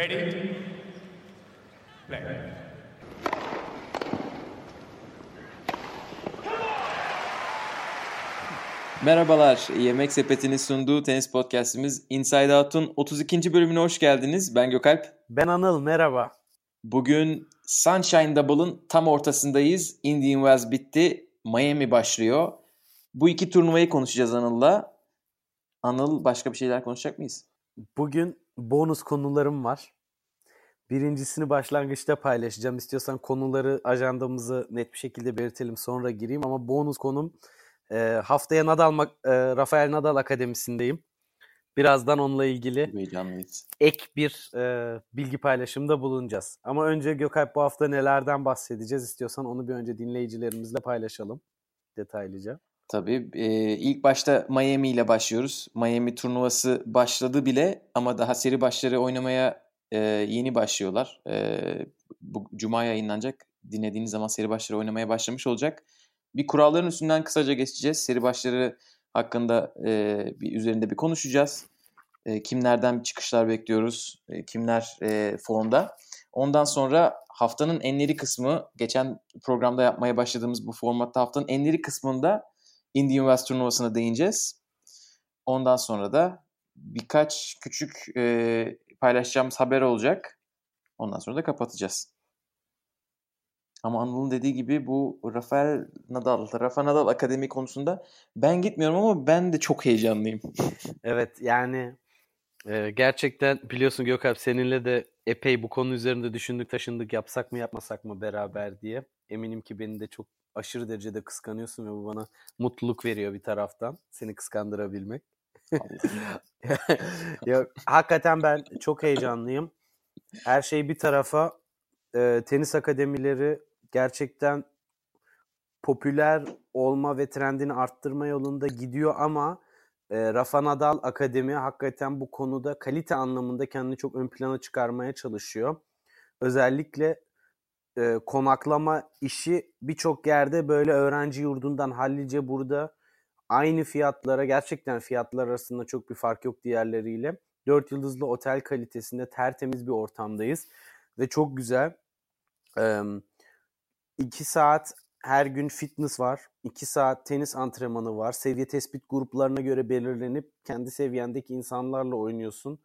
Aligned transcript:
Ready? 0.00 0.56
Play. 2.08 2.20
Merhabalar, 9.04 9.68
Yemek 9.78 10.12
Sepeti'nin 10.12 10.56
sunduğu 10.56 11.02
tenis 11.02 11.30
podcastimiz 11.30 12.06
Inside 12.10 12.54
Out'un 12.54 12.92
32. 12.96 13.52
bölümüne 13.52 13.78
hoş 13.78 13.98
geldiniz. 13.98 14.54
Ben 14.54 14.70
Gökalp. 14.70 15.06
Ben 15.30 15.48
Anıl, 15.48 15.80
merhaba. 15.80 16.32
Bugün 16.84 17.48
Sunshine 17.62 18.36
Double'ın 18.36 18.86
tam 18.88 19.08
ortasındayız. 19.08 19.96
Indian 20.02 20.40
Wells 20.40 20.70
bitti, 20.70 21.30
Miami 21.44 21.90
başlıyor. 21.90 22.52
Bu 23.14 23.28
iki 23.28 23.50
turnuvayı 23.50 23.88
konuşacağız 23.88 24.34
Anıl'la. 24.34 24.96
Anıl 25.82 26.24
başka 26.24 26.52
bir 26.52 26.58
şeyler 26.58 26.84
konuşacak 26.84 27.18
mıyız? 27.18 27.46
Bugün 27.98 28.38
bonus 28.70 29.02
konularım 29.02 29.64
var. 29.64 29.92
Birincisini 30.90 31.50
başlangıçta 31.50 32.16
paylaşacağım. 32.16 32.76
İstiyorsan 32.76 33.18
konuları 33.18 33.80
ajandamızı 33.84 34.66
net 34.70 34.92
bir 34.92 34.98
şekilde 34.98 35.38
belirtelim 35.38 35.76
sonra 35.76 36.10
gireyim 36.10 36.46
ama 36.46 36.68
bonus 36.68 36.98
konum 36.98 37.32
e, 37.92 38.20
haftaya 38.24 38.66
Nadal 38.66 38.98
e, 39.24 39.56
Rafael 39.56 39.90
Nadal 39.90 40.16
Akademisi'ndeyim. 40.16 41.02
Birazdan 41.76 42.18
onunla 42.18 42.44
ilgili 42.44 42.90
ek 43.80 44.04
bir 44.16 44.50
e, 44.54 45.00
bilgi 45.12 45.38
paylaşımda 45.38 46.00
bulunacağız. 46.00 46.58
Ama 46.62 46.86
önce 46.86 47.14
Gökalp 47.14 47.54
bu 47.54 47.62
hafta 47.62 47.88
nelerden 47.88 48.44
bahsedeceğiz 48.44 49.04
istiyorsan 49.04 49.46
onu 49.46 49.68
bir 49.68 49.74
önce 49.74 49.98
dinleyicilerimizle 49.98 50.80
paylaşalım 50.80 51.40
detaylıca. 51.96 52.60
Tabii. 52.90 53.30
E, 53.34 53.46
ilk 53.76 54.04
başta 54.04 54.46
Miami 54.48 54.88
ile 54.90 55.08
başlıyoruz. 55.08 55.68
Miami 55.74 56.14
turnuvası 56.14 56.82
başladı 56.86 57.46
bile 57.46 57.82
ama 57.94 58.18
daha 58.18 58.34
seri 58.34 58.60
başları 58.60 59.00
oynamaya 59.00 59.62
e, 59.92 59.98
yeni 60.28 60.54
başlıyorlar. 60.54 61.20
E, 61.28 61.60
bu 62.20 62.48
Cuma 62.56 62.84
yayınlanacak. 62.84 63.46
Dinlediğiniz 63.70 64.10
zaman 64.10 64.26
seri 64.26 64.48
başları 64.48 64.78
oynamaya 64.78 65.08
başlamış 65.08 65.46
olacak. 65.46 65.84
Bir 66.34 66.46
kuralların 66.46 66.88
üstünden 66.88 67.24
kısaca 67.24 67.52
geçeceğiz. 67.52 67.98
Seri 67.98 68.22
başları 68.22 68.78
hakkında 69.14 69.74
e, 69.86 70.24
bir 70.40 70.56
üzerinde 70.56 70.90
bir 70.90 70.96
konuşacağız. 70.96 71.66
E, 72.26 72.42
kimlerden 72.42 73.00
çıkışlar 73.00 73.48
bekliyoruz, 73.48 74.22
e, 74.28 74.44
kimler 74.44 74.96
e, 75.02 75.36
formda. 75.42 75.96
Ondan 76.32 76.64
sonra 76.64 77.14
haftanın 77.28 77.80
enleri 77.80 78.16
kısmı, 78.16 78.68
geçen 78.76 79.20
programda 79.42 79.82
yapmaya 79.82 80.16
başladığımız 80.16 80.66
bu 80.66 80.72
formatta 80.72 81.20
haftanın 81.20 81.48
enleri 81.48 81.82
kısmında 81.82 82.49
Indian 82.94 83.24
Wells 83.24 83.44
turnuvasına 83.44 83.94
değineceğiz. 83.94 84.62
Ondan 85.46 85.76
sonra 85.76 86.12
da 86.12 86.44
birkaç 86.76 87.56
küçük 87.62 88.16
e, 88.16 88.78
paylaşacağımız 89.00 89.60
haber 89.60 89.80
olacak. 89.80 90.38
Ondan 90.98 91.18
sonra 91.18 91.36
da 91.36 91.42
kapatacağız. 91.44 92.14
Ama 93.82 94.02
Anıl'ın 94.02 94.30
dediği 94.30 94.54
gibi 94.54 94.86
bu 94.86 95.20
Rafael 95.34 95.88
Nadal, 96.08 96.60
Rafa 96.60 96.84
Nadal 96.84 97.08
Akademi 97.08 97.48
konusunda 97.48 98.06
ben 98.36 98.62
gitmiyorum 98.62 98.96
ama 98.96 99.26
ben 99.26 99.52
de 99.52 99.60
çok 99.60 99.84
heyecanlıyım. 99.84 100.40
evet 101.04 101.36
yani 101.40 101.96
e, 102.66 102.90
gerçekten 102.90 103.60
biliyorsun 103.70 104.06
Gökalp 104.06 104.38
seninle 104.38 104.84
de 104.84 105.10
epey 105.26 105.62
bu 105.62 105.68
konu 105.68 105.94
üzerinde 105.94 106.34
düşündük 106.34 106.70
taşındık 106.70 107.12
yapsak 107.12 107.52
mı 107.52 107.58
yapmasak 107.58 108.04
mı 108.04 108.20
beraber 108.20 108.80
diye. 108.80 109.04
Eminim 109.28 109.60
ki 109.60 109.78
beni 109.78 110.00
de 110.00 110.06
çok 110.06 110.26
aşırı 110.54 110.88
derecede 110.88 111.20
kıskanıyorsun 111.20 111.86
ve 111.86 111.90
bu 111.90 112.04
bana 112.06 112.26
mutluluk 112.58 113.04
veriyor 113.04 113.34
bir 113.34 113.42
taraftan 113.42 113.98
seni 114.10 114.34
kıskandırabilmek. 114.34 115.22
ya, 117.46 117.66
hakikaten 117.86 118.42
ben 118.42 118.64
çok 118.80 119.02
heyecanlıyım. 119.02 119.70
Her 120.44 120.62
şey 120.62 120.88
bir 120.88 120.98
tarafa 120.98 121.52
e, 122.16 122.42
tenis 122.46 122.74
akademileri 122.74 123.60
gerçekten 123.92 124.64
popüler 125.82 126.44
olma 126.74 127.18
ve 127.18 127.30
trendini 127.30 127.72
arttırma 127.72 128.26
yolunda 128.26 128.66
gidiyor 128.66 129.14
ama 129.18 129.60
e, 130.10 130.34
Rafa 130.34 130.64
Nadal 130.64 130.98
Akademi 131.02 131.54
hakikaten 131.54 132.20
bu 132.20 132.30
konuda 132.30 132.78
kalite 132.78 133.14
anlamında 133.14 133.66
kendini 133.66 133.96
çok 133.96 134.14
ön 134.14 134.28
plana 134.28 134.58
çıkarmaya 134.58 135.12
çalışıyor. 135.14 135.76
Özellikle 136.40 137.20
e, 137.98 138.18
konaklama 138.26 139.10
işi 139.20 139.72
birçok 139.82 140.26
yerde 140.26 140.68
böyle 140.68 140.92
öğrenci 140.92 141.42
yurdundan 141.42 141.90
hallice 141.90 142.48
burada 142.48 142.94
aynı 143.48 143.84
fiyatlara 143.84 144.44
gerçekten 144.44 145.00
fiyatlar 145.00 145.48
arasında 145.48 145.84
çok 145.84 146.10
bir 146.10 146.14
fark 146.14 146.44
yok 146.44 146.64
diğerleriyle. 146.64 147.36
4 147.66 147.92
yıldızlı 147.92 148.26
otel 148.26 148.60
kalitesinde 148.60 149.30
tertemiz 149.30 149.86
bir 149.86 149.92
ortamdayız 149.92 150.68
ve 151.18 151.28
çok 151.28 151.56
güzel. 151.56 151.96
Ee, 152.78 153.02
2 154.18 154.44
saat 154.44 154.94
her 155.24 155.46
gün 155.46 155.68
fitness 155.68 156.20
var. 156.20 156.40
2 156.64 156.86
saat 156.86 157.26
tenis 157.26 157.56
antrenmanı 157.56 158.16
var. 158.16 158.32
Seviye 158.32 158.68
tespit 158.68 159.02
gruplarına 159.08 159.60
göre 159.60 159.88
belirlenip 159.88 160.52
kendi 160.64 160.90
seviyendeki 160.90 161.54
insanlarla 161.54 162.16
oynuyorsun. 162.16 162.78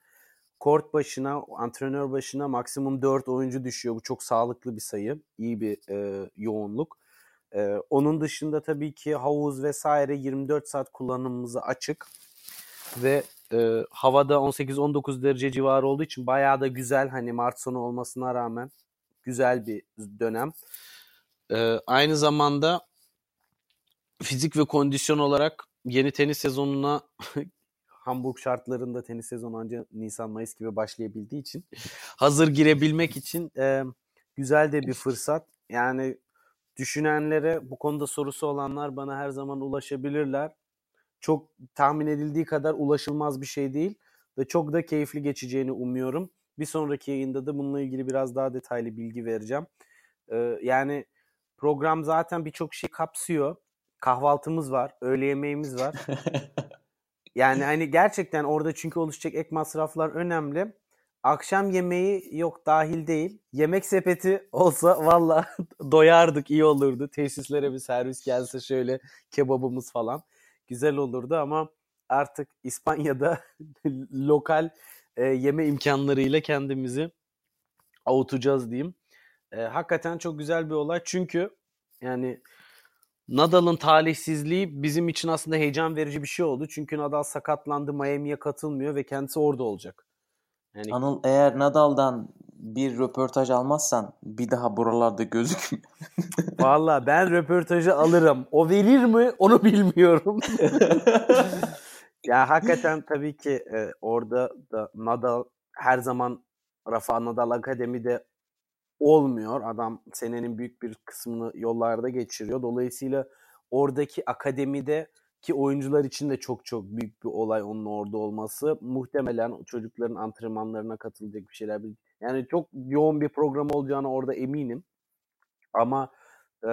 Kort 0.60 0.94
başına, 0.94 1.44
antrenör 1.58 2.12
başına 2.12 2.48
maksimum 2.48 3.02
4 3.02 3.28
oyuncu 3.28 3.64
düşüyor. 3.64 3.96
Bu 3.96 4.02
çok 4.02 4.24
sağlıklı 4.24 4.76
bir 4.76 4.82
sayı. 4.82 5.20
iyi 5.38 5.62
bir 5.62 5.78
e, 5.90 6.30
yoğunluk. 6.38 6.98
E, 7.56 7.76
onun 7.90 8.22
dışında 8.22 8.62
tabii 8.62 8.94
ki 8.94 9.16
havuz 9.16 9.64
vesaire 9.64 10.16
24 10.16 10.68
saat 10.68 10.92
kullanımımıza 10.92 11.60
açık. 11.60 12.08
Ve 12.98 13.24
e, 13.54 13.86
havada 13.92 14.34
18-19 14.34 15.24
derece 15.24 15.52
civarı 15.52 15.88
olduğu 15.88 16.04
için 16.04 16.28
bayağı 16.28 16.62
da 16.62 16.68
güzel. 16.68 17.10
Hani 17.10 17.32
Mart 17.32 17.60
sonu 17.60 17.80
olmasına 17.80 18.36
rağmen 18.36 18.72
güzel 19.24 19.68
bir 19.68 19.84
dönem. 20.20 20.52
E, 21.52 21.80
aynı 21.88 22.18
zamanda 22.18 22.82
fizik 24.24 24.58
ve 24.58 24.66
kondisyon 24.66 25.18
olarak 25.18 25.64
yeni 25.86 26.12
tenis 26.12 26.38
sezonuna 26.38 27.02
Hamburg 28.06 28.38
şartlarında 28.38 29.04
tenis 29.04 29.28
sezonu 29.28 29.58
ancak 29.58 29.92
Nisan-Mayıs 29.92 30.56
gibi 30.56 30.76
başlayabildiği 30.76 31.42
için 31.42 31.66
hazır 32.18 32.48
girebilmek 32.48 33.18
için 33.18 33.52
e, 33.58 33.84
güzel 34.36 34.72
de 34.72 34.82
bir 34.82 34.94
fırsat. 34.94 35.48
Yani 35.70 36.18
düşünenlere 36.78 37.70
bu 37.70 37.80
konuda 37.80 38.08
sorusu 38.08 38.48
olanlar 38.48 38.96
bana 38.96 39.18
her 39.18 39.30
zaman 39.30 39.62
ulaşabilirler. 39.62 40.52
Çok 41.20 41.50
tahmin 41.76 42.08
edildiği 42.08 42.46
kadar 42.46 42.74
ulaşılmaz 42.74 43.42
bir 43.42 43.46
şey 43.46 43.74
değil 43.74 43.96
ve 44.38 44.48
çok 44.48 44.74
da 44.74 44.86
keyifli 44.86 45.22
geçeceğini 45.22 45.72
umuyorum. 45.72 46.30
Bir 46.60 46.66
sonraki 46.66 47.12
yayında 47.12 47.46
da 47.46 47.58
bununla 47.58 47.82
ilgili 47.82 48.08
biraz 48.08 48.36
daha 48.36 48.54
detaylı 48.54 48.98
bilgi 48.98 49.26
vereceğim. 49.26 49.68
Ee, 50.32 50.60
yani 50.64 51.06
program 51.58 52.04
zaten 52.04 52.46
birçok 52.46 52.74
şey 52.74 52.90
kapsıyor. 52.90 53.56
Kahvaltımız 53.98 54.72
var, 54.72 54.92
öğle 55.02 55.26
yemeğimiz 55.26 55.80
var. 55.80 55.96
yani 57.36 57.64
hani 57.64 57.92
gerçekten 57.92 58.44
orada 58.44 58.76
çünkü 58.76 59.00
oluşacak 59.00 59.36
ek 59.36 59.50
masraflar 59.52 60.10
önemli. 60.10 60.74
Akşam 61.24 61.70
yemeği 61.72 62.30
yok 62.32 62.66
dahil 62.66 63.08
değil. 63.08 63.40
Yemek 63.54 63.86
sepeti 63.86 64.50
olsa 64.52 65.06
valla 65.06 65.46
doyardık 65.92 66.52
iyi 66.52 66.66
olurdu. 66.66 67.08
Tesislere 67.08 67.74
bir 67.74 67.80
servis 67.80 68.26
gelse 68.26 68.60
şöyle 68.60 69.00
kebabımız 69.32 69.92
falan. 69.92 70.24
Güzel 70.68 70.96
olurdu 70.96 71.36
ama 71.36 71.70
artık 72.10 72.50
İspanya'da 72.64 73.42
lokal 74.14 74.70
e, 75.18 75.26
yeme 75.26 75.68
imkanlarıyla 75.68 76.40
kendimizi 76.42 77.12
avutacağız 78.06 78.72
diyeyim. 78.72 78.96
E, 79.52 79.62
hakikaten 79.62 80.18
çok 80.18 80.40
güzel 80.40 80.70
bir 80.70 80.76
olay 80.76 81.02
çünkü 81.06 81.50
yani 82.02 82.42
Nadal'ın 83.28 83.76
talihsizliği 83.76 84.84
bizim 84.84 85.10
için 85.10 85.28
aslında 85.28 85.56
heyecan 85.58 85.96
verici 85.96 86.22
bir 86.22 86.28
şey 86.28 86.46
oldu. 86.46 86.68
Çünkü 86.68 86.98
Nadal 86.98 87.24
sakatlandı, 87.24 87.94
Miami'ye 87.94 88.40
katılmıyor 88.40 88.96
ve 88.96 89.04
kendisi 89.04 89.40
orada 89.40 89.64
olacak. 89.64 90.08
Yani... 90.76 90.94
Anıl 90.94 91.20
eğer 91.24 91.60
Nadal'dan 91.60 92.30
bir 92.54 92.98
röportaj 92.98 93.50
almazsan 93.50 94.14
bir 94.24 94.52
daha 94.52 94.78
buralarda 94.78 95.24
gözükmüyor. 95.24 95.86
Valla 96.60 97.06
ben 97.06 97.32
röportajı 97.32 97.96
alırım. 97.96 98.48
O 98.52 98.70
verir 98.70 99.06
mi 99.06 99.32
onu 99.40 99.64
bilmiyorum. 99.64 100.40
ya 102.26 102.50
hakikaten 102.50 103.02
tabii 103.02 103.38
ki 103.38 103.52
e, 103.52 103.92
orada 104.02 104.50
da 104.72 104.90
Nadal 104.96 105.44
her 105.72 105.98
zaman 105.98 106.44
Rafa 106.92 107.26
Nadal 107.26 107.52
Akademi'de 107.52 108.24
olmuyor. 109.00 109.62
Adam 109.66 110.02
senenin 110.14 110.58
büyük 110.58 110.82
bir 110.82 110.96
kısmını 111.06 111.52
yollarda 111.56 112.10
geçiriyor. 112.10 112.62
Dolayısıyla 112.62 113.28
oradaki 113.72 114.30
akademide 114.30 115.08
ki 115.42 115.54
oyuncular 115.54 116.06
için 116.06 116.30
de 116.30 116.38
çok 116.38 116.66
çok 116.66 116.86
büyük 116.86 117.24
bir 117.24 117.30
olay 117.30 117.64
onun 117.64 117.86
orada 117.86 118.18
olması. 118.18 118.78
Muhtemelen 118.82 119.64
çocukların 119.64 120.16
antrenmanlarına 120.16 120.98
katılacak 120.98 121.50
bir 121.50 121.56
şeyler. 121.56 121.82
Yani 122.22 122.48
çok 122.48 122.70
yoğun 122.74 123.22
bir 123.22 123.30
program 123.30 123.68
olacağını 123.72 124.12
orada 124.12 124.34
eminim. 124.34 124.84
Ama 125.74 126.12
e, 126.68 126.70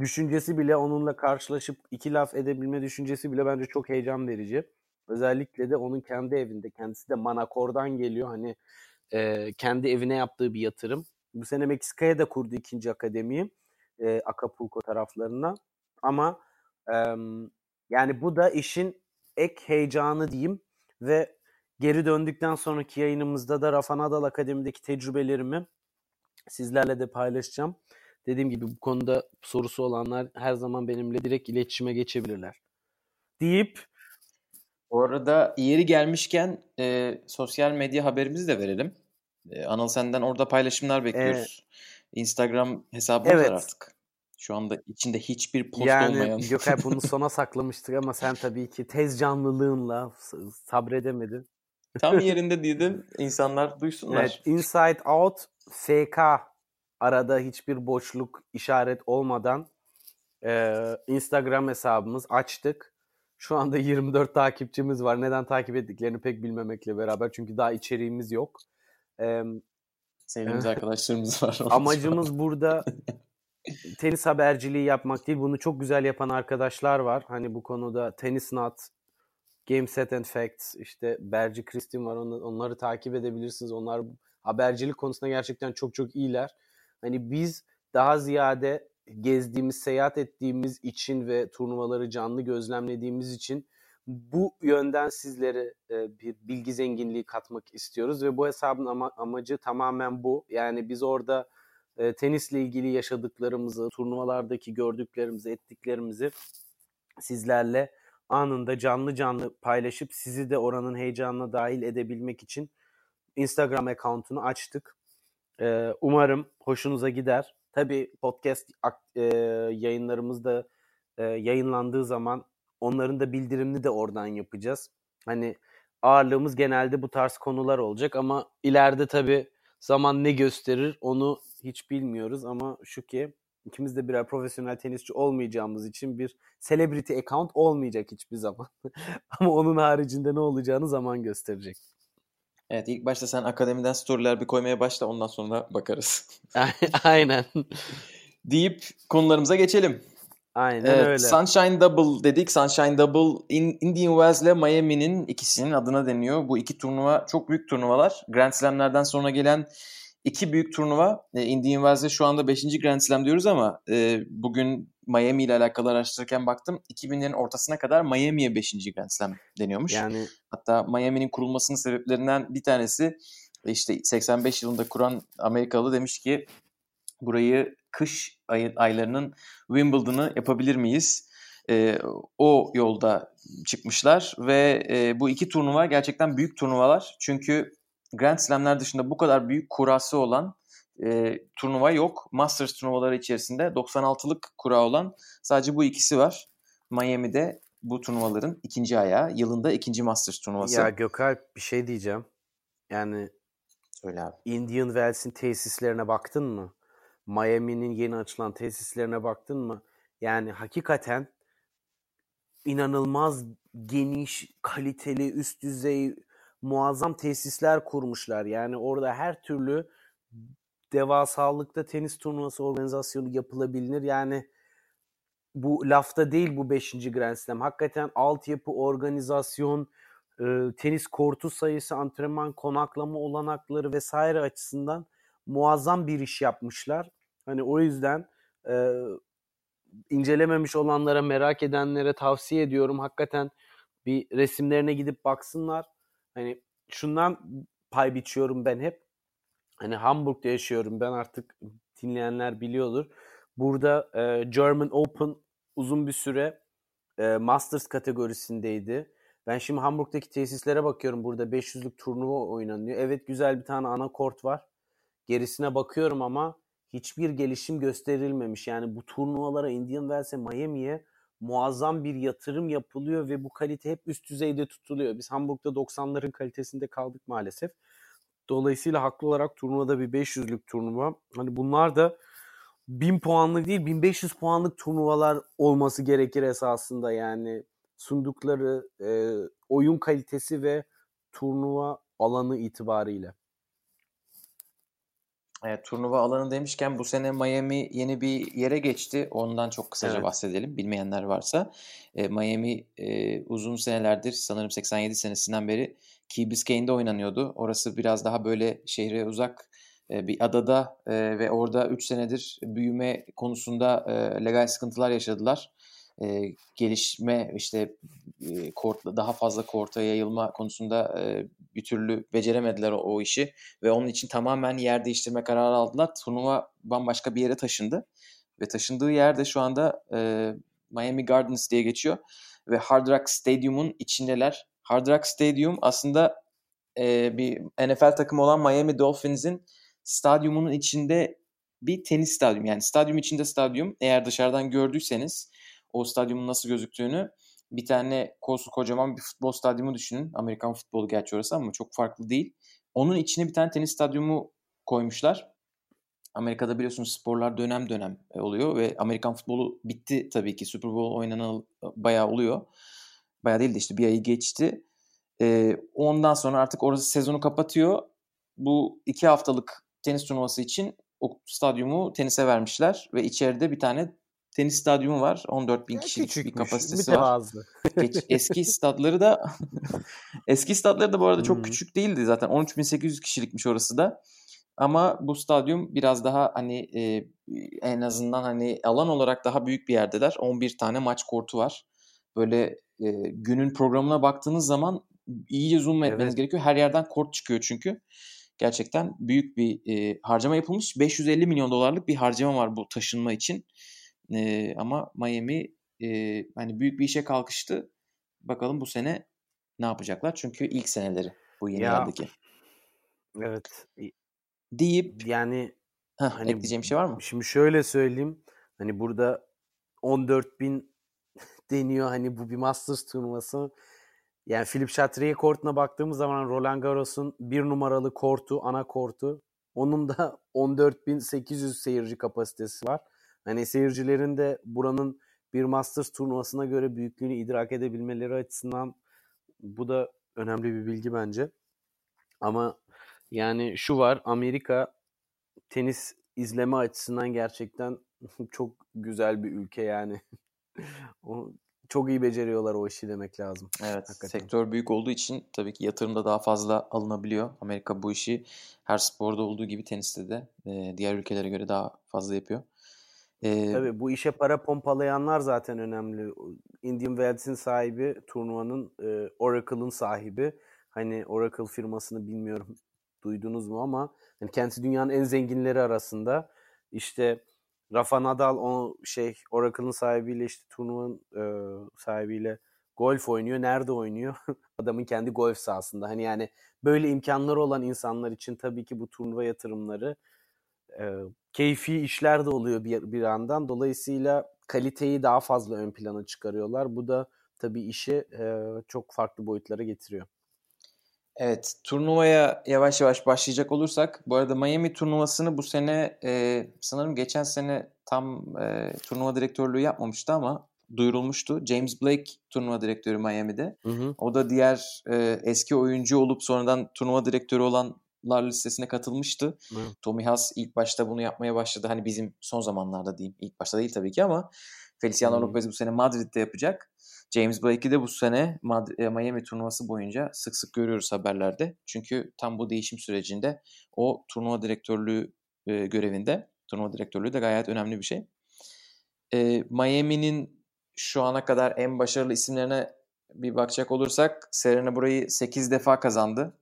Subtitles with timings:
[0.00, 4.64] düşüncesi bile onunla karşılaşıp iki laf edebilme düşüncesi bile bence çok heyecan verici.
[5.08, 6.70] Özellikle de onun kendi evinde.
[6.70, 8.28] Kendisi de Manakor'dan geliyor.
[8.28, 8.56] Hani
[9.12, 11.04] e, kendi evine yaptığı bir yatırım.
[11.34, 13.50] Bu sene Meksika'ya da kurdu ikinci akademiyi.
[13.98, 15.54] E, Acapulco taraflarına.
[16.02, 16.40] Ama
[16.88, 16.94] e,
[17.90, 19.02] yani bu da işin
[19.36, 20.60] ek heyecanı diyeyim
[21.02, 21.36] ve
[21.80, 25.66] geri döndükten sonraki yayınımızda da Rafa Nadal Akademi'deki tecrübelerimi
[26.48, 27.76] sizlerle de paylaşacağım.
[28.26, 32.60] Dediğim gibi bu konuda sorusu olanlar her zaman benimle direkt iletişime geçebilirler.
[33.40, 33.84] Deyip
[34.90, 38.94] Bu arada yeri gelmişken e, sosyal medya haberimizi de verelim.
[39.50, 41.64] E, Anıl senden orada paylaşımlar bekliyoruz.
[42.12, 43.50] Instagram hesabımız Evet.
[43.50, 43.94] var artık.
[44.38, 46.40] Şu anda içinde hiçbir post yani olmayan.
[46.40, 50.12] Gökay bunu sona saklamıştık ama sen tabii ki tez canlılığınla
[50.64, 51.46] sabredemedin.
[52.00, 53.06] Tam yerinde dedim.
[53.18, 54.20] İnsanlar duysunlar.
[54.20, 56.18] Evet, Inside Out FK
[57.00, 59.66] arada hiçbir boşluk işaret olmadan
[60.44, 60.74] e,
[61.06, 62.94] Instagram hesabımız açtık.
[63.38, 65.20] Şu anda 24 takipçimiz var.
[65.20, 68.60] Neden takip ettiklerini pek bilmemekle beraber çünkü daha içeriğimiz yok.
[69.20, 69.42] E,
[70.26, 71.58] Sevdiğimiz arkadaşlarımız var.
[71.70, 72.84] amacımız burada
[73.98, 75.38] tenis haberciliği yapmak değil.
[75.38, 77.24] Bunu çok güzel yapan arkadaşlar var.
[77.28, 78.80] Hani bu konuda Tennis Not,
[79.68, 82.16] Game Set and Facts, işte Berci Kristin var.
[82.16, 83.72] Onları, onları takip edebilirsiniz.
[83.72, 84.02] Onlar
[84.42, 86.50] habercilik konusunda gerçekten çok çok iyiler.
[87.00, 87.64] Hani biz
[87.94, 88.88] daha ziyade
[89.20, 93.68] gezdiğimiz, seyahat ettiğimiz için ve turnuvaları canlı gözlemlediğimiz için
[94.10, 100.24] bu yönden sizlere e, bir bilgi zenginliği katmak istiyoruz ve bu hesabın ama, amacı tamamen
[100.24, 100.44] bu.
[100.48, 101.48] Yani biz orada
[101.96, 106.30] e, tenisle ilgili yaşadıklarımızı, turnuvalardaki gördüklerimizi, ettiklerimizi
[107.20, 107.90] sizlerle
[108.28, 112.70] anında canlı canlı paylaşıp sizi de oranın heyecanına dahil edebilmek için
[113.36, 114.96] Instagram account'unu açtık.
[115.60, 117.54] Ee, umarım hoşunuza gider.
[117.72, 118.70] Tabii podcast
[119.14, 119.22] e,
[119.72, 120.68] yayınlarımız da
[121.18, 122.44] e, yayınlandığı zaman
[122.80, 124.90] onların da bildirimini de oradan yapacağız.
[125.26, 125.56] Hani
[126.02, 129.50] ağırlığımız genelde bu tarz konular olacak ama ileride tabii
[129.80, 133.32] zaman ne gösterir onu hiç bilmiyoruz ama şu ki
[133.64, 138.66] ikimiz de birer profesyonel tenisçi olmayacağımız için bir celebrity account olmayacak hiçbir zaman.
[139.40, 141.76] ama onun haricinde ne olacağını zaman gösterecek.
[142.70, 146.40] Evet ilk başta sen akademiden storyler bir koymaya başla ondan sonra bakarız.
[147.04, 147.44] Aynen.
[148.44, 150.02] Deyip konularımıza geçelim.
[150.54, 151.18] Aynen Evet, öyle.
[151.18, 152.52] Sunshine Double dedik.
[152.52, 156.48] Sunshine Double In- Indian Wells ile Miami'nin ikisinin adına deniyor.
[156.48, 158.22] Bu iki turnuva çok büyük turnuvalar.
[158.28, 159.66] Grand Slam'lerden sonra gelen
[160.24, 161.26] iki büyük turnuva.
[161.34, 162.64] E, Indian Wells'e şu anda 5.
[162.82, 166.82] Grand Slam diyoruz ama e, bugün Miami ile alakalı araştırırken baktım.
[166.94, 168.74] 2000'lerin ortasına kadar Miami'ye 5.
[168.96, 169.92] Grand Slam deniyormuş.
[169.92, 173.16] Yani Hatta Miami'nin kurulmasının sebeplerinden bir tanesi
[173.66, 176.46] işte 85 yılında kuran Amerikalı demiş ki
[177.20, 179.34] burayı kış ay- aylarının
[179.66, 181.30] Wimbledon'ı yapabilir miyiz?
[181.70, 181.98] Ee,
[182.38, 183.34] o yolda
[183.66, 187.16] çıkmışlar ve e, bu iki turnuva gerçekten büyük turnuvalar.
[187.20, 187.72] Çünkü
[188.12, 190.54] Grand Slam'ler dışında bu kadar büyük kurası olan
[191.04, 192.28] e, turnuva yok.
[192.32, 196.48] Masters turnuvaları içerisinde 96'lık kura olan sadece bu ikisi var.
[196.90, 199.32] Miami'de bu turnuvaların ikinci ayağı.
[199.34, 200.80] Yılında ikinci Masters turnuvası.
[200.80, 202.24] ya Gökalp bir şey diyeceğim.
[202.90, 203.28] Yani
[204.02, 204.36] Söyle abi.
[204.44, 206.74] Indian Wells'in tesislerine baktın mı?
[207.26, 209.82] Miami'nin yeni açılan tesislerine baktın mı?
[210.20, 211.28] Yani hakikaten
[212.64, 213.44] inanılmaz
[213.86, 216.16] geniş, kaliteli, üst düzey,
[216.62, 218.44] muazzam tesisler kurmuşlar.
[218.44, 219.88] Yani orada her türlü
[220.92, 224.02] devasalıkta tenis turnuvası organizasyonu yapılabilir.
[224.02, 224.50] Yani
[225.54, 226.92] bu lafta değil bu 5.
[226.92, 227.60] Grand Slam.
[227.60, 229.88] Hakikaten altyapı, organizasyon,
[230.40, 230.44] e,
[230.76, 235.06] tenis kortu sayısı, antrenman, konaklama olanakları vesaire açısından
[235.50, 237.10] muazzam bir iş yapmışlar.
[237.46, 238.28] Hani o yüzden
[238.68, 239.02] e,
[240.10, 242.98] incelememiş olanlara, merak edenlere tavsiye ediyorum.
[242.98, 243.50] Hakikaten
[244.06, 245.86] bir resimlerine gidip baksınlar.
[246.34, 247.40] Hani şundan
[247.90, 249.02] pay biçiyorum ben hep.
[249.76, 251.56] Hani Hamburg'da yaşıyorum ben artık
[252.02, 253.06] dinleyenler biliyordur.
[253.56, 255.36] Burada e, German Open
[255.76, 256.60] uzun bir süre
[257.18, 259.12] e, Masters kategorisindeydi.
[259.46, 261.24] Ben şimdi Hamburg'daki tesislere bakıyorum.
[261.24, 262.98] Burada 500'lük turnuva oynanıyor.
[262.98, 264.69] Evet güzel bir tane ana kort var.
[265.30, 266.56] Gerisine bakıyorum ama
[266.92, 268.66] hiçbir gelişim gösterilmemiş.
[268.66, 271.04] Yani bu turnuvalara Indian Wells'e, Miami'ye
[271.40, 275.18] muazzam bir yatırım yapılıyor ve bu kalite hep üst düzeyde tutuluyor.
[275.18, 277.70] Biz Hamburg'da 90'ların kalitesinde kaldık maalesef.
[278.48, 281.14] Dolayısıyla haklı olarak turnuvada bir 500'lük turnuva.
[281.36, 282.16] Hani bunlar da
[282.88, 287.64] 1000 puanlık değil 1500 puanlık turnuvalar olması gerekir esasında yani
[287.96, 289.34] sundukları e,
[289.68, 290.84] oyun kalitesi ve
[291.32, 293.34] turnuva alanı itibariyle.
[295.64, 299.28] Evet, turnuva alanı demişken bu sene Miami yeni bir yere geçti.
[299.30, 300.22] Ondan çok kısaca Evet.
[300.24, 301.70] bahsedelim bilmeyenler varsa.
[302.14, 305.96] E, Miami e, uzun senelerdir sanırım 87 senesinden beri
[306.28, 307.52] Key Biscayne'de oynanıyordu.
[307.56, 309.68] Orası biraz daha böyle şehre uzak
[310.10, 315.70] e, bir adada e, ve orada 3 senedir büyüme konusunda e, legal sıkıntılar yaşadılar.
[316.22, 317.96] E, gelişme işte
[318.40, 323.90] e, kort, daha fazla korta yayılma konusunda e, bir türlü beceremediler o, o işi ve
[323.90, 326.10] onun için tamamen yer değiştirme kararı aldılar.
[326.24, 328.06] Turnuva bambaşka bir yere taşındı
[328.60, 330.50] ve taşındığı yerde şu anda e,
[330.90, 332.18] Miami Gardens diye geçiyor
[332.68, 334.66] ve Hard Rock Stadium'un içindeler.
[334.82, 336.42] Hard Rock Stadium aslında
[336.98, 339.64] e, bir NFL takımı olan Miami Dolphins'in
[340.04, 341.38] stadyumunun içinde
[341.82, 342.64] bir tenis stadyum.
[342.64, 343.96] Yani stadyum içinde stadyum.
[344.00, 345.50] Eğer dışarıdan gördüyseniz
[345.92, 347.30] o stadyumun nasıl gözüktüğünü
[347.72, 350.30] bir tane kosu kocaman bir futbol stadyumu düşünün.
[350.34, 352.54] Amerikan futbolu gerçi orası ama çok farklı değil.
[352.94, 354.50] Onun içine bir tane tenis stadyumu
[354.86, 355.50] koymuşlar.
[356.34, 360.66] Amerika'da biliyorsunuz sporlar dönem dönem e, oluyor ve Amerikan futbolu bitti tabii ki.
[360.66, 361.66] Super Bowl oynanan
[361.96, 362.66] bayağı oluyor.
[363.44, 364.84] Bayağı değil de işte bir ayı geçti.
[365.40, 368.02] Ee, ondan sonra artık orası sezonu kapatıyor.
[368.56, 374.14] Bu iki haftalık tenis turnuvası için o stadyumu tenise vermişler ve içeride bir tane
[374.56, 375.42] tenis stadyumu var.
[375.48, 377.42] 14 bin kişilik bir kapasitesi bir var.
[378.00, 379.42] Geç, eski stadları da
[380.46, 381.64] eski stadları da bu arada çok hmm.
[381.64, 382.48] küçük değildi zaten.
[382.48, 384.22] 13.800 kişilikmiş orası da.
[384.76, 387.28] Ama bu stadyum biraz daha hani e,
[387.82, 390.34] en azından hani alan olarak daha büyük bir yerdeler.
[390.38, 391.86] 11 tane maç kortu var.
[392.36, 392.62] Böyle
[393.00, 395.04] e, günün programına baktığınız zaman
[395.48, 396.36] iyice zoom etmeniz evet.
[396.36, 396.62] gerekiyor.
[396.62, 398.00] Her yerden kort çıkıyor çünkü.
[398.58, 400.94] Gerçekten büyük bir e, harcama yapılmış.
[400.98, 403.64] 550 milyon dolarlık bir harcama var bu taşınma için.
[404.34, 407.90] E, ama Miami e, hani büyük bir işe kalkıştı.
[408.40, 409.26] Bakalım bu sene
[409.78, 410.34] ne yapacaklar?
[410.34, 412.28] Çünkü ilk seneleri bu yeni ya, yerdeki.
[413.40, 413.86] Evet
[414.72, 415.74] deyip yani
[416.18, 417.22] heh, hani ekleyeceğim bir şey var mı?
[417.22, 418.42] Şimdi şöyle söyleyeyim.
[418.78, 419.46] Hani burada
[420.02, 420.94] 14 bin
[421.70, 422.08] deniyor.
[422.08, 423.70] Hani bu bir Masters turnuvası.
[424.46, 429.42] Yani Philip Chatrier kortuna baktığımız zaman Roland Garros'un bir numaralı kortu, ana kortu.
[429.74, 433.00] Onun da 14.800 seyirci kapasitesi var.
[433.50, 435.20] Hani seyircilerin de buranın
[435.54, 438.94] bir Masters turnuvasına göre büyüklüğünü idrak edebilmeleri açısından
[439.60, 441.50] bu da önemli bir bilgi bence.
[442.40, 442.78] Ama
[443.30, 444.92] yani şu var Amerika
[445.70, 447.98] tenis izleme açısından gerçekten
[448.50, 450.20] çok güzel bir ülke yani.
[451.22, 451.50] o,
[451.88, 453.70] çok iyi beceriyorlar o işi demek lazım.
[453.82, 454.38] Evet hakikaten.
[454.38, 457.50] sektör büyük olduğu için tabii ki yatırımda daha fazla alınabiliyor.
[457.60, 458.44] Amerika bu işi
[458.84, 462.62] her sporda olduğu gibi teniste de e, diğer ülkelere göre daha fazla yapıyor.
[463.42, 466.34] Ee, tabii bu işe para pompalayanlar zaten önemli.
[466.82, 470.52] Indian Wells'in sahibi, turnuvanın e, Oracle'ın sahibi.
[470.90, 472.76] Hani Oracle firmasını bilmiyorum
[473.22, 476.50] duydunuz mu ama yani kendisi dünyanın en zenginleri arasında.
[476.92, 477.44] İşte
[477.92, 481.42] Rafa Nadal o şey Oracle'ın sahibiyle işte turnuvanın e,
[481.96, 482.58] sahibiyle
[482.96, 483.62] golf oynuyor.
[483.62, 484.36] Nerede oynuyor?
[484.78, 486.08] Adamın kendi golf sahasında.
[486.08, 486.50] Hani yani
[486.84, 490.16] böyle imkanları olan insanlar için tabii ki bu turnuva yatırımları
[491.00, 491.14] e,
[491.52, 493.68] keyfi işler de oluyor bir, bir yandan.
[493.68, 496.96] Dolayısıyla kaliteyi daha fazla ön plana çıkarıyorlar.
[496.96, 497.26] Bu da
[497.58, 500.26] tabii işi e, çok farklı boyutlara getiriyor.
[501.36, 507.42] Evet, turnuvaya yavaş yavaş başlayacak olursak, bu arada Miami turnuvasını bu sene e, sanırım geçen
[507.42, 510.66] sene tam e, turnuva direktörlüğü yapmamıştı ama
[510.96, 511.66] duyurulmuştu.
[511.66, 513.76] James Blake turnuva direktörü Miami'de.
[513.82, 514.14] Hı hı.
[514.18, 517.62] O da diğer e, eski oyuncu olup sonradan turnuva direktörü
[518.24, 519.58] olanlar listesine katılmıştı.
[519.68, 519.80] Hı.
[520.02, 521.86] Tommy Haas ilk başta bunu yapmaya başladı.
[521.86, 523.36] Hani bizim son zamanlarda diyeyim.
[523.40, 524.50] İlk başta değil tabii ki ama
[525.00, 526.92] Feliciano Lopez bu sene Madrid'de yapacak.
[527.34, 528.58] James Blake'i de bu sene
[528.98, 531.76] e, Miami turnuvası boyunca sık sık görüyoruz haberlerde.
[531.86, 533.62] Çünkü tam bu değişim sürecinde
[533.96, 535.32] o turnuva direktörlüğü
[535.66, 536.50] e, görevinde.
[536.68, 538.26] Turnuva direktörlüğü de gayet önemli bir şey.
[539.34, 540.64] E, Miami'nin
[540.96, 542.90] şu ana kadar en başarılı isimlerine
[543.34, 546.59] bir bakacak olursak Serena burayı 8 defa kazandı.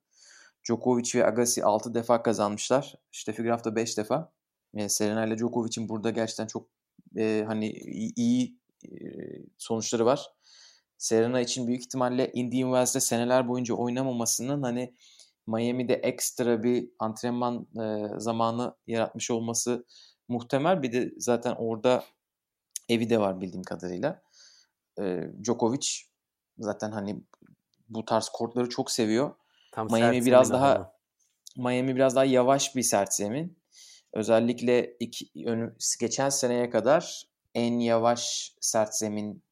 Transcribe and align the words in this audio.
Djokovic 0.64 1.14
ve 1.14 1.26
Agassi 1.26 1.64
6 1.64 1.94
defa 1.94 2.22
kazanmışlar. 2.22 2.94
Steffi 3.12 3.42
Graf 3.42 3.64
da 3.64 3.76
5 3.76 3.96
defa. 3.96 4.32
E, 4.74 4.88
Serena 4.88 5.26
ile 5.26 5.38
Djokovic'in 5.38 5.88
burada 5.88 6.10
gerçekten 6.10 6.46
çok 6.46 6.68
e, 7.16 7.44
hani 7.46 7.70
iyi 8.16 8.58
e, 8.84 8.90
sonuçları 9.58 10.06
var. 10.06 10.30
Serena 10.98 11.40
için 11.40 11.66
büyük 11.66 11.80
ihtimalle 11.80 12.32
Indian 12.32 12.68
Wells'de 12.68 13.00
seneler 13.00 13.48
boyunca 13.48 13.74
oynamamasının 13.74 14.62
hani 14.62 14.94
Miami'de 15.46 15.94
ekstra 15.94 16.62
bir 16.62 16.90
antrenman 16.98 17.66
e, 17.82 18.08
zamanı 18.18 18.74
yaratmış 18.86 19.30
olması 19.30 19.84
muhtemel. 20.28 20.82
Bir 20.82 20.92
de 20.92 21.12
zaten 21.18 21.54
orada 21.58 22.04
evi 22.88 23.10
de 23.10 23.20
var 23.20 23.40
bildiğim 23.40 23.62
kadarıyla. 23.62 24.22
E, 25.00 25.30
Djokovic 25.44 25.88
zaten 26.58 26.92
hani 26.92 27.16
bu 27.88 28.04
tarz 28.04 28.28
kortları 28.28 28.68
çok 28.68 28.90
seviyor. 28.90 29.34
Tam 29.78 29.88
Miami 29.90 30.26
biraz 30.26 30.52
daha 30.52 30.74
ama. 30.74 30.92
Miami 31.56 31.96
biraz 31.96 32.16
daha 32.16 32.24
yavaş 32.24 32.76
bir 32.76 32.82
sert 32.82 33.14
zemin. 33.14 33.58
Özellikle 34.12 34.96
iki, 35.00 35.26
ön, 35.46 35.76
geçen 36.00 36.28
seneye 36.28 36.70
kadar 36.70 37.24
en 37.54 37.78
yavaş 37.78 38.52
sert 38.60 38.94
zemin 38.94 39.42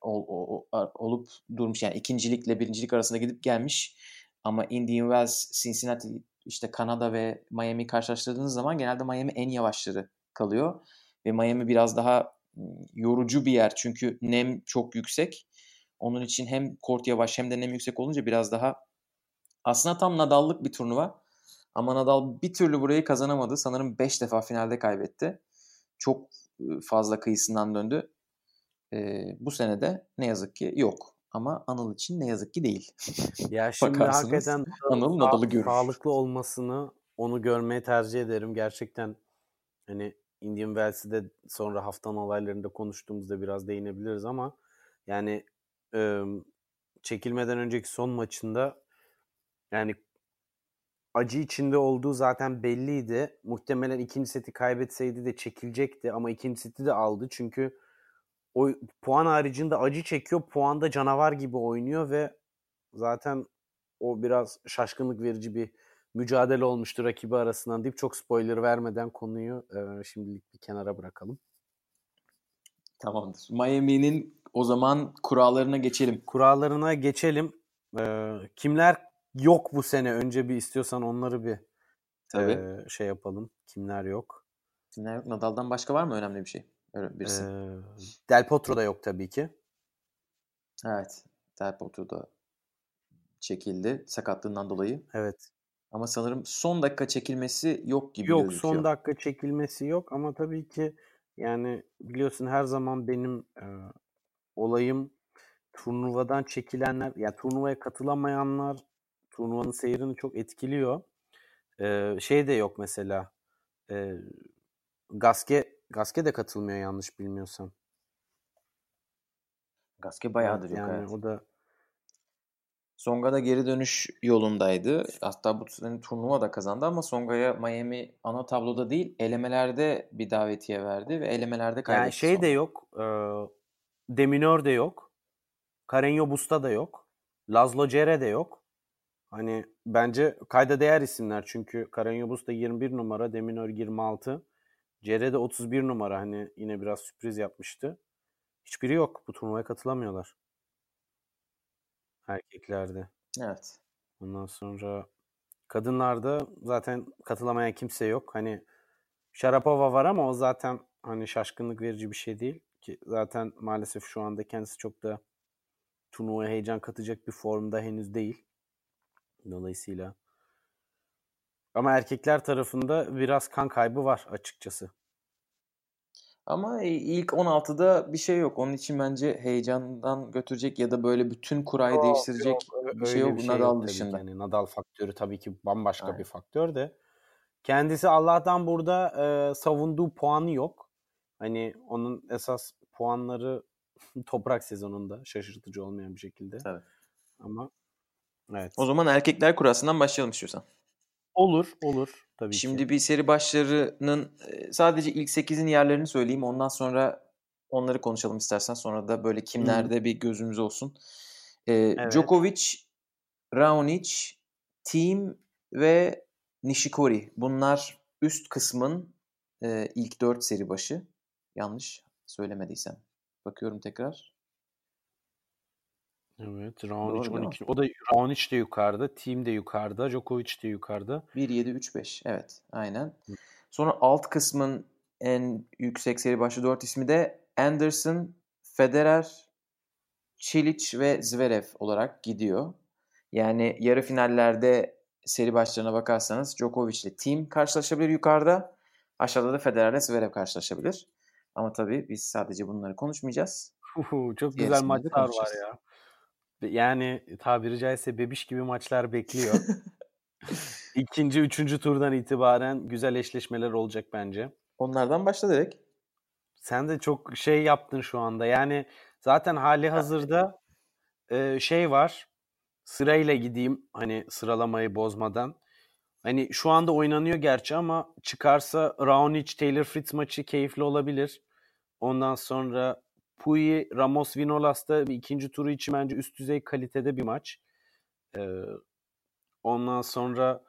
ol, 0.00 0.24
ol, 0.28 0.62
olup 0.94 1.28
durmuş. 1.56 1.82
Yani 1.82 1.94
ikincilikle 1.94 2.60
birincilik 2.60 2.92
arasında 2.92 3.18
gidip 3.18 3.42
gelmiş. 3.42 3.96
Ama 4.44 4.64
Indian 4.64 5.06
Wells, 5.06 5.62
Cincinnati, 5.62 6.08
işte 6.46 6.70
Kanada 6.70 7.12
ve 7.12 7.44
Miami 7.50 7.86
karşılaştırdığınız 7.86 8.54
zaman 8.54 8.78
genelde 8.78 9.04
Miami 9.04 9.32
en 9.32 9.48
yavaşları 9.48 10.10
kalıyor. 10.34 10.86
Ve 11.26 11.32
Miami 11.32 11.68
biraz 11.68 11.96
daha 11.96 12.36
yorucu 12.94 13.44
bir 13.44 13.52
yer 13.52 13.74
çünkü 13.74 14.18
nem 14.22 14.60
çok 14.60 14.94
yüksek. 14.94 15.46
Onun 15.98 16.22
için 16.22 16.46
hem 16.46 16.76
kort 16.76 17.06
yavaş 17.06 17.38
hem 17.38 17.50
de 17.50 17.60
nem 17.60 17.72
yüksek 17.72 18.00
olunca 18.00 18.26
biraz 18.26 18.52
daha 18.52 18.85
Aslında 19.66 19.98
tam 19.98 20.18
Nadal'lık 20.18 20.64
bir 20.64 20.72
turnuva. 20.72 21.22
Ama 21.74 21.94
Nadal 21.94 22.42
bir 22.42 22.54
türlü 22.54 22.80
burayı 22.80 23.04
kazanamadı. 23.04 23.56
Sanırım 23.56 23.98
5 23.98 24.22
defa 24.22 24.40
finalde 24.40 24.78
kaybetti. 24.78 25.40
Çok 25.98 26.28
fazla 26.88 27.20
kıyısından 27.20 27.74
döndü. 27.74 28.10
E, 28.92 29.24
bu 29.40 29.50
sene 29.50 29.80
de 29.80 30.06
ne 30.18 30.26
yazık 30.26 30.56
ki 30.56 30.72
yok. 30.76 31.14
Ama 31.32 31.64
Anıl 31.66 31.94
için 31.94 32.20
ne 32.20 32.26
yazık 32.26 32.54
ki 32.54 32.64
değil. 32.64 32.92
Ya 33.50 33.72
şimdi 33.72 33.98
hakikaten 33.98 34.64
Anıl 34.90 35.18
Nadal'ı 35.18 35.46
görür. 35.46 35.64
Sağlıklı 35.64 36.10
olmasını 36.10 36.90
onu 37.16 37.42
görmeye 37.42 37.82
tercih 37.82 38.20
ederim. 38.20 38.54
Gerçekten 38.54 39.16
hani 39.86 40.14
Indian 40.40 40.68
Wells'i 40.68 41.10
de 41.10 41.30
sonra 41.48 41.84
haftanın 41.84 42.16
olaylarında 42.16 42.68
konuştuğumuzda 42.68 43.42
biraz 43.42 43.68
değinebiliriz 43.68 44.24
ama 44.24 44.56
yani 45.06 45.44
e, 45.94 46.22
çekilmeden 47.02 47.58
önceki 47.58 47.90
son 47.90 48.10
maçında 48.10 48.85
yani 49.72 49.94
acı 51.14 51.38
içinde 51.38 51.76
olduğu 51.76 52.12
zaten 52.12 52.62
belliydi. 52.62 53.38
Muhtemelen 53.44 53.98
ikinci 53.98 54.30
seti 54.30 54.52
kaybetseydi 54.52 55.24
de 55.24 55.36
çekilecekti 55.36 56.12
ama 56.12 56.30
ikinci 56.30 56.60
seti 56.60 56.86
de 56.86 56.92
aldı. 56.92 57.28
Çünkü 57.30 57.78
o 58.54 58.68
puan 59.02 59.26
haricinde 59.26 59.76
acı 59.76 60.02
çekiyor. 60.02 60.42
Puanda 60.42 60.90
canavar 60.90 61.32
gibi 61.32 61.56
oynuyor 61.56 62.10
ve 62.10 62.36
zaten 62.94 63.46
o 64.00 64.22
biraz 64.22 64.60
şaşkınlık 64.66 65.22
verici 65.22 65.54
bir 65.54 65.70
mücadele 66.14 66.64
olmuştu 66.64 67.04
rakibi 67.04 67.36
arasından 67.36 67.84
deyip 67.84 67.98
çok 67.98 68.16
spoiler 68.16 68.62
vermeden 68.62 69.10
konuyu 69.10 69.66
e, 69.70 70.04
şimdilik 70.04 70.52
bir 70.54 70.58
kenara 70.58 70.98
bırakalım. 70.98 71.38
Tamamdır. 72.98 73.48
Miami'nin 73.50 74.40
o 74.52 74.64
zaman 74.64 75.14
kurallarına 75.22 75.76
geçelim. 75.76 76.22
Kurallarına 76.26 76.94
geçelim. 76.94 77.52
Ee, 77.98 78.36
kimler 78.56 78.96
yok 79.40 79.74
bu 79.74 79.82
sene? 79.82 80.12
Önce 80.12 80.48
bir 80.48 80.56
istiyorsan 80.56 81.02
onları 81.02 81.44
bir 81.44 81.58
Tabii. 82.28 82.52
E, 82.52 82.88
şey 82.88 83.06
yapalım. 83.06 83.50
Kimler 83.66 84.04
yok? 84.04 84.44
Kimler 84.90 85.16
yok? 85.16 85.26
Nadal'dan 85.26 85.70
başka 85.70 85.94
var 85.94 86.04
mı 86.04 86.14
önemli 86.14 86.40
bir 86.40 86.48
şey? 86.50 86.66
Birisi. 86.94 87.42
Ee, 87.42 87.78
Del 88.30 88.48
Potro 88.48 88.76
da 88.76 88.82
yok 88.82 89.02
tabii 89.02 89.30
ki. 89.30 89.48
Evet. 90.86 91.24
Del 91.60 91.78
Potro 91.78 92.10
da 92.10 92.26
çekildi 93.40 94.04
sakatlığından 94.06 94.70
dolayı. 94.70 95.02
Evet. 95.14 95.48
Ama 95.90 96.06
sanırım 96.06 96.42
son 96.44 96.82
dakika 96.82 97.08
çekilmesi 97.08 97.82
yok 97.84 98.14
gibi 98.14 98.30
yok, 98.30 98.40
gözüküyor. 98.40 98.74
Yok 98.74 98.82
son 98.82 98.84
dakika 98.84 99.14
çekilmesi 99.14 99.86
yok 99.86 100.12
ama 100.12 100.34
tabii 100.34 100.68
ki 100.68 100.96
yani 101.36 101.82
biliyorsun 102.00 102.46
her 102.46 102.64
zaman 102.64 103.08
benim 103.08 103.46
e, 103.56 103.66
olayım 104.56 105.10
turnuvadan 105.72 106.42
çekilenler, 106.42 107.12
yani 107.16 107.36
turnuvaya 107.36 107.78
katılamayanlar 107.78 108.84
turnuvanın 109.36 109.70
seyrini 109.70 110.16
çok 110.16 110.36
etkiliyor. 110.36 111.02
E, 111.80 112.16
şey 112.20 112.46
de 112.46 112.52
yok 112.52 112.78
mesela 112.78 113.32
e, 113.90 114.12
Gaske 115.10 115.76
Gaske 115.90 116.24
de 116.24 116.32
katılmıyor 116.32 116.78
yanlış 116.78 117.18
bilmiyorsam. 117.18 117.70
Gaske 119.98 120.34
bayağıdır 120.34 120.70
yok 120.70 120.78
yani 120.78 120.98
evet. 120.98 121.10
o 121.10 121.22
da 121.22 121.44
Songa 122.96 123.32
da 123.32 123.38
geri 123.38 123.66
dönüş 123.66 124.06
yolundaydı. 124.22 125.04
Hatta 125.20 125.60
bu 125.60 125.64
sene 125.68 126.00
turnuva 126.00 126.40
da 126.40 126.50
kazandı 126.50 126.86
ama 126.86 127.02
Songa'ya 127.02 127.52
Miami 127.52 128.14
ana 128.24 128.46
tabloda 128.46 128.90
değil 128.90 129.14
elemelerde 129.18 130.08
bir 130.12 130.30
davetiye 130.30 130.84
verdi 130.84 131.20
ve 131.20 131.26
elemelerde 131.26 131.82
kaybetti. 131.82 132.02
Yani 132.02 132.12
şey 132.12 132.42
de 132.42 132.46
yok. 132.46 132.86
E, 132.98 133.04
Deminör 134.08 134.64
de 134.64 134.70
yok. 134.70 135.12
Carreño 135.88 136.30
Busta 136.30 136.62
da 136.62 136.70
yok. 136.70 137.06
Lazlo 137.50 137.88
Cere 137.88 138.20
de 138.20 138.26
yok. 138.26 138.62
Hani 139.36 139.64
bence 139.86 140.38
kayda 140.48 140.80
değer 140.80 141.00
isimler 141.00 141.44
çünkü 141.46 141.88
Carreño 141.92 142.28
Busta 142.28 142.52
21 142.52 142.92
numara, 142.92 143.32
Deminör 143.32 143.68
26. 143.68 144.46
Cere 145.02 145.32
de 145.32 145.38
31 145.38 145.82
numara 145.82 146.18
hani 146.20 146.48
yine 146.56 146.80
biraz 146.80 147.00
sürpriz 147.00 147.38
yapmıştı. 147.38 147.98
Hiçbiri 148.64 148.92
yok. 148.92 149.22
Bu 149.28 149.32
turnuvaya 149.32 149.64
katılamıyorlar. 149.64 150.36
Erkeklerde. 152.28 153.08
Evet. 153.40 153.78
Ondan 154.20 154.46
sonra 154.46 155.06
kadınlarda 155.68 156.46
zaten 156.62 157.06
katılamayan 157.24 157.72
kimse 157.72 158.06
yok. 158.06 158.34
Hani 158.34 158.64
Sharapova 159.32 159.92
var 159.92 160.04
ama 160.04 160.28
o 160.28 160.32
zaten 160.32 160.80
hani 161.02 161.28
şaşkınlık 161.28 161.80
verici 161.80 162.10
bir 162.10 162.16
şey 162.16 162.38
değil 162.38 162.60
ki 162.80 162.98
zaten 163.06 163.52
maalesef 163.60 164.04
şu 164.04 164.20
anda 164.20 164.44
kendisi 164.44 164.76
çok 164.78 165.02
da 165.02 165.18
turnuvaya 166.12 166.50
heyecan 166.50 166.80
katacak 166.80 167.26
bir 167.26 167.32
formda 167.32 167.80
henüz 167.80 168.14
değil. 168.14 168.45
Dolayısıyla 169.50 170.14
ama 171.74 171.92
erkekler 171.92 172.44
tarafında 172.44 173.16
biraz 173.16 173.48
kan 173.48 173.68
kaybı 173.68 174.04
var 174.04 174.26
açıkçası. 174.30 174.90
Ama 176.46 176.82
ilk 176.82 177.32
16'da 177.32 178.12
bir 178.12 178.18
şey 178.18 178.38
yok. 178.38 178.58
Onun 178.58 178.72
için 178.72 178.98
bence 178.98 179.38
heyecandan 179.42 180.30
götürecek 180.30 180.78
ya 180.78 180.90
da 180.90 181.02
böyle 181.02 181.30
bütün 181.30 181.62
kurayı 181.62 181.94
yok, 181.94 182.04
değiştirecek 182.04 182.46
yok, 182.72 183.00
bir 183.00 183.06
şey 183.06 183.20
yok 183.20 183.36
bir 183.36 183.42
şey 183.42 183.48
Nadal 183.48 183.74
yok 183.74 183.88
dışında. 183.88 184.18
Yani 184.18 184.38
Nadal 184.38 184.66
faktörü 184.66 185.14
tabii 185.14 185.38
ki 185.38 185.56
bambaşka 185.64 186.06
Aynen. 186.06 186.18
bir 186.18 186.24
faktör 186.24 186.74
de. 186.74 186.96
Kendisi 187.62 188.08
Allah'tan 188.08 188.66
burada 188.66 189.12
e, 189.50 189.54
savunduğu 189.54 190.10
puanı 190.14 190.50
yok. 190.50 190.90
Hani 191.38 191.74
onun 191.88 192.24
esas 192.30 192.72
puanları 192.92 193.62
toprak 194.26 194.64
sezonunda 194.64 195.24
şaşırtıcı 195.24 195.84
olmayan 195.84 196.14
bir 196.14 196.20
şekilde. 196.20 196.58
Tabii. 196.58 196.82
Ama 197.40 197.70
evet. 198.54 198.72
O 198.76 198.86
zaman 198.86 199.06
erkekler 199.06 199.56
kurasından 199.56 200.00
başlayalım 200.00 200.30
istiyorsan. 200.30 200.64
Olur, 201.34 201.72
olur. 201.82 202.28
Tabii 202.36 202.54
Şimdi 202.54 202.82
ki. 202.82 202.88
bir 202.88 202.98
seri 202.98 203.26
başlarının 203.26 204.32
sadece 204.72 205.12
ilk 205.12 205.28
8'in 205.28 205.66
yerlerini 205.66 206.06
söyleyeyim. 206.06 206.44
Ondan 206.44 206.68
sonra 206.68 207.26
onları 207.70 208.00
konuşalım 208.00 208.36
istersen. 208.36 208.74
Sonra 208.74 209.08
da 209.08 209.24
böyle 209.24 209.44
kimlerde 209.44 209.96
hmm. 209.96 210.04
bir 210.04 210.12
gözümüz 210.12 210.58
olsun. 210.58 210.94
Ee, 211.66 211.74
evet. 211.74 212.12
Djokovic, 212.12 212.74
Raonic, 213.54 214.12
Team 214.84 215.36
ve 215.72 216.24
Nishikori. 216.62 217.32
Bunlar 217.36 217.98
üst 218.22 218.48
kısmın 218.48 219.14
e, 219.62 219.88
ilk 219.94 220.20
4 220.20 220.44
seri 220.44 220.68
başı. 220.68 221.02
Yanlış 221.56 222.04
söylemediysem. 222.26 222.96
Bakıyorum 223.44 223.80
tekrar. 223.80 224.35
Evet, 226.40 226.84
Raonic 226.84 227.30
12. 227.30 227.64
O 227.64 227.76
da 227.76 227.82
Raonic 228.14 228.50
de 228.50 228.56
yukarıda, 228.56 229.14
Team 229.14 229.46
de 229.46 229.50
yukarıda, 229.50 230.10
Djokovic 230.10 230.62
de 230.62 230.68
yukarıda. 230.68 231.22
1-7-3-5. 231.36 232.22
Evet, 232.24 232.60
aynen. 232.72 233.12
Sonra 233.70 233.96
alt 234.00 234.26
kısmın 234.26 234.86
en 235.20 235.64
yüksek 235.78 236.20
seri 236.20 236.40
başı 236.40 236.62
4 236.62 236.84
ismi 236.84 237.08
de 237.08 237.40
Anderson, 237.56 238.34
Federer, 238.62 239.48
Çiliç 240.38 240.94
ve 240.94 241.22
Zverev 241.22 241.64
olarak 241.78 242.22
gidiyor. 242.22 242.74
Yani 243.32 243.76
yarı 243.80 244.02
finallerde 244.02 244.96
seri 245.24 245.54
başlarına 245.54 245.92
bakarsanız 245.92 246.56
Djokovic 246.58 247.00
ile 247.04 247.16
Team 247.16 247.48
karşılaşabilir 247.48 248.08
yukarıda. 248.08 248.76
Aşağıda 249.18 249.52
da 249.52 249.58
Federer 249.58 249.92
ile 249.92 250.00
Zverev 250.00 250.30
karşılaşabilir. 250.30 251.06
Ama 251.54 251.72
tabii 251.72 252.08
biz 252.08 252.24
sadece 252.24 252.68
bunları 252.68 252.96
konuşmayacağız. 252.96 253.72
Uhu, 253.96 254.34
çok 254.36 254.54
güzel 254.54 254.82
maçlar 254.82 255.28
var 255.28 255.48
ya. 255.62 255.78
Yani 256.62 257.24
tabiri 257.38 257.78
caizse 257.78 258.18
bebiş 258.18 258.44
gibi 258.44 258.62
maçlar 258.62 259.12
bekliyor. 259.12 259.54
İkinci, 260.94 261.40
üçüncü 261.40 261.78
turdan 261.78 262.12
itibaren 262.12 262.88
güzel 262.88 263.14
eşleşmeler 263.14 263.70
olacak 263.70 264.06
bence. 264.12 264.52
Onlardan 264.78 265.26
başla 265.26 265.48
direkt. 265.48 265.74
Sen 266.54 266.88
de 266.88 266.98
çok 266.98 267.36
şey 267.36 267.62
yaptın 267.62 268.00
şu 268.00 268.18
anda. 268.18 268.46
Yani 268.46 268.86
zaten 269.20 269.56
hali 269.56 269.90
hazırda 269.90 270.60
e, 271.30 271.60
şey 271.60 271.90
var. 271.90 272.28
Sırayla 272.84 273.34
gideyim 273.34 273.88
hani 273.92 274.24
sıralamayı 274.28 274.94
bozmadan. 274.94 275.54
Hani 276.22 276.48
şu 276.52 276.70
anda 276.70 276.92
oynanıyor 276.92 277.36
gerçi 277.36 277.76
ama 277.76 278.14
çıkarsa 278.22 278.94
Raonic 279.00 279.56
Taylor 279.56 279.84
Fritz 279.84 280.14
maçı 280.14 280.44
keyifli 280.44 280.82
olabilir. 280.82 281.42
Ondan 282.00 282.34
sonra 282.34 283.02
Puyi, 283.38 283.88
Ramos, 283.96 284.36
Vinolas 284.36 284.88
da 284.88 285.02
ikinci 285.02 285.50
turu 285.50 285.70
için 285.70 285.94
bence 285.94 286.16
üst 286.16 286.38
düzey 286.38 286.64
kalitede 286.64 287.16
bir 287.16 287.22
maç. 287.22 287.60
Ee, 288.36 288.62
ondan 289.62 290.02
sonra 290.02 290.64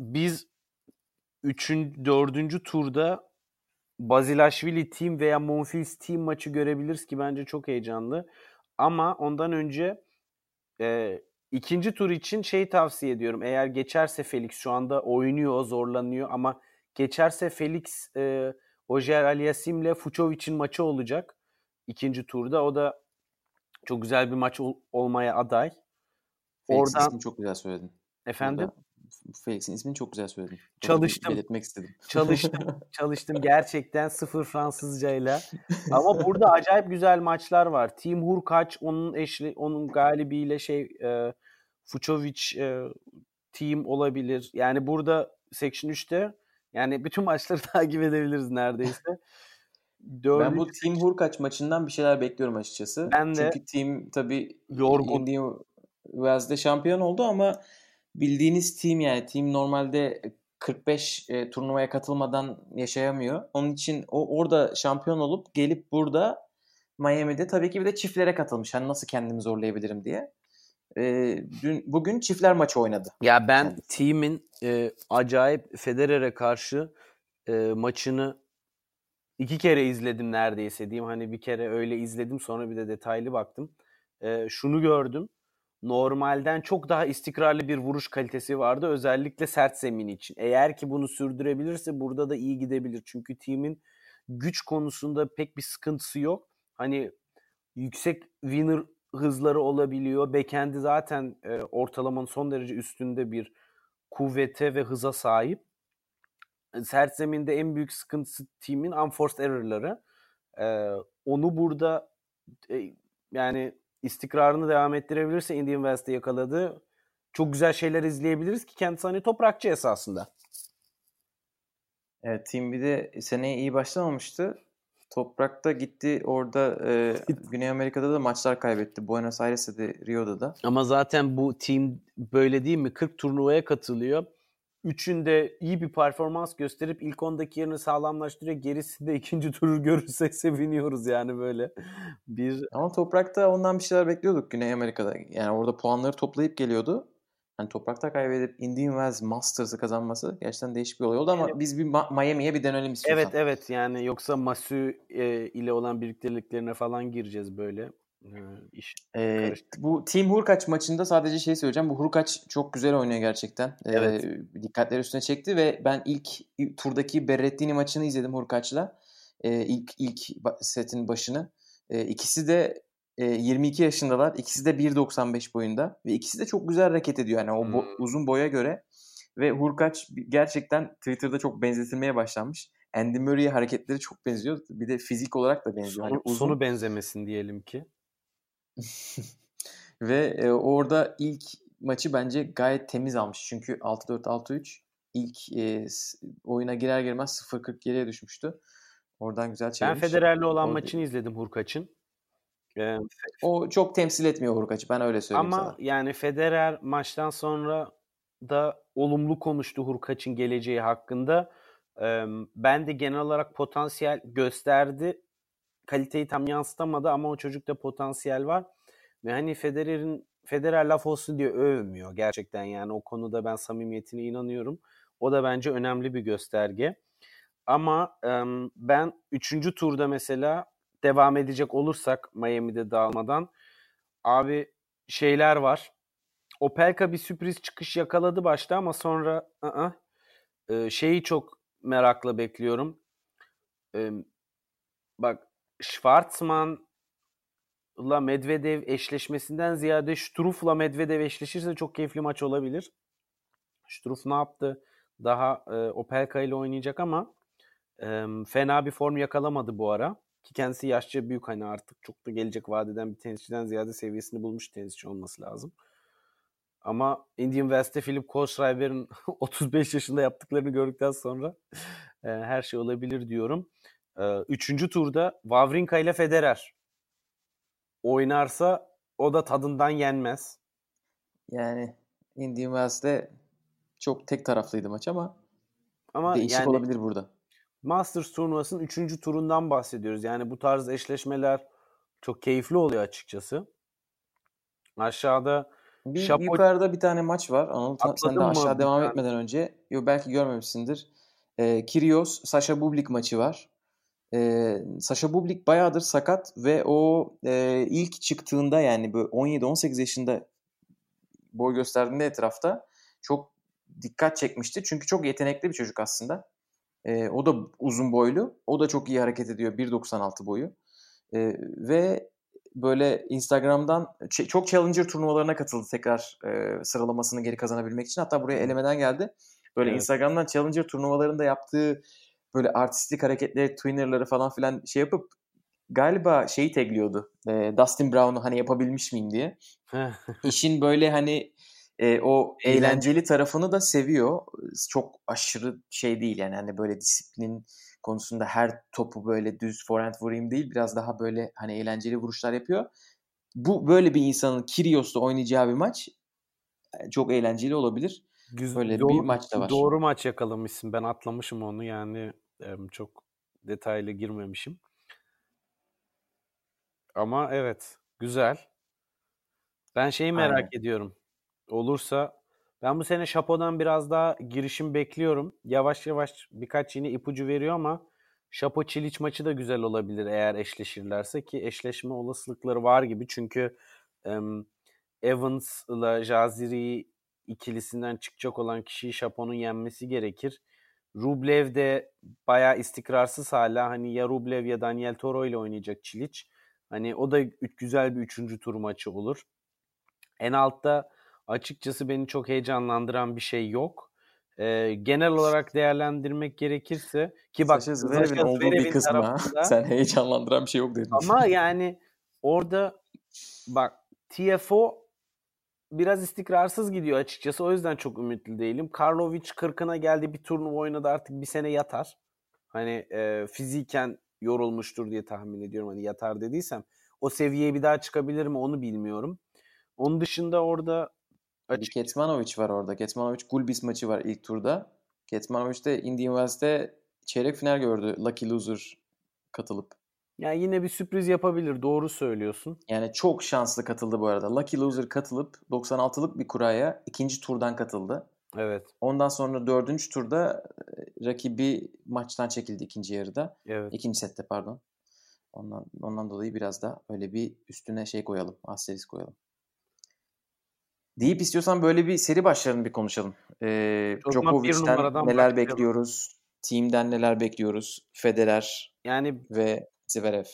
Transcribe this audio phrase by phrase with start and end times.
[0.00, 0.48] biz
[1.42, 3.32] üçün, dördüncü turda
[3.98, 8.26] Bazilashvili Team veya Monfils Team maçı görebiliriz ki bence çok heyecanlı.
[8.78, 10.04] Ama ondan önce
[10.80, 13.42] e, ikinci tur için şey tavsiye ediyorum.
[13.42, 16.60] Eğer geçerse Felix şu anda oynuyor, zorlanıyor ama
[16.94, 18.52] geçerse Felix e,
[18.88, 21.36] Ojer Aliasim ile Fucovic'in maçı olacak
[21.86, 22.64] ikinci turda.
[22.64, 23.02] O da
[23.86, 25.70] çok güzel bir maç ol- olmaya aday.
[26.66, 27.92] Felix'in Oradan ismini çok güzel söyledin.
[28.26, 28.70] efendim
[29.44, 30.58] Felix'in ismini çok güzel söyledin.
[30.80, 31.32] Çalıştım.
[31.32, 31.94] belirtmek istedim.
[32.08, 32.80] Çalıştım.
[32.92, 35.40] Çalıştım gerçekten sıfır Fransızcayla.
[35.90, 37.96] Ama burada acayip güzel maçlar var.
[37.96, 41.34] Team Hurkaç onun eşli onun galibiyle şey e,
[41.84, 42.82] Fucovic e,
[43.52, 44.50] team olabilir.
[44.54, 46.34] Yani burada Section 3'te
[46.72, 49.18] yani bütün maçları takip edebiliriz neredeyse.
[50.00, 53.08] Ben Dördüncü bu Team Hurkaç maçından bir şeyler bekliyorum açıkçası.
[53.12, 55.20] Ben de Çünkü team tabii yorgun.
[55.20, 55.58] Indian
[56.04, 57.60] Wells'de şampiyon oldu ama
[58.14, 60.22] bildiğiniz team yani team normalde
[60.58, 63.42] 45 e, turnuvaya katılmadan yaşayamıyor.
[63.54, 66.48] Onun için o orada şampiyon olup gelip burada
[66.98, 68.74] Miami'de tabii ki bir de çiftlere katılmış.
[68.74, 70.32] Hani nasıl kendimi zorlayabilirim diye.
[70.98, 73.08] E, dün bugün çiftler maçı oynadı.
[73.22, 73.88] Ya ben kendisi.
[73.88, 76.92] team'in e, acayip Federer'e karşı
[77.48, 78.42] e, maçını
[79.38, 81.04] iki kere izledim neredeyse diyeyim.
[81.04, 83.72] Hani bir kere öyle izledim sonra bir de detaylı baktım.
[84.20, 85.28] E, şunu gördüm.
[85.82, 88.88] Normalden çok daha istikrarlı bir vuruş kalitesi vardı.
[88.88, 90.34] Özellikle sert zemin için.
[90.38, 93.02] Eğer ki bunu sürdürebilirse burada da iyi gidebilir.
[93.04, 93.82] Çünkü team'in
[94.28, 96.48] güç konusunda pek bir sıkıntısı yok.
[96.74, 97.10] Hani
[97.76, 98.82] yüksek winner
[99.14, 100.32] hızları olabiliyor.
[100.32, 103.52] Backhand'i zaten e, ortalamanın son derece üstünde bir
[104.10, 105.64] kuvvete ve hıza sahip.
[106.84, 110.02] Sert zeminde en büyük sıkıntısı team'in unforced error'ları.
[110.58, 110.90] E,
[111.24, 112.08] onu burada
[112.70, 112.94] e,
[113.32, 116.82] yani istikrarını devam ettirebilirse Indian Wells'te yakaladı.
[117.32, 120.32] Çok güzel şeyler izleyebiliriz ki kendisi hani toprakçı esasında.
[122.22, 124.58] Evet, team bir de seneye iyi başlamamıştı.
[125.14, 127.16] Toprakta gitti orada e,
[127.50, 129.08] Güney Amerika'da da maçlar kaybetti.
[129.08, 130.54] Buenos Aires'te de Rio'da da.
[130.64, 132.94] Ama zaten bu team böyle değil mi?
[132.94, 134.24] 40 turnuvaya katılıyor.
[134.84, 138.56] Üçünde iyi bir performans gösterip ilk 10'daki yerini sağlamlaştırıyor.
[138.56, 141.72] Gerisi de ikinci turu görürsek seviniyoruz yani böyle.
[142.28, 145.14] Bir Ama toprakta ondan bir şeyler bekliyorduk Güney Amerika'da.
[145.28, 147.11] Yani orada puanları toplayıp geliyordu.
[147.56, 151.58] Hani toprakta kaybedip Indian Wells Masters'ı kazanması gerçekten değişik bir olay oldu ama Evet.
[151.58, 153.22] biz bir Ma- Miami'ye bir dönelim istiyorsan.
[153.24, 154.74] evet evet yani yoksa Masu
[155.10, 157.90] e, ile olan birlikteliklerine falan gireceğiz böyle.
[158.24, 158.30] E,
[158.72, 159.82] iş karıştı.
[159.82, 161.88] bu Team Hurkaç maçında sadece şey söyleyeceğim.
[161.90, 163.68] Bu Hurkaç çok güzel oynuyor gerçekten.
[163.68, 164.24] Ee, Evet.
[164.62, 166.28] dikkatleri üstüne çekti ve ben ilk,
[166.76, 168.98] turdaki Berrettini maçını izledim Hurkaç'la.
[169.44, 170.18] Ee, ilk ilk
[170.60, 171.50] setin başını.
[171.90, 172.82] Ee, ikisi de
[173.18, 174.34] e, 22 yaşındalar.
[174.36, 178.04] İkisi de 1.95 boyunda ve ikisi de çok güzel hareket ediyor yani o bo- Hmm.
[178.04, 178.84] uzun boya göre.
[179.38, 182.70] Ve Hurkaç gerçekten Twitter'da çok benzetilmeye başlanmış.
[182.94, 184.60] Andy Murray'e hareketleri çok benziyor.
[184.70, 186.02] Bir de fizik olarak da benziyor.
[186.04, 186.38] Hani Sonu, uzun.
[186.38, 187.84] sonu benzemesin diyelim ki.
[190.02, 191.42] Ve e, orada ilk
[191.80, 193.46] maçı bence gayet temiz almış.
[193.48, 194.78] Çünkü 6-4 6-3
[195.14, 195.86] ilk e,
[196.44, 198.60] oyuna girer girmez 0-40 geriye düşmüştü.
[199.20, 200.00] Oradan güzel Ben çevirmiş.
[200.00, 201.88] Federer'le olan Orada- maçını izledim Hurkaç'ın.
[202.78, 202.98] E,
[203.42, 204.88] O çok temsil etmiyor Hurkaç'ı.
[204.88, 205.76] Ben öyle söyleyeyim Ama sana.
[205.78, 207.90] yani Federer maçtan sonra
[208.48, 211.52] da olumlu konuştu Hurkaç'ın geleceği hakkında.
[212.00, 212.24] Ee,
[212.56, 215.20] ben de genel olarak potansiyel gösterdi.
[215.86, 218.64] Kaliteyi tam yansıtamadı ama o çocukta potansiyel var.
[219.24, 224.78] Ve hani Federer'in Federer laf olsun diye övmüyor gerçekten yani o konuda ben samimiyetine inanıyorum.
[225.20, 226.96] O da bence önemli bir gösterge.
[227.66, 228.18] Ama
[228.76, 229.74] ben 3.
[229.74, 230.71] turda mesela
[231.02, 233.48] devam edecek olursak Miami'de dağılmadan
[234.24, 234.72] abi
[235.08, 235.92] şeyler var.
[236.60, 239.92] Opelka bir sürpriz çıkış yakaladı başta ama sonra ı-ı.
[240.68, 243.02] Ee, şeyi çok merakla bekliyorum.
[245.18, 245.48] Bak
[245.80, 246.80] Schwartzman'la
[248.20, 252.92] Medvedev eşleşmesinden ziyade Struff'la Medvedev eşleşirse çok keyifli maç olabilir.
[253.88, 254.84] Struff ne yaptı?
[255.24, 257.34] Daha e, Opelka ile oynayacak ama
[258.02, 260.16] e, fena bir form yakalamadı bu ara.
[260.42, 264.68] Ki kendisi yaşça büyük hani artık çok da gelecek vadeden bir tenisçiden ziyade seviyesini bulmuş
[264.68, 265.72] tenisçi olması lazım.
[266.80, 269.08] Ama Indian West'te Philip Kohlschreiber'in
[269.40, 271.54] 35 yaşında yaptıklarını gördükten sonra
[272.24, 273.68] e, her şey olabilir diyorum.
[274.18, 276.74] E, üçüncü turda Wawrinka ile Federer
[278.02, 280.58] oynarsa o da tadından yenmez.
[281.50, 281.94] Yani
[282.36, 283.30] Indian Wells'de
[283.98, 285.36] çok tek taraflıydı maç ama
[286.14, 287.30] Ama değişik yani olabilir burada.
[287.82, 290.24] Masters turnuvasının üçüncü turundan bahsediyoruz.
[290.24, 291.66] Yani bu tarz eşleşmeler
[292.20, 293.66] çok keyifli oluyor açıkçası.
[294.96, 295.70] Aşağıda
[296.06, 297.68] Bir Şapo- yukarıda bir tane maç var.
[297.68, 299.74] Anıl sen de mı aşağı bir devam etmeden önce.
[299.90, 301.08] Yo, belki görmemişsindir.
[301.58, 303.68] Ee, Kyrgios Sasha Bublik maçı var.
[304.34, 310.46] Ee, Sasha Bublik bayağıdır sakat ve o e, ilk çıktığında yani böyle 17-18 yaşında
[311.52, 312.86] boy gösterdiğinde etrafta
[313.22, 313.52] çok
[314.02, 314.82] dikkat çekmişti.
[314.84, 316.48] Çünkü çok yetenekli bir çocuk aslında.
[317.04, 318.54] Ee, o da uzun boylu.
[318.66, 319.78] O da çok iyi hareket ediyor.
[319.78, 320.72] 1.96 boyu.
[321.34, 322.28] Ee, ve
[322.74, 328.22] böyle Instagram'dan çok Challenger turnuvalarına katıldı tekrar e, sıralamasını geri kazanabilmek için.
[328.22, 329.32] Hatta buraya elemeden geldi.
[329.76, 330.00] Böyle evet.
[330.00, 332.02] Instagram'dan Challenger turnuvalarında yaptığı
[332.54, 335.32] böyle artistik hareketleri, twinnerları falan filan şey yapıp
[335.90, 337.32] galiba şeyi tegliyordu.
[337.48, 339.58] E, Dustin Brown'u hani yapabilmiş miyim diye.
[340.44, 341.52] İşin böyle hani
[342.02, 344.40] e, o eğlenceli tarafını da seviyor.
[344.88, 347.66] Çok aşırı şey değil yani hani böyle disiplin
[348.02, 350.70] konusunda her topu böyle düz forehand vurayım değil.
[350.70, 352.86] Biraz daha böyle hani eğlenceli vuruşlar yapıyor.
[353.54, 356.08] Bu böyle bir insanın Kyrgios'ta oynayacağı bir maç
[357.10, 358.24] çok eğlenceli olabilir.
[358.52, 359.70] Güzel, böyle doğru, bir maç da var.
[359.70, 360.92] Doğru maç yakalamışsın.
[360.92, 362.32] Ben atlamışım onu yani
[362.90, 363.24] çok
[363.64, 364.78] detaylı girmemişim.
[367.14, 368.56] Ama evet güzel.
[369.96, 370.68] Ben şeyi merak Aynen.
[370.72, 371.16] ediyorum.
[371.70, 372.42] Olursa
[372.82, 375.54] ben bu sene Şapo'dan biraz daha girişim bekliyorum.
[375.64, 378.02] Yavaş yavaş birkaç yeni ipucu veriyor ama
[378.50, 383.26] Şapo Çiliç maçı da güzel olabilir eğer eşleşirlerse ki eşleşme olasılıkları var gibi.
[383.28, 383.76] Çünkü
[384.24, 384.66] um,
[385.22, 387.06] Evans ile Jaziri
[387.46, 390.62] ikilisinden çıkacak olan kişiyi Şapo'nun yenmesi gerekir.
[391.16, 392.12] Rublev de
[392.46, 393.90] bayağı istikrarsız hala.
[393.90, 396.46] Hani ya Rublev ya Daniel Toro ile oynayacak Çiliç.
[396.90, 397.40] Hani o da
[397.76, 399.42] güzel bir üçüncü tur maçı olur.
[400.40, 401.10] En altta
[401.46, 404.12] açıkçası beni çok heyecanlandıran bir şey yok.
[404.58, 410.64] Ee, genel olarak değerlendirmek gerekirse ki bak Saşa Zverev'in olduğu bir kısmı tarafında, sen heyecanlandıran
[410.64, 411.10] bir şey yok dedin.
[411.10, 412.00] Ama yani
[412.42, 412.96] orada
[413.68, 413.92] bak
[414.28, 415.02] TFO
[415.92, 417.64] biraz istikrarsız gidiyor açıkçası.
[417.64, 418.88] O yüzden çok ümitli değilim.
[418.88, 422.18] Karlovic 40'ına geldi bir turnuva oynadı artık bir sene yatar.
[422.68, 425.88] Hani e, fiziken yorulmuştur diye tahmin ediyorum.
[425.88, 426.84] Hani yatar dediysem
[427.20, 429.38] o seviyeye bir daha çıkabilir mi onu bilmiyorum.
[429.96, 431.10] Onun dışında orada
[431.68, 431.82] Açık.
[431.82, 432.96] Bir Ketmanovic var orada.
[432.96, 434.92] Ketmanovic Gulbis maçı var ilk turda.
[435.26, 436.94] Ketmanovic de Indian Wells'te
[437.26, 438.16] çeyrek final gördü.
[438.24, 438.98] Lucky Loser
[439.52, 439.92] katılıp.
[440.38, 441.82] Yani yine bir sürpriz yapabilir.
[441.82, 442.78] Doğru söylüyorsun.
[442.88, 444.56] Yani çok şanslı katıldı bu arada.
[444.56, 448.28] Lucky Loser katılıp 96'lık bir kuraya ikinci turdan katıldı.
[448.56, 448.86] Evet.
[449.00, 450.64] Ondan sonra dördüncü turda
[451.20, 453.56] e, rakibi maçtan çekildi ikinci yarıda.
[453.66, 453.94] Evet.
[453.94, 454.80] İkinci sette pardon.
[455.52, 458.56] Ondan, ondan dolayı biraz da öyle bir üstüne şey koyalım.
[458.64, 459.34] Asterisk koyalım.
[461.20, 463.34] Deyip istiyorsan böyle bir seri başlarını bir konuşalım.
[463.62, 466.36] Ee, Djokovic'ten neler bekliyoruz?
[466.62, 467.98] Team'den neler bekliyoruz?
[468.12, 470.44] Federer yani ve Zverev.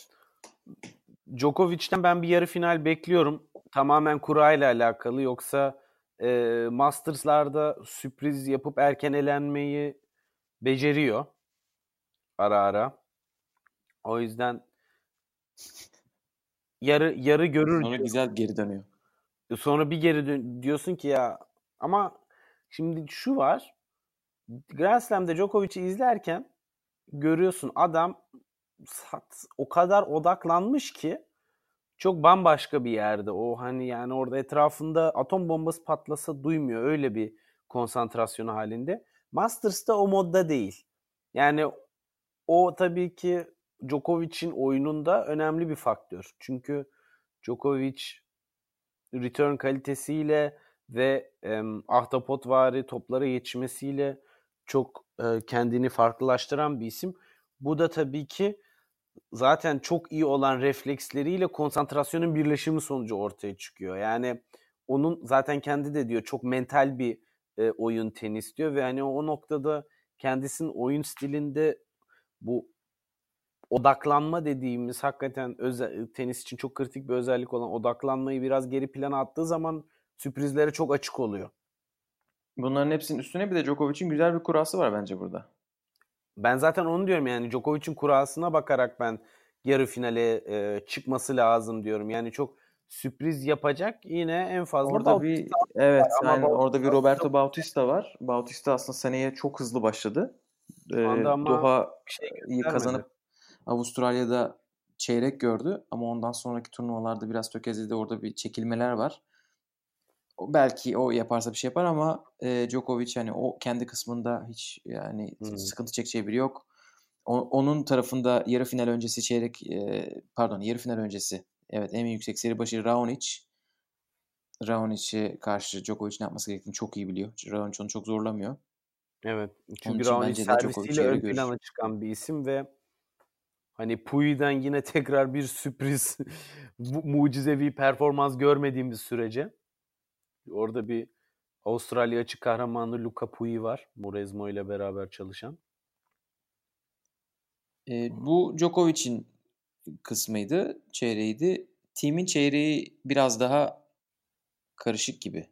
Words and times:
Djokovic'ten 1.37 2.03
ben 2.03 2.23
bir 2.23 2.29
yarı 2.29 2.47
final 2.47 2.85
bekliyorum. 2.85 3.47
Tamamen 3.73 4.19
kura 4.19 4.53
ile 4.53 4.67
alakalı. 4.67 5.23
Yoksa 5.23 5.83
e, 6.23 6.29
Masters'larda 6.71 7.79
sürpriz 7.85 8.49
yapıp 8.49 8.79
erken 8.79 9.13
elenmeyi 9.13 10.01
beceriyor. 10.63 11.27
Ara 12.39 12.61
ara. 12.61 12.99
O 14.05 14.21
yüzden 14.21 14.65
yarı 16.81 17.15
yarı 17.17 17.47
görür. 17.47 17.83
Sonra 17.83 17.97
güzel 17.97 18.35
geri 18.35 18.57
dönüyor. 18.57 18.85
Sonra 19.57 19.91
bir 19.91 20.01
geri 20.01 20.27
dön 20.27 20.63
diyorsun 20.63 20.95
ki 20.97 21.09
ya 21.09 21.39
ama 21.81 22.19
şimdi 22.71 23.05
şu 23.09 23.37
var. 23.37 23.75
Grand 24.69 25.01
Slam'de 25.01 25.37
Djokovic'i 25.37 25.81
izlerken 25.81 26.51
görüyorsun 27.13 27.73
adam 27.75 28.23
o 29.59 29.69
kadar 29.69 30.03
odaklanmış 30.03 30.93
ki 30.93 31.23
çok 31.99 32.23
bambaşka 32.23 32.85
bir 32.85 32.91
yerde. 32.91 33.31
O 33.31 33.57
hani 33.59 33.87
yani 33.87 34.15
orada 34.15 34.39
etrafında 34.39 35.11
atom 35.11 35.49
bombası 35.49 35.85
patlasa 35.85 36.43
duymuyor. 36.43 36.83
Öyle 36.83 37.15
bir 37.15 37.35
konsantrasyonu 37.69 38.55
halinde. 38.55 39.05
Masters'ta 39.33 39.97
o 39.97 40.09
modda 40.09 40.49
değil. 40.49 40.85
Yani 41.35 41.67
o 42.47 42.75
tabii 42.75 43.15
ki 43.15 43.47
Djokovic'in 43.89 44.51
oyununda 44.51 45.27
önemli 45.27 45.69
bir 45.69 45.77
faktör. 45.77 46.31
Çünkü 46.39 46.91
Djokovic 47.43 48.03
return 49.15 49.57
kalitesiyle 49.57 50.59
ve 50.91 51.31
e, 51.45 51.63
ahtapotvari 51.89 52.87
toplara 52.87 53.27
yetişmesiyle 53.27 54.21
çok 54.67 55.05
e, 55.21 55.41
kendini 55.47 55.89
farklılaştıran 55.89 56.81
bir 56.81 56.87
isim. 56.87 57.15
Bu 57.61 57.79
da 57.79 57.89
tabii 57.89 58.27
ki 58.27 58.61
zaten 59.33 59.79
çok 59.79 60.13
iyi 60.13 60.25
olan 60.25 60.61
refleksleriyle 60.61 61.47
konsantrasyonun 61.47 62.35
birleşimi 62.35 62.81
sonucu 62.81 63.15
ortaya 63.15 63.57
çıkıyor. 63.57 63.97
Yani 63.97 64.43
onun 64.89 65.21
zaten 65.25 65.61
kendi 65.61 65.95
de 65.95 66.09
diyor 66.09 66.23
çok 66.23 66.43
mental 66.43 66.99
bir 66.99 67.19
e, 67.59 67.71
oyun 67.71 68.11
tenis 68.11 68.57
diyor 68.57 68.75
ve 68.75 68.83
hani 68.83 69.03
o 69.03 69.27
noktada 69.27 69.87
kendisinin 70.19 70.73
oyun 70.75 71.03
stilinde 71.03 71.79
bu 72.41 72.69
odaklanma 73.71 74.45
dediğimiz 74.45 75.05
hakikaten 75.05 75.61
özel, 75.61 76.07
tenis 76.07 76.43
için 76.43 76.57
çok 76.57 76.75
kritik 76.75 77.09
bir 77.09 77.15
özellik 77.15 77.55
olan 77.55 77.71
odaklanmayı 77.71 78.43
biraz 78.43 78.69
geri 78.69 78.93
plana 78.93 79.21
attığı 79.21 79.47
zaman 79.47 79.85
sürprizlere 80.17 80.71
çok 80.71 80.95
açık 80.95 81.21
oluyor. 81.21 81.51
Bunların 82.57 82.91
hepsinin 82.91 83.19
üstüne 83.19 83.51
bir 83.51 83.57
de 83.57 83.65
Djokovic'in 83.65 84.11
güzel 84.11 84.35
bir 84.35 84.43
kurası 84.43 84.79
var 84.79 84.93
bence 84.93 85.21
burada. 85.21 85.49
Ben 86.37 86.57
zaten 86.57 86.85
onu 86.85 87.07
diyorum 87.07 87.27
yani 87.27 87.51
Djokovic'in 87.51 87.95
kurasına 87.95 88.53
bakarak 88.53 89.01
ben 89.01 89.19
yarı 89.65 89.87
finale 89.87 90.43
e, 90.47 90.81
çıkması 90.87 91.37
lazım 91.37 91.85
diyorum. 91.85 92.11
Yani 92.11 92.33
çok 92.33 92.55
sürpriz 92.89 93.45
yapacak 93.45 94.05
yine 94.05 94.49
en 94.51 94.65
fazla 94.65 94.93
orada 94.93 95.11
Bautista 95.11 95.57
bir 95.75 95.83
evet 95.83 96.07
var. 96.23 96.35
yani 96.35 96.47
orada 96.47 96.83
bir 96.83 96.89
Roberto 96.89 97.33
Bautista 97.33 97.89
var. 97.89 98.17
Bautista 98.21 98.73
aslında 98.73 98.99
seneye 98.99 99.35
çok 99.35 99.61
hızlı 99.61 99.83
başladı. 99.83 100.41
Ee, 100.93 100.97
Doha 101.25 101.91
şey 102.07 102.61
kazanıp 102.61 103.18
Avustralya'da 103.69 104.59
çeyrek 104.99 105.41
gördü 105.41 105.85
ama 105.91 106.07
ondan 106.07 106.33
sonraki 106.33 106.71
turnuvalarda 106.71 107.31
biraz 107.31 107.51
tökezledi. 107.51 107.95
Orada 107.95 108.23
bir 108.23 108.35
çekilmeler 108.35 108.91
var. 108.91 109.23
O, 110.37 110.55
belki 110.55 110.99
o 110.99 111.11
yaparsa 111.11 111.53
bir 111.53 111.57
şey 111.57 111.69
yapar 111.69 111.85
ama 111.85 112.25
e, 112.43 112.67
Djokovic 112.71 113.13
hani 113.15 113.33
o 113.33 113.59
kendi 113.59 113.87
kısmında 113.87 114.47
hiç 114.49 114.81
yani 114.85 115.35
hmm. 115.39 115.59
sıkıntı 115.59 115.93
çekeceği 115.93 116.27
biri 116.27 116.37
yok. 116.37 116.67
O, 117.25 117.41
onun 117.41 117.83
tarafında 117.83 118.45
yarı 118.47 118.65
final 118.65 118.89
öncesi 118.89 119.23
çeyrek 119.23 119.71
e, 119.71 120.09
pardon 120.37 120.61
yarı 120.61 120.79
final 120.79 120.99
öncesi 120.99 121.45
evet 121.71 121.91
en 121.93 122.07
yüksek 122.07 122.39
seri 122.39 122.59
başı 122.59 122.85
Raonic. 122.85 123.39
Raonic'e 124.69 125.39
karşı 125.41 125.85
Djokovic 125.85 126.17
ne 126.21 126.25
yapması 126.25 126.51
gerektiğini 126.51 126.75
çok 126.75 126.97
iyi 126.97 127.09
biliyor. 127.09 127.33
Raonic 127.51 127.83
onu 127.83 127.89
çok 127.89 128.07
zorlamıyor. 128.07 128.57
Evet. 129.25 129.51
Çünkü 129.83 130.07
Raonic 130.07 130.45
servisiyle 130.45 131.07
ön 131.07 131.21
plana 131.21 131.59
çıkan 131.59 132.01
bir 132.01 132.11
isim 132.11 132.47
ve 132.47 132.67
Hani 133.79 134.05
Puyi'den 134.05 134.51
yine 134.51 134.83
tekrar 134.85 135.35
bir 135.35 135.43
sürpriz 135.43 136.19
mucizevi 137.05 137.75
performans 137.75 138.39
görmediğimiz 138.39 139.01
sürece 139.01 139.55
orada 140.51 140.89
bir 140.89 141.09
Avustralya 141.65 142.21
açık 142.21 142.41
kahramanı 142.41 143.05
Luca 143.05 143.31
Puyi 143.33 143.63
var. 143.63 143.89
Morezmo 143.97 144.49
ile 144.49 144.69
beraber 144.69 145.11
çalışan. 145.11 145.59
E, 147.89 148.11
bu 148.11 148.55
Djokovic'in 148.59 149.27
kısmıydı, 150.03 150.83
çeyreğiydi. 150.93 151.67
Team'in 151.95 152.27
çeyreği 152.27 153.01
biraz 153.05 153.41
daha 153.41 153.85
karışık 154.77 155.23
gibi. 155.23 155.47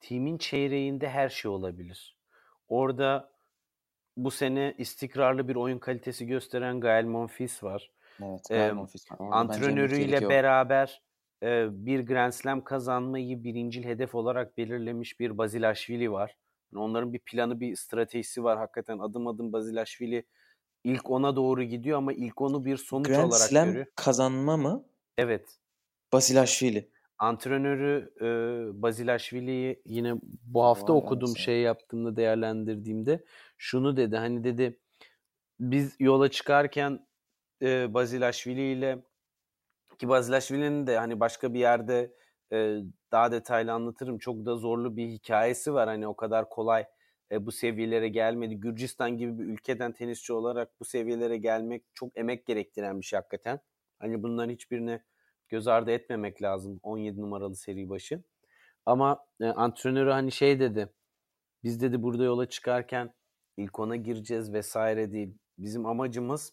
Team'in 0.00 0.38
çeyreğinde 0.38 1.08
her 1.08 1.28
şey 1.28 1.50
olabilir. 1.50 2.16
Orada 2.68 3.37
bu 4.24 4.30
sene 4.30 4.74
istikrarlı 4.78 5.48
bir 5.48 5.56
oyun 5.56 5.78
kalitesi 5.78 6.26
gösteren 6.26 6.80
Gael 6.80 7.04
Monfils 7.04 7.62
var. 7.62 7.90
Evet, 8.22 8.50
Ee, 8.50 8.54
Gael 8.56 8.74
Monfils 8.74 9.10
var. 9.12 9.18
Antrenörüyle 9.30 10.28
beraber 10.28 11.02
e, 11.42 11.66
bir 11.70 12.00
Grand 12.00 12.32
Slam 12.32 12.64
kazanmayı 12.64 13.44
birincil 13.44 13.84
hedef 13.84 14.14
olarak 14.14 14.58
belirlemiş 14.58 15.20
bir 15.20 15.38
Bazilashvili 15.38 16.12
var. 16.12 16.36
Yani 16.72 16.82
onların 16.82 17.12
bir 17.12 17.18
planı, 17.18 17.60
bir 17.60 17.76
stratejisi 17.76 18.44
var. 18.44 18.58
Hakikaten 18.58 18.98
adım 18.98 19.26
adım 19.26 19.52
Bazilashvili 19.52 20.24
ilk 20.84 21.10
ona 21.10 21.36
doğru 21.36 21.62
gidiyor 21.62 21.98
ama 21.98 22.12
ilk 22.12 22.40
onu 22.40 22.64
bir 22.64 22.76
sonuç 22.76 23.08
Grand 23.08 23.32
olarak 23.32 23.48
Slam 23.48 23.68
görüyor. 23.68 23.86
kazanma 23.96 24.56
mı? 24.56 24.84
Evet. 25.18 25.58
Basilashvili. 26.12 26.90
Antrenörü 27.18 28.12
e, 28.20 28.82
Bazilashvili'yi 28.82 29.82
yine 29.84 30.14
bu 30.22 30.64
hafta 30.64 30.92
Vay 30.92 30.98
okudum 30.98 31.36
şey 31.36 31.60
yaptığımda 31.60 32.16
değerlendirdiğimde 32.16 33.24
şunu 33.58 33.96
dedi 33.96 34.16
hani 34.16 34.44
dedi 34.44 34.80
biz 35.60 35.96
yola 36.00 36.30
çıkarken 36.30 37.06
e, 37.62 37.94
Bazilashvili 37.94 38.72
ile 38.72 39.04
ki 39.98 40.08
Bazilashvili'nin 40.08 40.86
de 40.86 40.98
hani 40.98 41.20
başka 41.20 41.54
bir 41.54 41.58
yerde 41.58 42.14
e, 42.52 42.76
daha 43.12 43.32
detaylı 43.32 43.72
anlatırım 43.72 44.18
çok 44.18 44.46
da 44.46 44.56
zorlu 44.56 44.96
bir 44.96 45.08
hikayesi 45.08 45.74
var 45.74 45.88
hani 45.88 46.08
o 46.08 46.16
kadar 46.16 46.48
kolay 46.48 46.84
e, 47.32 47.46
bu 47.46 47.52
seviyelere 47.52 48.08
gelmedi. 48.08 48.54
Gürcistan 48.54 49.16
gibi 49.16 49.38
bir 49.38 49.44
ülkeden 49.44 49.92
tenisçi 49.92 50.32
olarak 50.32 50.80
bu 50.80 50.84
seviyelere 50.84 51.36
gelmek 51.36 51.84
çok 51.94 52.18
emek 52.18 52.46
gerektiren 52.46 53.00
bir 53.00 53.06
şey 53.06 53.16
hakikaten. 53.16 53.60
Hani 53.98 54.22
bunların 54.22 54.52
hiçbirini 54.52 55.00
göz 55.48 55.68
ardı 55.68 55.90
etmemek 55.90 56.42
lazım 56.42 56.80
17 56.82 57.20
numaralı 57.20 57.56
seri 57.56 57.88
başı. 57.88 58.22
Ama 58.86 59.26
e, 59.40 59.46
antrenörü 59.46 60.10
hani 60.10 60.32
şey 60.32 60.60
dedi. 60.60 60.88
Biz 61.64 61.80
dedi 61.80 62.02
burada 62.02 62.24
yola 62.24 62.48
çıkarken 62.48 63.14
ilk 63.56 63.78
ona 63.78 63.96
gireceğiz 63.96 64.52
vesaire 64.52 65.12
değil. 65.12 65.34
Bizim 65.58 65.86
amacımız 65.86 66.52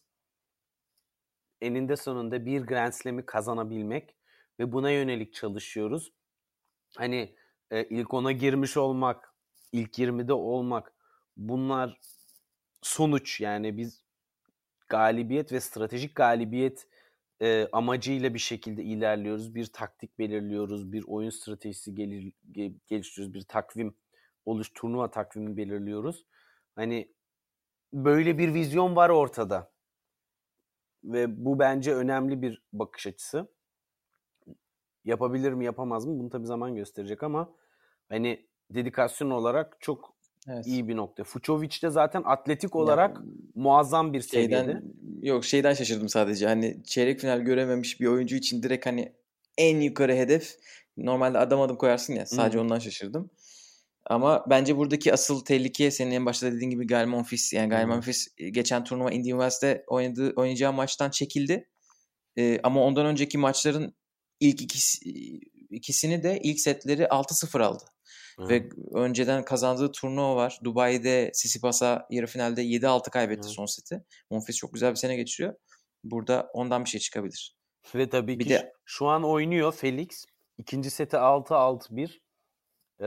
eninde 1.62 1.95
sonunda 1.95 2.45
bir 2.45 2.62
Grand 2.62 2.93
Slam'i 2.93 3.25
kazanabilmek 3.25 4.15
ve 4.60 4.71
buna 4.71 4.91
yönelik 4.91 5.34
çalışıyoruz. 5.34 6.13
Hani 6.97 7.36
e, 7.71 7.84
ilk 7.84 8.13
ona 8.13 8.31
girmiş 8.31 8.77
olmak, 8.77 9.34
ilk 9.71 9.99
20'de 9.99 10.34
olmak 10.34 10.93
bunlar 11.38 11.99
sonuç 12.81 13.41
yani 13.41 13.77
biz 13.77 14.03
galibiyet 14.88 15.51
ve 15.51 15.60
stratejik 15.60 16.15
galibiyet 16.15 16.88
e, 17.41 17.67
amacıyla 17.71 18.34
bir 18.34 18.39
şekilde 18.39 18.84
ilerliyoruz. 18.84 19.56
Bir 19.56 19.65
taktik 19.65 20.19
belirliyoruz, 20.19 20.91
bir 20.91 21.04
oyun 21.08 21.30
stratejisi 21.30 21.95
gelir, 21.95 22.34
ge- 22.52 22.76
geliştiriyoruz, 22.88 23.34
bir 23.34 23.41
takvim 23.41 23.95
oluş 24.45 24.71
turnuva 24.74 25.12
takvimi 25.12 25.58
belirliyoruz. 25.58 26.26
Hani 26.76 27.12
böyle 27.93 28.38
bir 28.38 28.54
vizyon 28.54 28.95
var 28.95 29.10
ortada. 29.10 29.71
Ve 31.04 31.45
bu 31.45 31.60
bence 31.60 31.95
önemli 31.95 32.41
bir 32.41 32.62
bakış 32.74 33.08
açısı. 33.08 33.48
Yapabilir 35.06 35.54
mi, 35.54 35.65
yapamaz 35.65 36.06
mı? 36.06 36.19
Bunu 36.19 36.30
tabii 36.30 36.45
zaman 36.45 36.76
gösterecek 36.76 37.24
ama 37.24 37.54
hani 38.10 38.48
dedikasyon 38.69 39.30
olarak 39.30 39.78
çok 39.80 40.15
Evet. 40.48 40.67
iyi 40.67 40.88
bir 40.88 40.95
nokta. 40.95 41.24
Fucovic 41.24 41.82
de 41.82 41.89
zaten 41.89 42.24
atletik 42.26 42.76
olarak 42.76 43.21
muazzam 43.56 44.13
bir 44.13 44.21
seviyede. 44.21 44.82
Yok 45.25 45.45
şeyden 45.45 45.73
şaşırdım 45.73 46.09
sadece. 46.09 46.47
Hani 46.47 46.83
çeyrek 46.83 47.19
final 47.19 47.39
görememiş 47.39 47.99
bir 47.99 48.05
oyuncu 48.05 48.35
için 48.35 48.63
direkt 48.63 48.85
hani 48.85 49.13
en 49.57 49.81
yukarı 49.81 50.13
hedef 50.13 50.55
normalde 50.97 51.38
adım 51.38 51.61
adım 51.61 51.77
koyarsın 51.77 52.13
ya. 52.13 52.25
Sadece 52.25 52.57
Hı. 52.57 52.61
ondan 52.61 52.79
şaşırdım. 52.79 53.29
Ama 54.05 54.45
bence 54.49 54.77
buradaki 54.77 55.13
asıl 55.13 55.45
tehlike 55.45 55.91
senin 55.91 56.11
en 56.11 56.25
başta 56.25 56.51
dediğin 56.51 56.69
gibi 56.69 56.88
Gael 56.88 57.07
Monfils. 57.07 57.53
Yani 57.53 57.69
Gael 57.69 57.83
Hı. 57.83 57.88
Monfils 57.88 58.27
e, 58.38 58.49
geçen 58.49 58.83
turnuva 58.83 59.11
Indian 59.11 59.38
Wells'te 59.38 59.83
oynadığı, 59.88 60.33
oynayacağı 60.35 60.73
maçtan 60.73 61.09
çekildi. 61.09 61.69
Ee, 62.38 62.59
ama 62.63 62.83
ondan 62.83 63.05
önceki 63.05 63.38
maçların 63.38 63.95
ilk 64.39 64.61
ikisi, 64.61 65.09
ikisini 65.69 66.23
de 66.23 66.39
ilk 66.43 66.59
setleri 66.59 67.03
6-0 67.03 67.61
aldı. 67.61 67.83
Hı. 68.39 68.50
Ve 68.50 68.69
önceden 68.93 69.45
kazandığı 69.45 69.91
turnuva 69.91 70.36
var. 70.36 70.60
Dubai'de 70.63 71.32
Sisipas'a 71.34 72.08
yarı 72.10 72.28
finalde 72.28 72.62
7-6 72.63 73.10
kaybetti 73.12 73.48
Hı. 73.48 73.52
son 73.52 73.65
seti. 73.65 74.04
Monfils 74.32 74.56
çok 74.56 74.74
güzel 74.74 74.91
bir 74.91 74.95
sene 74.95 75.15
geçiriyor. 75.15 75.56
Burada 76.04 76.50
ondan 76.54 76.84
bir 76.86 76.89
şey 76.89 77.00
çıkabilir. 77.00 77.56
Ve 77.95 78.10
tabii 78.10 78.39
Bir 78.39 78.43
ki 78.43 78.50
de- 78.50 78.74
şu 78.86 79.08
an 79.08 79.24
oynuyor 79.24 79.71
Felix. 79.74 80.26
İkinci 80.58 80.89
seti 80.89 81.17
6-6-1. 81.17 82.21
Ee, 83.02 83.06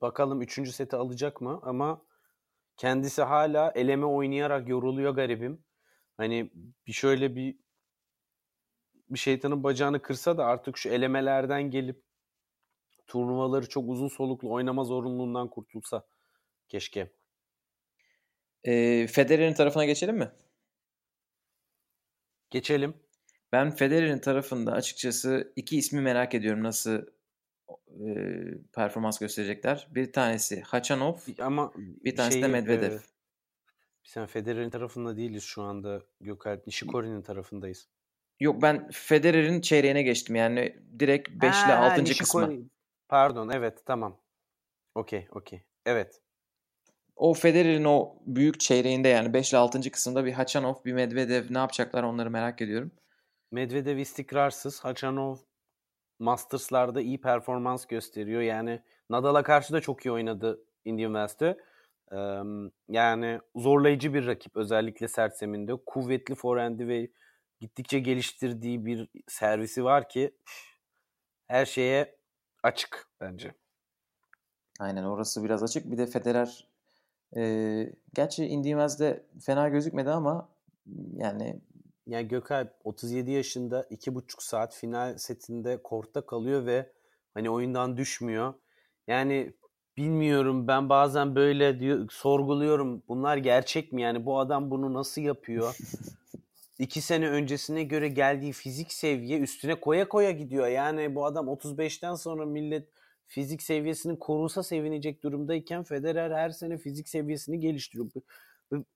bakalım 0.00 0.42
üçüncü 0.42 0.72
seti 0.72 0.96
alacak 0.96 1.40
mı? 1.40 1.60
Ama 1.62 2.02
kendisi 2.76 3.22
hala 3.22 3.72
eleme 3.74 4.06
oynayarak 4.06 4.68
yoruluyor 4.68 5.14
garibim. 5.14 5.64
Hani 6.16 6.50
bir 6.86 6.92
şöyle 6.92 7.36
bir 7.36 7.58
bir 9.10 9.18
şeytanın 9.18 9.62
bacağını 9.64 10.02
kırsa 10.02 10.38
da 10.38 10.44
artık 10.44 10.76
şu 10.76 10.88
elemelerden 10.88 11.70
gelip 11.70 12.02
turnuvaları 13.06 13.68
çok 13.68 13.88
uzun 13.88 14.08
soluklu 14.08 14.52
oynama 14.52 14.84
zorunluluğundan 14.84 15.50
kurtulsa 15.50 16.06
keşke. 16.68 17.10
Ee, 18.64 19.06
Federer'in 19.06 19.54
tarafına 19.54 19.84
geçelim 19.84 20.16
mi? 20.16 20.30
Geçelim. 22.50 22.94
Ben 23.52 23.70
Federer'in 23.70 24.18
tarafında 24.18 24.72
açıkçası 24.72 25.52
iki 25.56 25.78
ismi 25.78 26.00
merak 26.00 26.34
ediyorum 26.34 26.62
nasıl 26.62 27.02
e, 27.88 28.08
performans 28.74 29.18
gösterecekler. 29.18 29.86
Bir 29.90 30.12
tanesi 30.12 30.60
Hachanov, 30.60 31.16
Ama 31.40 31.72
bir 31.76 32.16
tanesi 32.16 32.36
de 32.36 32.40
şeyi, 32.42 32.52
Medvedev. 32.52 32.92
e, 32.92 32.98
Sen 34.04 34.26
Federer'in 34.26 34.70
tarafında 34.70 35.16
değiliz 35.16 35.42
şu 35.44 35.62
anda 35.62 36.02
Gökalp. 36.20 36.66
Nishikori'nin 36.66 37.22
tarafındayız. 37.22 37.88
Yok 38.40 38.62
ben 38.62 38.88
Federer'in 38.92 39.60
çeyreğine 39.60 40.02
geçtim. 40.02 40.36
Yani 40.36 40.76
direkt 40.98 41.28
5 41.30 41.40
ile 41.42 41.72
Ha, 41.72 41.90
6. 41.90 42.04
Nishikori. 42.04 42.46
kısmı. 42.46 42.68
Pardon 43.08 43.48
evet 43.48 43.82
tamam. 43.86 44.20
Okey 44.94 45.28
okey. 45.32 45.62
Evet. 45.86 46.20
O 47.16 47.34
Federer'in 47.34 47.84
o 47.84 48.16
büyük 48.26 48.60
çeyreğinde 48.60 49.08
yani 49.08 49.32
5 49.34 49.50
ile 49.50 49.58
6. 49.58 49.90
kısımda 49.90 50.24
bir 50.24 50.32
Hachanov, 50.32 50.74
bir 50.84 50.92
Medvedev 50.92 51.44
ne 51.54 51.58
yapacaklar 51.58 52.02
onları 52.02 52.30
merak 52.30 52.62
ediyorum. 52.62 52.92
Medvedev 53.52 53.96
istikrarsız. 53.96 54.80
Hachanov 54.84 55.36
Masters'larda 56.18 57.00
iyi 57.00 57.20
performans 57.20 57.86
gösteriyor. 57.86 58.42
Yani 58.42 58.82
Nadal'a 59.10 59.42
karşı 59.42 59.72
da 59.72 59.80
çok 59.80 60.06
iyi 60.06 60.12
oynadı 60.12 60.64
Indian 60.84 61.08
Wells'te. 61.14 61.58
Eee, 62.12 62.42
yani 62.88 63.40
zorlayıcı 63.56 64.14
bir 64.14 64.26
rakip 64.26 64.56
özellikle 64.56 65.08
sert 65.08 65.38
zeminde. 65.38 65.72
Kuvvetli 65.86 66.34
forehand'i 66.34 66.88
ve 66.88 67.10
gittikçe 67.60 67.98
geliştirdiği 68.00 68.86
bir 68.86 69.08
servisi 69.28 69.84
var 69.84 70.08
ki 70.08 70.32
her 71.48 71.66
şeye 71.66 72.16
açık 72.66 73.08
bence. 73.20 73.54
Aynen 74.80 75.04
orası 75.04 75.44
biraz 75.44 75.62
açık. 75.62 75.90
Bir 75.90 75.98
de 75.98 76.06
Federer 76.06 76.68
e, 77.36 77.92
gerçi 78.14 78.46
Indian 78.46 78.88
Wells'de 78.88 79.26
fena 79.40 79.68
gözükmedi 79.68 80.10
ama 80.10 80.48
yani 81.16 81.60
Yani 82.06 82.28
Gökalp 82.28 82.72
37 82.84 83.30
yaşında 83.30 83.82
2,5 83.82 84.42
saat 84.42 84.74
final 84.74 85.18
setinde 85.18 85.82
kortta 85.82 86.26
kalıyor 86.26 86.66
ve 86.66 86.92
hani 87.34 87.50
oyundan 87.50 87.96
düşmüyor. 87.96 88.54
Yani 89.06 89.52
bilmiyorum 89.96 90.68
ben 90.68 90.88
bazen 90.88 91.34
böyle 91.34 91.80
diyor, 91.80 92.08
sorguluyorum 92.10 93.02
bunlar 93.08 93.36
gerçek 93.36 93.92
mi? 93.92 94.02
Yani 94.02 94.26
bu 94.26 94.38
adam 94.38 94.70
bunu 94.70 94.94
nasıl 94.94 95.22
yapıyor? 95.22 95.76
İki 96.78 97.00
sene 97.00 97.28
öncesine 97.28 97.82
göre 97.84 98.08
geldiği 98.08 98.52
fizik 98.52 98.92
seviye 98.92 99.40
üstüne 99.40 99.80
koya 99.80 100.08
koya 100.08 100.30
gidiyor. 100.30 100.66
Yani 100.66 101.14
bu 101.14 101.26
adam 101.26 101.46
35'ten 101.46 102.14
sonra 102.14 102.46
millet 102.46 102.88
fizik 103.26 103.62
seviyesini 103.62 104.18
korunsa 104.18 104.62
sevinecek 104.62 105.22
durumdayken 105.22 105.82
Federer 105.82 106.30
her 106.30 106.50
sene 106.50 106.78
fizik 106.78 107.08
seviyesini 107.08 107.60
geliştiriyor. 107.60 108.10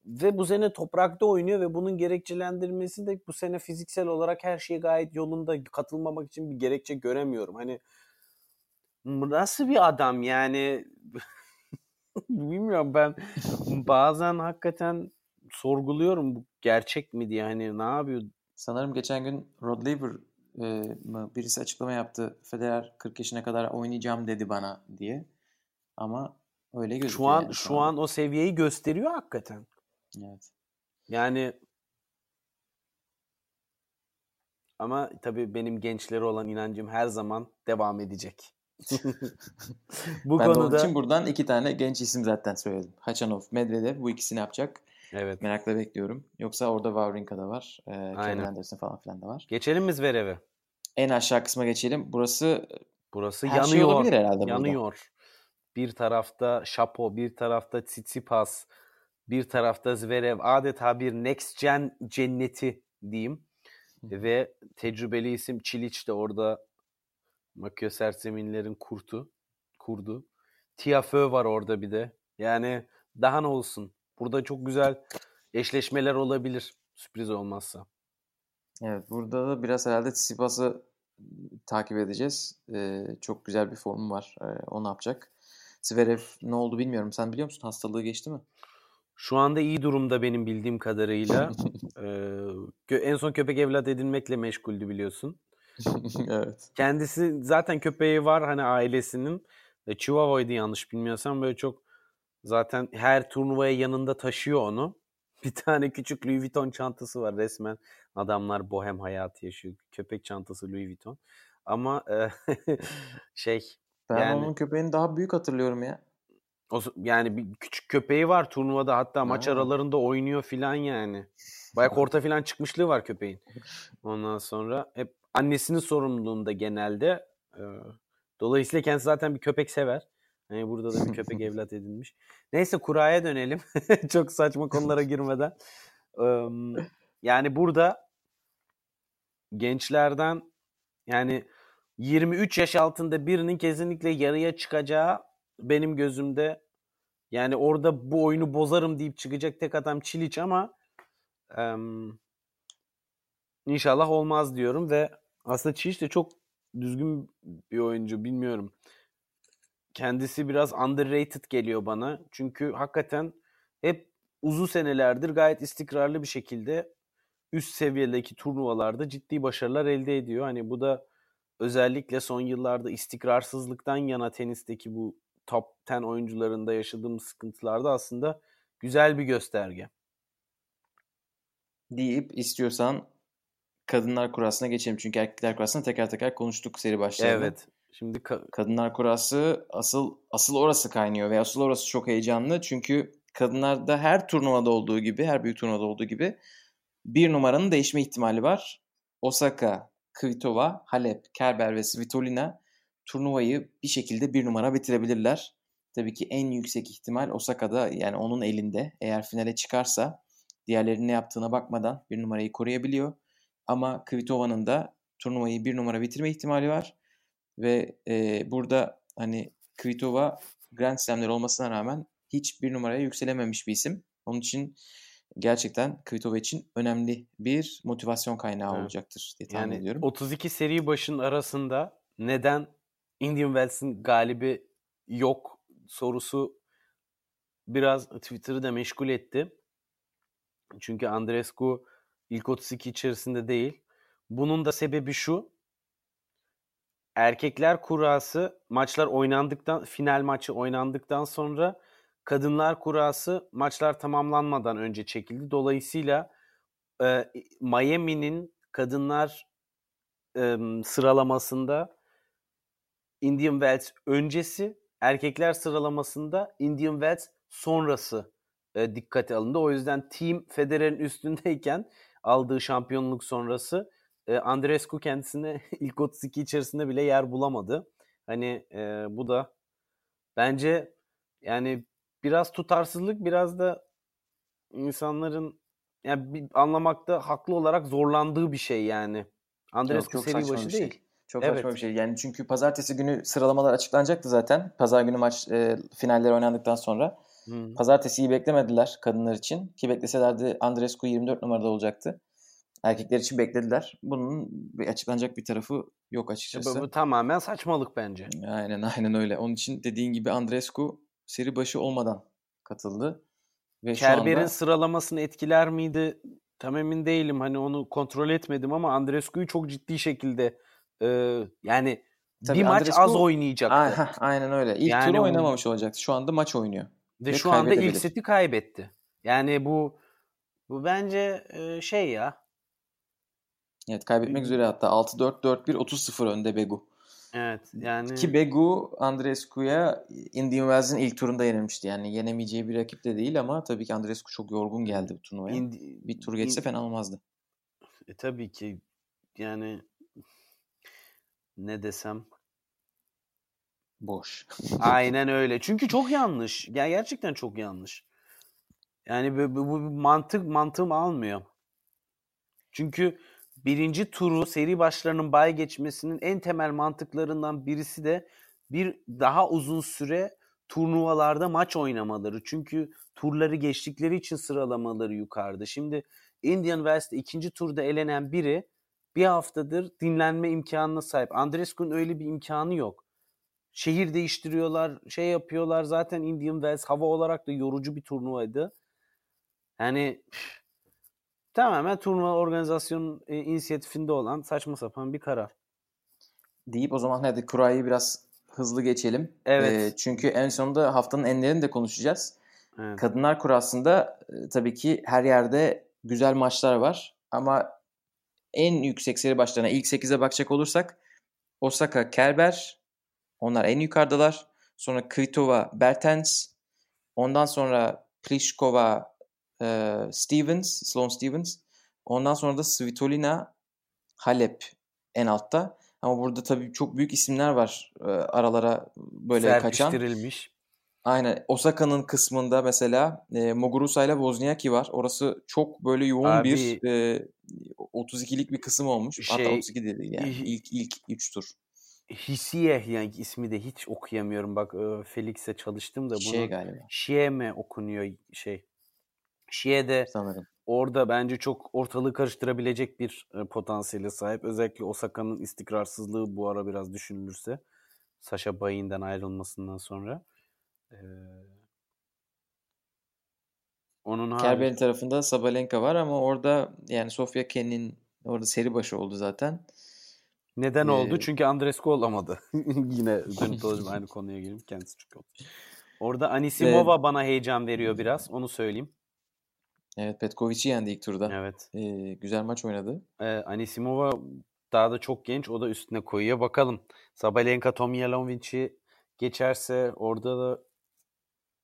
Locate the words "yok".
235.07-235.59, 306.11-306.31, 382.75-383.05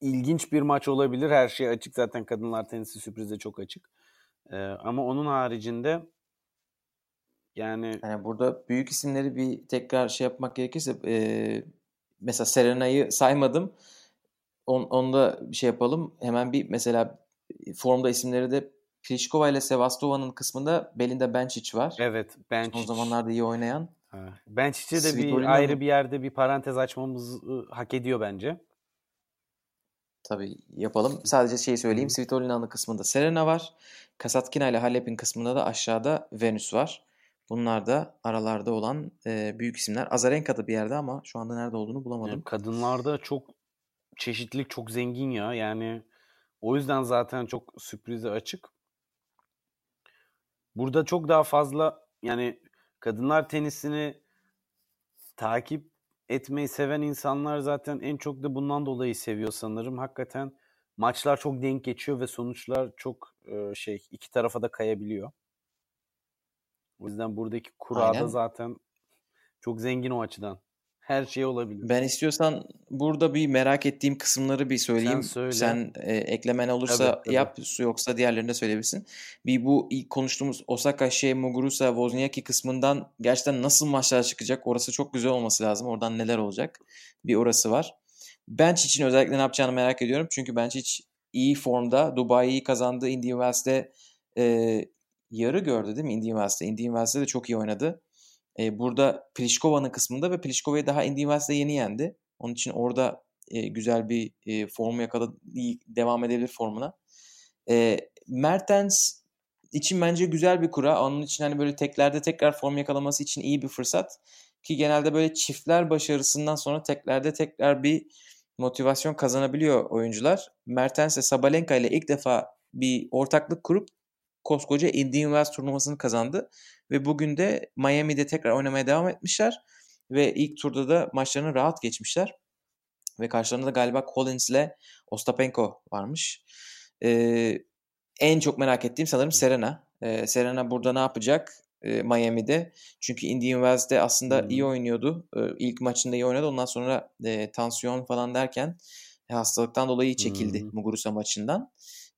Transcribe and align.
ilginç 0.02 0.52
bir 0.52 0.62
maç 0.62 0.88
olabilir. 0.88 1.30
Her 1.30 1.50
şey 1.50 1.70
açık. 1.70 1.96
Zaten 1.96 2.26
kadınlar 2.26 2.70
tenisi 2.70 3.00
sürprize 3.00 3.38
çok 3.38 3.60
açık. 3.60 3.90
Ee, 4.52 4.58
ama 4.58 5.06
onun 5.06 5.26
haricinde 5.26 6.02
yani 7.56 8.00
Yani 8.04 8.24
burada 8.24 8.64
büyük 8.70 8.90
isimleri 8.90 9.36
bir 9.36 9.68
tekrar 9.68 10.08
şey 10.08 10.26
yapmak 10.26 10.56
gerekirse 10.56 10.96
e, 11.06 11.64
mesela 12.22 12.46
Serena'yı 12.46 13.12
saymadım. 13.12 13.74
On, 14.66 14.84
onu 14.84 15.14
da 15.14 15.40
bir 15.42 15.56
şey 15.56 15.68
yapalım. 15.68 16.16
Hemen 16.22 16.54
bir 16.54 16.70
mesela 16.70 17.20
formda 17.76 18.10
isimleri 18.10 18.52
de 18.52 18.72
Pliskova 19.04 19.50
ile 19.50 19.62
Sevastova'nın 19.62 20.32
kısmında 20.32 20.94
Belinda 20.96 21.34
Bencic 21.34 21.78
var. 21.78 21.96
evet 22.00 22.38
ben 22.52 22.70
Son 22.70 22.84
zamanlarda 22.84 23.32
iyi 23.32 23.44
oynayan. 23.44 23.90
ben 24.48 24.72
de 24.74 25.18
bir 25.18 25.54
ayrı 25.54 25.80
bir 25.80 25.86
yerde 25.86 26.24
bir 26.24 26.30
parantez 26.30 26.78
açmamız 26.78 27.42
hak 27.70 27.94
ediyor 27.94 28.22
bence. 28.22 28.58
Tabii 30.24 30.56
yapalım. 30.76 31.22
Sadece 31.24 31.58
şeyi 31.58 31.78
söyleyeyim. 31.78 32.10
Svitolina'nın 32.10 32.68
kısmında 32.68 33.04
Serena 33.04 33.46
var. 33.46 33.74
Kasatkina 34.18 34.70
ile 34.70 34.78
Halep'in 34.78 35.16
kısmında 35.16 35.56
da 35.56 35.66
aşağıda 35.66 36.30
Venus 36.34 36.74
var. 36.74 37.04
Bunlar 37.50 37.86
da 37.86 38.16
aralarda 38.24 38.72
olan 38.72 39.12
e, 39.26 39.56
büyük 39.60 39.78
isimler. 39.78 40.08
Azarenka 40.12 40.58
da 40.58 40.68
bir 40.68 40.74
yerde 40.74 40.96
ama 40.96 41.22
şu 41.24 41.40
anda 41.40 41.56
nerede 41.56 41.78
olduğunu 41.78 42.06
bulamadım. 42.06 42.32
Yani 42.34 42.44
kadınlarda 42.44 43.18
çok 43.18 43.44
çeşitlilik 44.18 44.70
çok 44.70 44.92
zengin 44.92 45.30
ya. 45.32 45.54
Yani 45.54 46.02
o 46.62 46.76
yüzden 46.76 47.04
zaten 47.04 47.46
çok 47.46 47.74
sürprize 47.78 48.30
açık. 48.30 48.70
Burada 50.76 51.06
çok 51.06 51.28
daha 51.28 51.44
fazla 51.44 52.08
yani 52.22 52.60
kadınlar 53.00 53.50
tenisini 53.50 54.22
takip 55.36 55.92
etmeyi 56.30 56.68
seven 56.68 57.02
insanlar 57.02 57.60
zaten 57.60 58.00
en 58.00 58.18
çok 58.18 58.44
da 58.44 58.56
bundan 58.56 58.86
dolayı 58.86 59.16
seviyor 59.16 59.52
sanırım. 59.52 59.98
Hakikaten 59.98 60.58
maçlar 60.98 61.38
çok 61.38 61.62
denk 61.62 61.84
geçiyor 61.84 62.20
ve 62.20 62.28
sonuçlar 62.28 62.92
çok 62.98 63.36
e, 63.46 63.76
şey 63.76 64.08
iki 64.12 64.32
tarafa 64.32 64.62
da 64.62 64.72
kayabiliyor. 64.72 65.32
O 67.00 67.08
yüzden 67.08 67.38
buradaki 67.38 67.72
kurada 67.80 68.08
Aynen. 68.08 68.28
zaten 68.28 68.78
çok 69.62 69.82
zengin 69.82 70.12
o 70.12 70.22
açıdan. 70.22 70.60
Her 71.08 71.26
şey 71.26 71.46
olabilir. 71.46 71.90
Ben 71.90 72.04
istiyorsan 72.04 72.64
burada 72.90 73.34
bir 73.34 73.48
merak 73.48 73.86
ettiğim 73.86 74.18
kısımları 74.18 74.70
bir 74.70 74.78
söyleyeyim. 74.78 75.24
söyle. 75.24 75.52
Sen 75.52 75.92
e, 75.96 76.16
eklemen 76.16 76.68
olursa 76.68 77.12
Tabii, 77.12 77.24
tabii. 77.26 77.36
yap, 77.36 77.58
yoksa 77.80 78.18
diğerlerini 78.18 78.50
de 78.50 78.54
söyleyebilirsin. 78.54 79.06
Bir 79.46 79.66
bu 79.66 79.88
ilk 79.92 80.10
konuştuğumuz 80.10 80.64
Osaka, 80.68 81.10
Shea, 81.10 81.36
Muguruza, 81.36 81.88
Wozniacki 81.88 82.44
kısmından 82.44 83.12
gerçekten 83.22 83.62
nasıl 83.62 83.86
maçlar 83.86 84.24
çıkacak? 84.24 84.68
Orası 84.68 84.92
çok 84.92 85.14
güzel 85.14 85.32
olması 85.32 85.64
lazım. 85.64 85.88
Oradan 85.88 86.18
neler 86.18 86.38
olacak? 86.38 86.80
Bir 87.26 87.36
orası 87.36 87.72
var. 87.72 87.96
Bench 88.48 88.86
için 88.86 89.06
özellikle 89.06 89.38
ne 89.38 89.42
yapacağını 89.42 89.72
merak 89.72 90.02
ediyorum. 90.02 90.28
Çünkü 90.32 90.56
Bench 90.56 90.76
hiç 90.76 91.02
iyi 91.34 91.56
formda. 91.56 92.16
Dubai'yi 92.16 92.64
kazandı. 92.64 93.10
Indian 93.10 93.38
Wells'te 93.40 93.92
e, 94.38 94.86
yarı 95.32 95.60
gördü 95.60 95.96
değil 95.96 96.06
mi 96.08 96.14
Indian 96.14 96.38
Wells'te? 96.38 96.66
Indian 96.66 96.94
Wells'te 96.94 97.22
de 97.22 97.26
çok 97.26 97.50
iyi 97.50 97.58
oynadı. 97.58 98.02
E, 98.60 98.80
burada 98.80 99.30
Pliškova'nın 99.36 99.90
kısmında 99.90 100.32
ve 100.32 100.42
Pliškova'yı 100.42 100.86
daha 100.86 101.04
Indian 101.04 101.30
Wells'te 101.30 101.54
yeni 101.54 101.74
yendi. 101.76 102.18
Onun 102.40 102.54
için 102.54 102.72
orada 102.72 103.24
e, 103.52 103.68
güzel 103.68 104.10
bir 104.10 104.32
e, 104.46 104.68
formu 104.68 105.02
yakaladı. 105.02 105.38
devam 105.88 106.24
edebilir 106.24 106.48
formuna. 106.48 106.94
E, 107.70 108.00
Mertens 108.28 109.22
için 109.72 110.02
bence 110.02 110.26
güzel 110.26 110.62
bir 110.62 110.72
kura. 110.72 111.04
Onun 111.04 111.22
için 111.22 111.44
hani 111.44 111.60
böyle 111.60 111.76
teklerde 111.76 112.22
tekrar 112.22 112.58
form 112.60 112.78
yakalaması 112.78 113.24
için 113.24 113.42
iyi 113.42 113.62
bir 113.62 113.68
fırsat. 113.68 114.20
Ki 114.64 114.76
genelde 114.76 115.14
böyle 115.14 115.34
çiftler 115.34 115.90
başarısından 115.90 116.56
sonra 116.56 116.84
teklerde 116.84 117.34
tekrar 117.34 117.84
bir 117.84 118.06
motivasyon 118.58 119.14
kazanabiliyor 119.14 119.90
oyuncular. 119.90 120.48
Mertens 120.66 121.18
ve 121.18 121.22
Sabalenka 121.22 121.76
ile 121.76 121.90
ilk 121.90 122.08
defa 122.08 122.48
bir 122.74 123.08
ortaklık 123.12 123.64
kurup 123.64 123.90
koskoca 124.48 124.90
Indian 124.90 125.30
Wells 125.30 125.52
turnuvasını 125.52 125.98
kazandı. 125.98 126.50
Ve 126.92 127.06
bugün 127.06 127.38
de 127.38 127.72
Miami'de 127.78 128.28
tekrar 128.28 128.52
oynamaya 128.52 128.88
devam 128.88 129.10
etmişler. 129.10 129.62
Ve 130.12 130.34
ilk 130.34 130.62
turda 130.62 130.90
da 130.90 131.10
maçlarını 131.14 131.56
rahat 131.56 131.82
geçmişler. 131.82 132.36
Ve 133.20 133.30
karşılarında 133.30 133.68
da 133.68 133.72
galiba 133.72 134.06
Collins 134.16 134.50
ile 134.50 134.76
Ostapenko 135.08 135.82
varmış. 135.92 136.44
Ee, 137.04 137.58
en 138.22 138.40
çok 138.40 138.58
merak 138.58 138.86
ettiğim 138.86 139.08
sanırım 139.08 139.32
Serena. 139.32 139.88
Ee, 140.02 140.28
Serena 140.28 140.72
burada 140.72 140.94
ne 140.94 141.00
yapacak? 141.00 141.68
e, 141.82 142.04
Miami'de. 142.04 142.74
Çünkü 143.00 143.26
Indian 143.26 143.60
Wells'de 143.60 144.02
aslında 144.02 144.42
hmm. 144.42 144.50
iyi 144.50 144.66
oynuyordu. 144.66 145.28
E, 145.36 145.40
ilk 145.60 145.82
maçında 145.82 146.16
iyi 146.16 146.26
oynadı. 146.26 146.48
Ondan 146.48 146.66
sonra 146.66 147.10
e, 147.26 147.52
tansiyon 147.52 148.06
falan 148.06 148.36
derken 148.36 148.78
e, 149.30 149.34
hastalıktan 149.34 149.88
dolayı 149.88 150.16
çekildi 150.16 150.62
hmm. 150.62 150.70
Muguruza 150.74 151.12
maçından. 151.12 151.72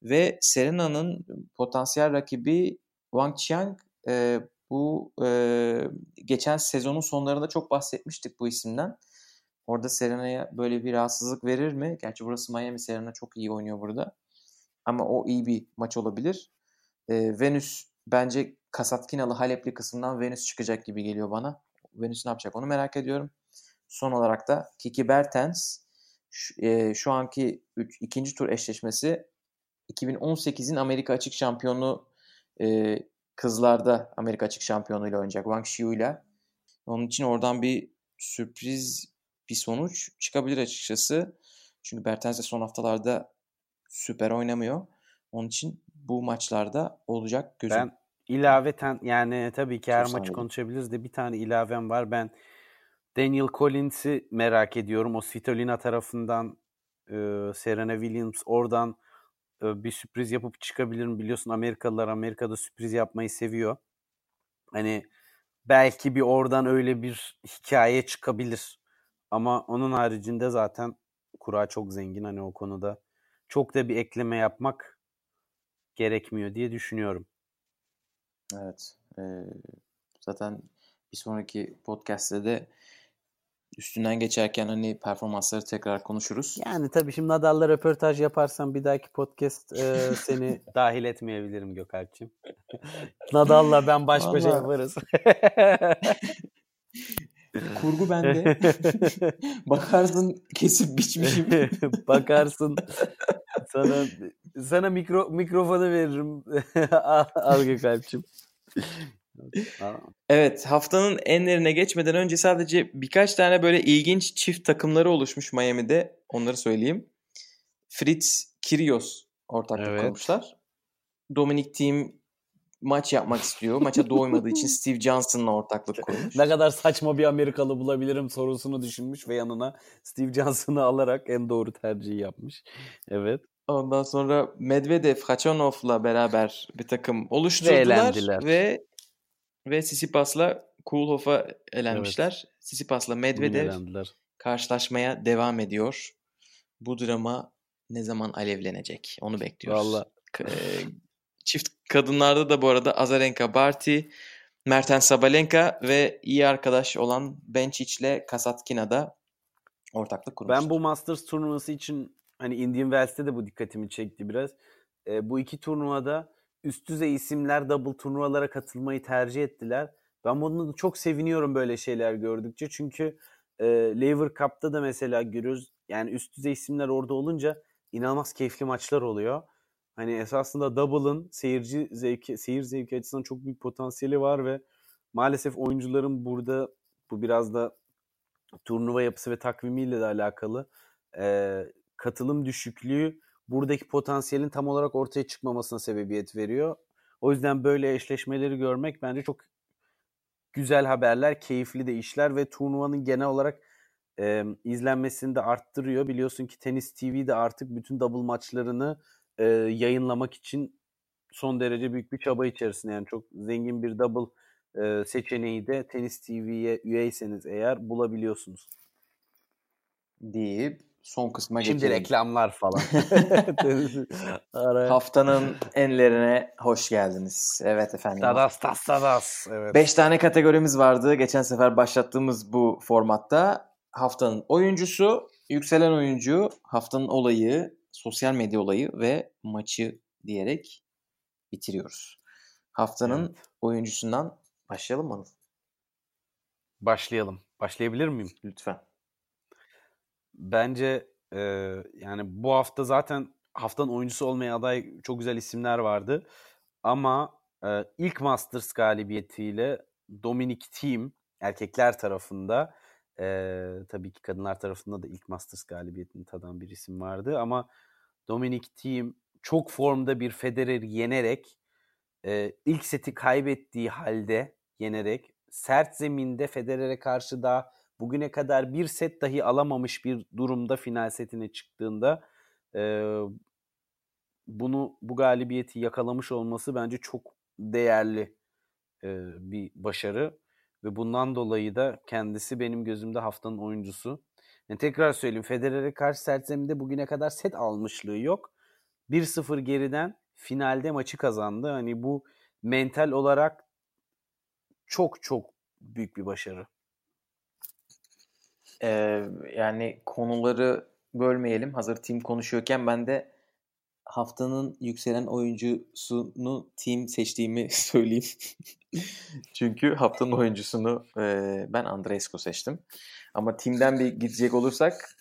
Ve 0.04 0.38
Serena'nın 0.42 1.26
potansiyel 1.58 2.14
rakibi 2.14 2.78
Wang 3.12 3.38
Qiang 3.48 3.80
e, 4.08 4.40
bu 4.70 5.12
e, 5.24 5.28
geçen 6.26 6.58
sezonun 6.58 7.00
sonlarında 7.00 7.50
çok 7.50 7.72
bahsetmiştik 7.72 8.40
bu 8.40 8.48
isimden. 8.48 8.98
Orada 9.68 9.90
Serena'ya 9.90 10.50
böyle 10.54 10.84
bir 10.84 10.94
rahatsızlık 10.94 11.44
verir 11.44 11.74
mi? 11.74 11.98
Gerçi 12.02 12.26
burası 12.26 12.54
Miami. 12.54 12.80
Serena 12.80 13.14
çok 13.14 13.38
iyi 13.38 13.52
oynuyor 13.52 13.80
burada. 13.80 14.16
Ama 14.86 15.06
o 15.06 15.28
iyi 15.28 15.46
bir 15.46 15.66
maç 15.78 15.98
olabilir. 15.98 16.52
E, 17.10 17.40
Venüs 17.40 17.84
bence 18.08 18.56
Kasatkinalı 18.72 19.34
Halepli 19.34 19.74
kısımdan 19.74 20.20
Venüs 20.20 20.46
çıkacak 20.46 20.86
gibi 20.86 21.04
geliyor 21.04 21.32
bana. 21.32 21.62
Venüs 21.94 22.26
ne 22.26 22.30
yapacak 22.30 22.56
onu 22.56 22.66
merak 22.66 22.98
ediyorum. 22.98 23.32
Son 23.88 24.12
olarak 24.12 24.48
da 24.48 24.72
Kiki 24.78 25.08
Bertens 25.08 25.78
şu, 26.30 26.62
e, 26.62 26.94
şu 26.94 27.12
anki 27.12 27.64
üç, 27.76 28.02
ikinci 28.02 28.36
tur 28.36 28.50
eşleşmesi 28.50 29.26
2018'in 29.94 30.76
Amerika 30.76 31.14
Açık 31.14 31.34
Şampiyonu 31.34 32.06
e, 32.62 33.00
kızlarda 33.36 34.14
Amerika 34.18 34.46
Açık 34.46 34.62
Şampiyonu 34.62 35.08
ile 35.08 35.16
oynayacak 35.16 35.44
Wang 35.44 35.66
Xiu 35.66 35.94
ile. 35.94 36.24
Onun 36.86 37.08
için 37.08 37.24
oradan 37.24 37.62
bir 37.62 37.90
sürpriz 38.18 39.06
bir 39.50 39.56
sonuç 39.56 40.10
çıkabilir 40.20 40.58
açıkçası. 40.58 41.36
Çünkü 41.84 42.06
Bertens 42.06 42.38
de 42.40 42.44
son 42.44 42.62
haftalarda 42.62 43.34
süper 43.90 44.32
oynamıyor. 44.32 44.88
Onun 45.32 45.48
için 45.48 45.84
bu 45.96 46.24
maçlarda 46.24 47.00
olacak 47.08 47.60
gözüm. 47.60 47.78
Ben 47.78 47.98
ilaveten 48.28 49.00
yani 49.02 49.52
tabii 49.56 49.82
ki 49.82 49.94
her 49.94 50.06
Çok 50.06 50.14
maçı 50.14 50.34
konuşabiliriz 50.34 50.92
de 50.92 51.04
bir 51.04 51.12
tane 51.12 51.38
ilavem 51.38 51.90
var. 51.90 52.12
Ben 52.12 52.30
Daniel 53.18 53.48
Collins'i 53.54 54.28
merak 54.32 54.78
ediyorum. 54.78 55.16
O 55.16 55.22
Svitolina 55.22 55.78
tarafından 55.78 56.58
e, 57.08 57.16
Serena 57.56 57.94
Williams 57.94 58.42
oradan 58.46 58.96
bir 59.62 59.92
sürpriz 59.92 60.32
yapıp 60.32 60.62
çıkabilir 60.62 61.06
mi? 61.06 61.20
Biliyorsun 61.20 61.52
Amerikalılar 61.52 62.08
Amerika'da 62.08 62.58
sürpriz 62.58 62.94
yapmayı 62.94 63.30
seviyor. 63.30 63.78
Hani 64.74 65.06
belki 65.66 66.16
bir 66.16 66.22
oradan 66.22 66.66
öyle 66.66 67.02
bir 67.02 67.38
hikaye 67.48 68.06
çıkabilir. 68.06 68.80
Ama 69.32 69.62
onun 69.62 69.92
haricinde 69.92 70.50
zaten 70.50 70.96
kura 71.40 71.68
çok 71.68 71.94
zengin 71.94 72.24
hani 72.24 72.42
o 72.42 72.54
konuda. 72.54 73.02
Çok 73.48 73.76
da 73.76 73.90
bir 73.90 73.96
ekleme 73.96 74.38
yapmak 74.38 75.00
gerekmiyor 75.96 76.56
diye 76.56 76.72
düşünüyorum. 76.72 77.26
Evet. 78.56 78.96
E, 79.18 79.22
zaten 80.20 80.62
bir 81.12 81.18
sonraki 81.18 81.78
podcast'te 81.86 82.44
de 82.44 82.68
üstünden 83.78 84.20
geçerken 84.20 84.68
hani 84.68 85.00
performansları 85.00 85.66
tekrar 85.66 86.04
konuşuruz. 86.04 86.58
Yani 86.66 86.90
tabii 86.90 87.12
şimdi 87.12 87.28
Nadal'la 87.28 87.70
röportaj 87.70 88.22
yaparsam 88.22 88.76
bir 88.76 88.84
dahaki 88.84 89.10
podcast 89.10 89.74
e, 89.74 89.96
seni 90.16 90.62
dahil 90.76 91.04
etmeyebilirim 91.04 91.76
Gökalp'ciğim. 91.76 92.34
Nadal'la 93.34 93.88
ben 93.88 94.08
baş 94.08 94.26
başa 94.26 94.50
yaparız. 94.50 94.96
Kurgu 97.82 98.10
bende. 98.10 98.58
Bakarsın 99.66 100.44
kesip 100.56 100.98
biçmişim. 100.98 101.48
Bakarsın 102.08 102.76
sana 103.74 104.06
sana 104.64 104.90
mikro 104.90 105.30
mikrofonu 105.30 105.92
veririm. 105.92 106.44
Al 107.36 107.64
Gökalp'ciğim. 107.64 108.24
Evet 110.30 110.66
haftanın 110.66 111.20
enlerine 111.26 111.72
geçmeden 111.72 112.16
önce 112.16 112.38
sadece 112.38 112.92
birkaç 112.94 113.36
tane 113.36 113.64
böyle 113.64 113.82
ilginç 113.82 114.36
çift 114.36 114.66
takımları 114.66 115.10
oluşmuş 115.10 115.54
Miami'de. 115.54 116.20
Onları 116.30 116.58
söyleyeyim. 116.58 117.10
Fritz 117.90 118.54
Kyrgios 118.62 119.24
ortaklık 119.48 119.88
evet. 119.88 120.02
kurmuşlar. 120.02 120.56
Dominic 121.36 121.72
Thiem 121.72 122.20
maç 122.82 123.14
yapmak 123.14 123.42
istiyor. 123.42 123.82
Maça 123.82 124.10
doymadığı 124.10 124.50
için 124.50 124.68
Steve 124.78 125.00
Johnson'la 125.00 125.56
ortaklık 125.56 126.02
kurmuş. 126.02 126.36
ne 126.36 126.50
kadar 126.50 126.70
saçma 126.70 127.18
bir 127.18 127.24
Amerikalı 127.24 127.80
bulabilirim 127.80 128.30
sorusunu 128.30 128.82
düşünmüş 128.82 129.28
ve 129.28 129.36
yanına 129.36 129.76
Steve 130.04 130.34
Johnson'ı 130.34 130.84
alarak 130.84 131.30
en 131.30 131.50
doğru 131.50 131.72
tercihi 131.72 132.18
yapmış. 132.18 132.64
Evet. 133.12 133.42
Ondan 133.68 134.04
sonra 134.04 134.50
Medvedev, 134.60 135.16
Khachanov'la 135.16 136.04
beraber 136.04 136.68
bir 136.78 136.88
takım 136.88 137.28
oluşturdular 137.30 138.16
ve, 138.16 138.46
ve 138.46 138.86
ve 139.68 139.82
Sisipas'la 139.82 140.70
Kulhof'a 140.86 141.48
elenmişler. 141.74 142.44
Evet. 142.46 142.56
Sisipas'la 142.60 143.16
Medvedev 143.16 143.72
karşılaşmaya 144.38 145.26
devam 145.26 145.60
ediyor. 145.60 146.10
Bu 146.82 147.00
drama 147.00 147.52
ne 147.90 148.04
zaman 148.04 148.32
alevlenecek? 148.32 149.18
Onu 149.22 149.40
bekliyoruz. 149.40 149.94
Valla. 149.94 150.06
Çift 151.46 151.70
kadınlarda 151.90 152.50
da 152.50 152.62
bu 152.62 152.70
arada 152.70 152.98
Azarenka 152.98 153.54
Barty, 153.54 154.00
Mertens 154.66 155.06
Sabalenka 155.06 155.80
ve 155.84 156.20
iyi 156.24 156.48
arkadaş 156.48 156.98
olan 156.98 157.38
Bencic 157.44 157.96
ile 158.00 158.26
Kasatkina 158.26 158.90
da 158.90 159.16
ortaklık 159.94 160.36
kurmuşlar. 160.36 160.62
Ben 160.62 160.70
bu 160.70 160.80
Masters 160.80 161.26
turnuvası 161.26 161.72
için 161.72 162.16
hani 162.38 162.56
Indian 162.56 162.90
Wells'te 162.90 163.26
de 163.26 163.36
bu 163.36 163.46
dikkatimi 163.46 163.90
çekti 163.90 164.30
biraz. 164.30 164.52
E, 165.08 165.30
bu 165.30 165.40
iki 165.40 165.58
turnuvada 165.58 166.34
üst 166.64 166.88
düzey 166.88 167.16
isimler 167.16 167.70
double 167.70 167.98
turnuvalara 167.98 168.50
katılmayı 168.50 169.04
tercih 169.04 169.44
ettiler. 169.44 169.92
Ben 170.26 170.42
bunu 170.42 170.76
çok 170.76 170.98
seviniyorum 170.98 171.56
böyle 171.56 171.78
şeyler 171.78 172.14
gördükçe. 172.14 172.70
Çünkü 172.70 173.18
e, 173.60 173.66
Lever 174.02 174.30
Cup'ta 174.40 174.74
da 174.74 174.82
mesela 174.82 175.22
görüyoruz. 175.22 175.74
Yani 175.90 176.10
üst 176.10 176.38
düzey 176.38 176.52
isimler 176.52 176.88
orada 176.88 177.14
olunca 177.14 177.64
inanılmaz 177.92 178.34
keyifli 178.34 178.66
maçlar 178.66 179.02
oluyor. 179.02 179.42
Hani 179.96 180.14
esasında 180.14 180.76
double'ın 180.76 181.30
seyirci 181.32 181.90
zevki, 181.92 182.38
seyir 182.38 182.64
zevki 182.64 182.98
açısından 182.98 183.24
çok 183.24 183.46
büyük 183.46 183.62
potansiyeli 183.62 184.22
var 184.22 184.46
ve 184.46 184.62
maalesef 185.14 185.58
oyuncuların 185.58 186.26
burada 186.26 186.70
bu 187.12 187.22
biraz 187.22 187.54
da 187.54 187.78
turnuva 188.66 189.02
yapısı 189.02 189.32
ve 189.32 189.40
takvimiyle 189.40 190.00
de 190.00 190.06
alakalı 190.06 190.70
e, 191.18 191.66
katılım 191.98 192.46
düşüklüğü 192.46 193.20
buradaki 193.52 193.88
potansiyelin 193.88 194.50
tam 194.50 194.68
olarak 194.68 194.96
ortaya 194.96 195.28
çıkmamasına 195.28 195.80
sebebiyet 195.80 196.36
veriyor. 196.36 196.76
O 197.22 197.32
yüzden 197.32 197.64
böyle 197.64 197.94
eşleşmeleri 197.94 198.58
görmek 198.58 199.02
bence 199.02 199.24
çok 199.24 199.42
güzel 200.54 200.86
haberler, 200.86 201.42
keyifli 201.42 201.88
de 201.88 201.98
işler 201.98 202.36
ve 202.36 202.50
turnuvanın 202.50 203.04
genel 203.04 203.28
olarak 203.28 203.60
e, 204.20 204.46
izlenmesini 204.64 205.36
de 205.36 205.42
arttırıyor. 205.42 206.08
Biliyorsun 206.08 206.48
ki 206.48 206.60
Tenis 206.60 206.94
TV 206.94 207.28
de 207.28 207.36
artık 207.36 207.76
bütün 207.76 208.00
double 208.00 208.26
maçlarını 208.26 209.00
e, 209.38 209.46
yayınlamak 209.54 210.34
için 210.34 210.80
son 211.32 211.60
derece 211.60 211.94
büyük 211.94 212.12
bir 212.12 212.18
çaba 212.18 212.46
içerisinde. 212.46 212.94
Yani 212.94 213.06
çok 213.06 213.26
zengin 213.34 213.84
bir 213.84 214.00
double 214.00 214.32
e, 214.84 215.06
seçeneği 215.06 215.68
de 215.68 215.88
Tenis 215.88 216.22
TV'ye 216.22 216.82
üyeyseniz 216.84 217.46
eğer 217.46 217.90
bulabiliyorsunuz. 217.90 218.70
Deyip 220.22 220.89
son 221.10 221.30
kısma 221.30 221.64
Şimdi 221.64 221.76
geçelim. 221.76 221.98
reklamlar 221.98 222.52
falan. 222.52 222.82
Haftanın 224.90 225.58
enlerine 225.74 226.54
hoş 226.58 226.90
geldiniz. 226.90 227.62
Evet 227.64 227.94
efendim. 227.94 228.22
Tadas 228.22 228.60
tas 228.60 228.84
tadas. 228.84 229.48
Evet. 229.52 229.76
Beş 229.76 229.94
tane 229.94 230.18
kategorimiz 230.18 230.78
vardı. 230.78 231.14
Geçen 231.14 231.42
sefer 231.42 231.78
başlattığımız 231.78 232.54
bu 232.54 232.80
formatta. 232.82 233.70
Haftanın 233.92 234.46
oyuncusu, 234.48 235.30
yükselen 235.50 235.92
oyuncu, 235.92 236.50
haftanın 236.64 237.08
olayı, 237.08 237.78
sosyal 237.92 238.34
medya 238.34 238.60
olayı 238.60 238.92
ve 238.94 239.32
maçı 239.44 240.02
diyerek 240.26 240.84
bitiriyoruz. 241.52 242.20
Haftanın 242.72 243.26
evet. 243.26 243.46
oyuncusundan 243.62 244.38
başlayalım 244.70 245.08
mı? 245.08 245.24
Başlayalım. 246.82 247.42
Başlayabilir 247.60 248.08
miyim? 248.08 248.32
Lütfen. 248.46 248.89
Bence 250.40 251.08
e, 251.34 251.40
yani 251.94 252.22
bu 252.26 252.54
hafta 252.54 252.84
zaten 252.84 253.34
haftanın 253.54 253.90
oyuncusu 253.92 254.26
olmaya 254.26 254.56
aday 254.56 255.02
çok 255.04 255.20
güzel 255.20 255.38
isimler 255.38 255.80
vardı. 255.80 256.24
Ama 256.84 257.40
e, 257.66 257.86
ilk 257.98 258.22
Masters 258.22 258.74
galibiyetiyle 258.74 259.86
Dominic 260.24 260.68
Thiem 260.72 261.12
erkekler 261.40 262.00
tarafında 262.00 262.74
e, 263.20 263.26
tabii 263.90 264.12
ki 264.12 264.22
kadınlar 264.22 264.60
tarafında 264.60 265.04
da 265.04 265.08
ilk 265.08 265.30
Masters 265.30 265.64
galibiyetini 265.64 266.26
tadan 266.26 266.62
bir 266.62 266.70
isim 266.70 267.02
vardı. 267.02 267.40
Ama 267.40 267.70
Dominic 268.28 268.70
Thiem 268.76 269.16
çok 269.42 269.72
formda 269.72 270.20
bir 270.20 270.32
Federer'i 270.32 270.92
yenerek 270.92 271.58
e, 272.26 272.52
ilk 272.66 272.86
seti 272.86 273.14
kaybettiği 273.14 273.90
halde 273.90 274.56
yenerek 274.80 275.34
sert 275.50 275.96
zeminde 275.96 276.48
Federer'e 276.48 277.00
karşı 277.00 277.44
daha 277.44 277.72
bugüne 278.00 278.32
kadar 278.32 278.74
bir 278.74 278.88
set 278.88 279.22
dahi 279.22 279.44
alamamış 279.44 280.06
bir 280.06 280.26
durumda 280.38 280.76
final 280.76 281.10
setine 281.10 281.52
çıktığında 281.52 282.24
e, 282.76 283.14
bunu 284.48 284.98
bu 285.02 285.16
galibiyeti 285.16 285.80
yakalamış 285.80 286.32
olması 286.32 286.76
bence 286.76 286.98
çok 286.98 287.36
değerli 287.60 288.36
e, 289.04 289.08
bir 289.40 289.72
başarı 289.76 290.38
ve 290.84 290.96
bundan 290.96 291.36
dolayı 291.36 291.76
da 291.76 292.02
kendisi 292.08 292.60
benim 292.60 292.86
gözümde 292.86 293.20
haftanın 293.20 293.58
oyuncusu. 293.58 294.24
Yani 294.70 294.78
tekrar 294.78 295.14
söyleyeyim 295.14 295.44
Federer'e 295.44 295.94
karşı 295.94 296.22
sert 296.22 296.48
zeminde 296.48 296.80
bugüne 296.80 297.06
kadar 297.06 297.30
set 297.30 297.56
almışlığı 297.56 298.18
yok. 298.18 298.52
1-0 299.10 299.60
geriden 299.60 300.20
finalde 300.36 300.92
maçı 300.92 301.18
kazandı. 301.18 301.68
Hani 301.68 302.04
bu 302.04 302.24
mental 302.64 303.12
olarak 303.12 303.64
çok 304.88 305.24
çok 305.24 305.50
büyük 305.82 306.18
bir 306.18 306.26
başarı. 306.26 306.68
Ee, 308.84 309.24
yani 309.56 310.02
konuları 310.06 310.88
bölmeyelim. 311.14 311.74
Hazır 311.74 311.96
team 311.96 312.20
konuşuyorken 312.20 312.88
ben 312.88 313.08
de 313.08 313.32
haftanın 314.06 314.78
yükselen 314.80 315.26
oyuncusunu 315.26 316.70
team 316.76 317.08
seçtiğimi 317.08 317.68
söyleyeyim. 317.72 318.24
Çünkü 319.54 319.96
haftanın 319.96 320.32
oyuncusunu 320.32 321.06
e, 321.18 321.66
ben 321.70 321.86
Andreescu 321.86 322.40
seçtim. 322.40 322.80
Ama 323.34 323.58
team'den 323.58 324.00
bir 324.00 324.08
gidecek 324.08 324.54
olursak 324.54 325.16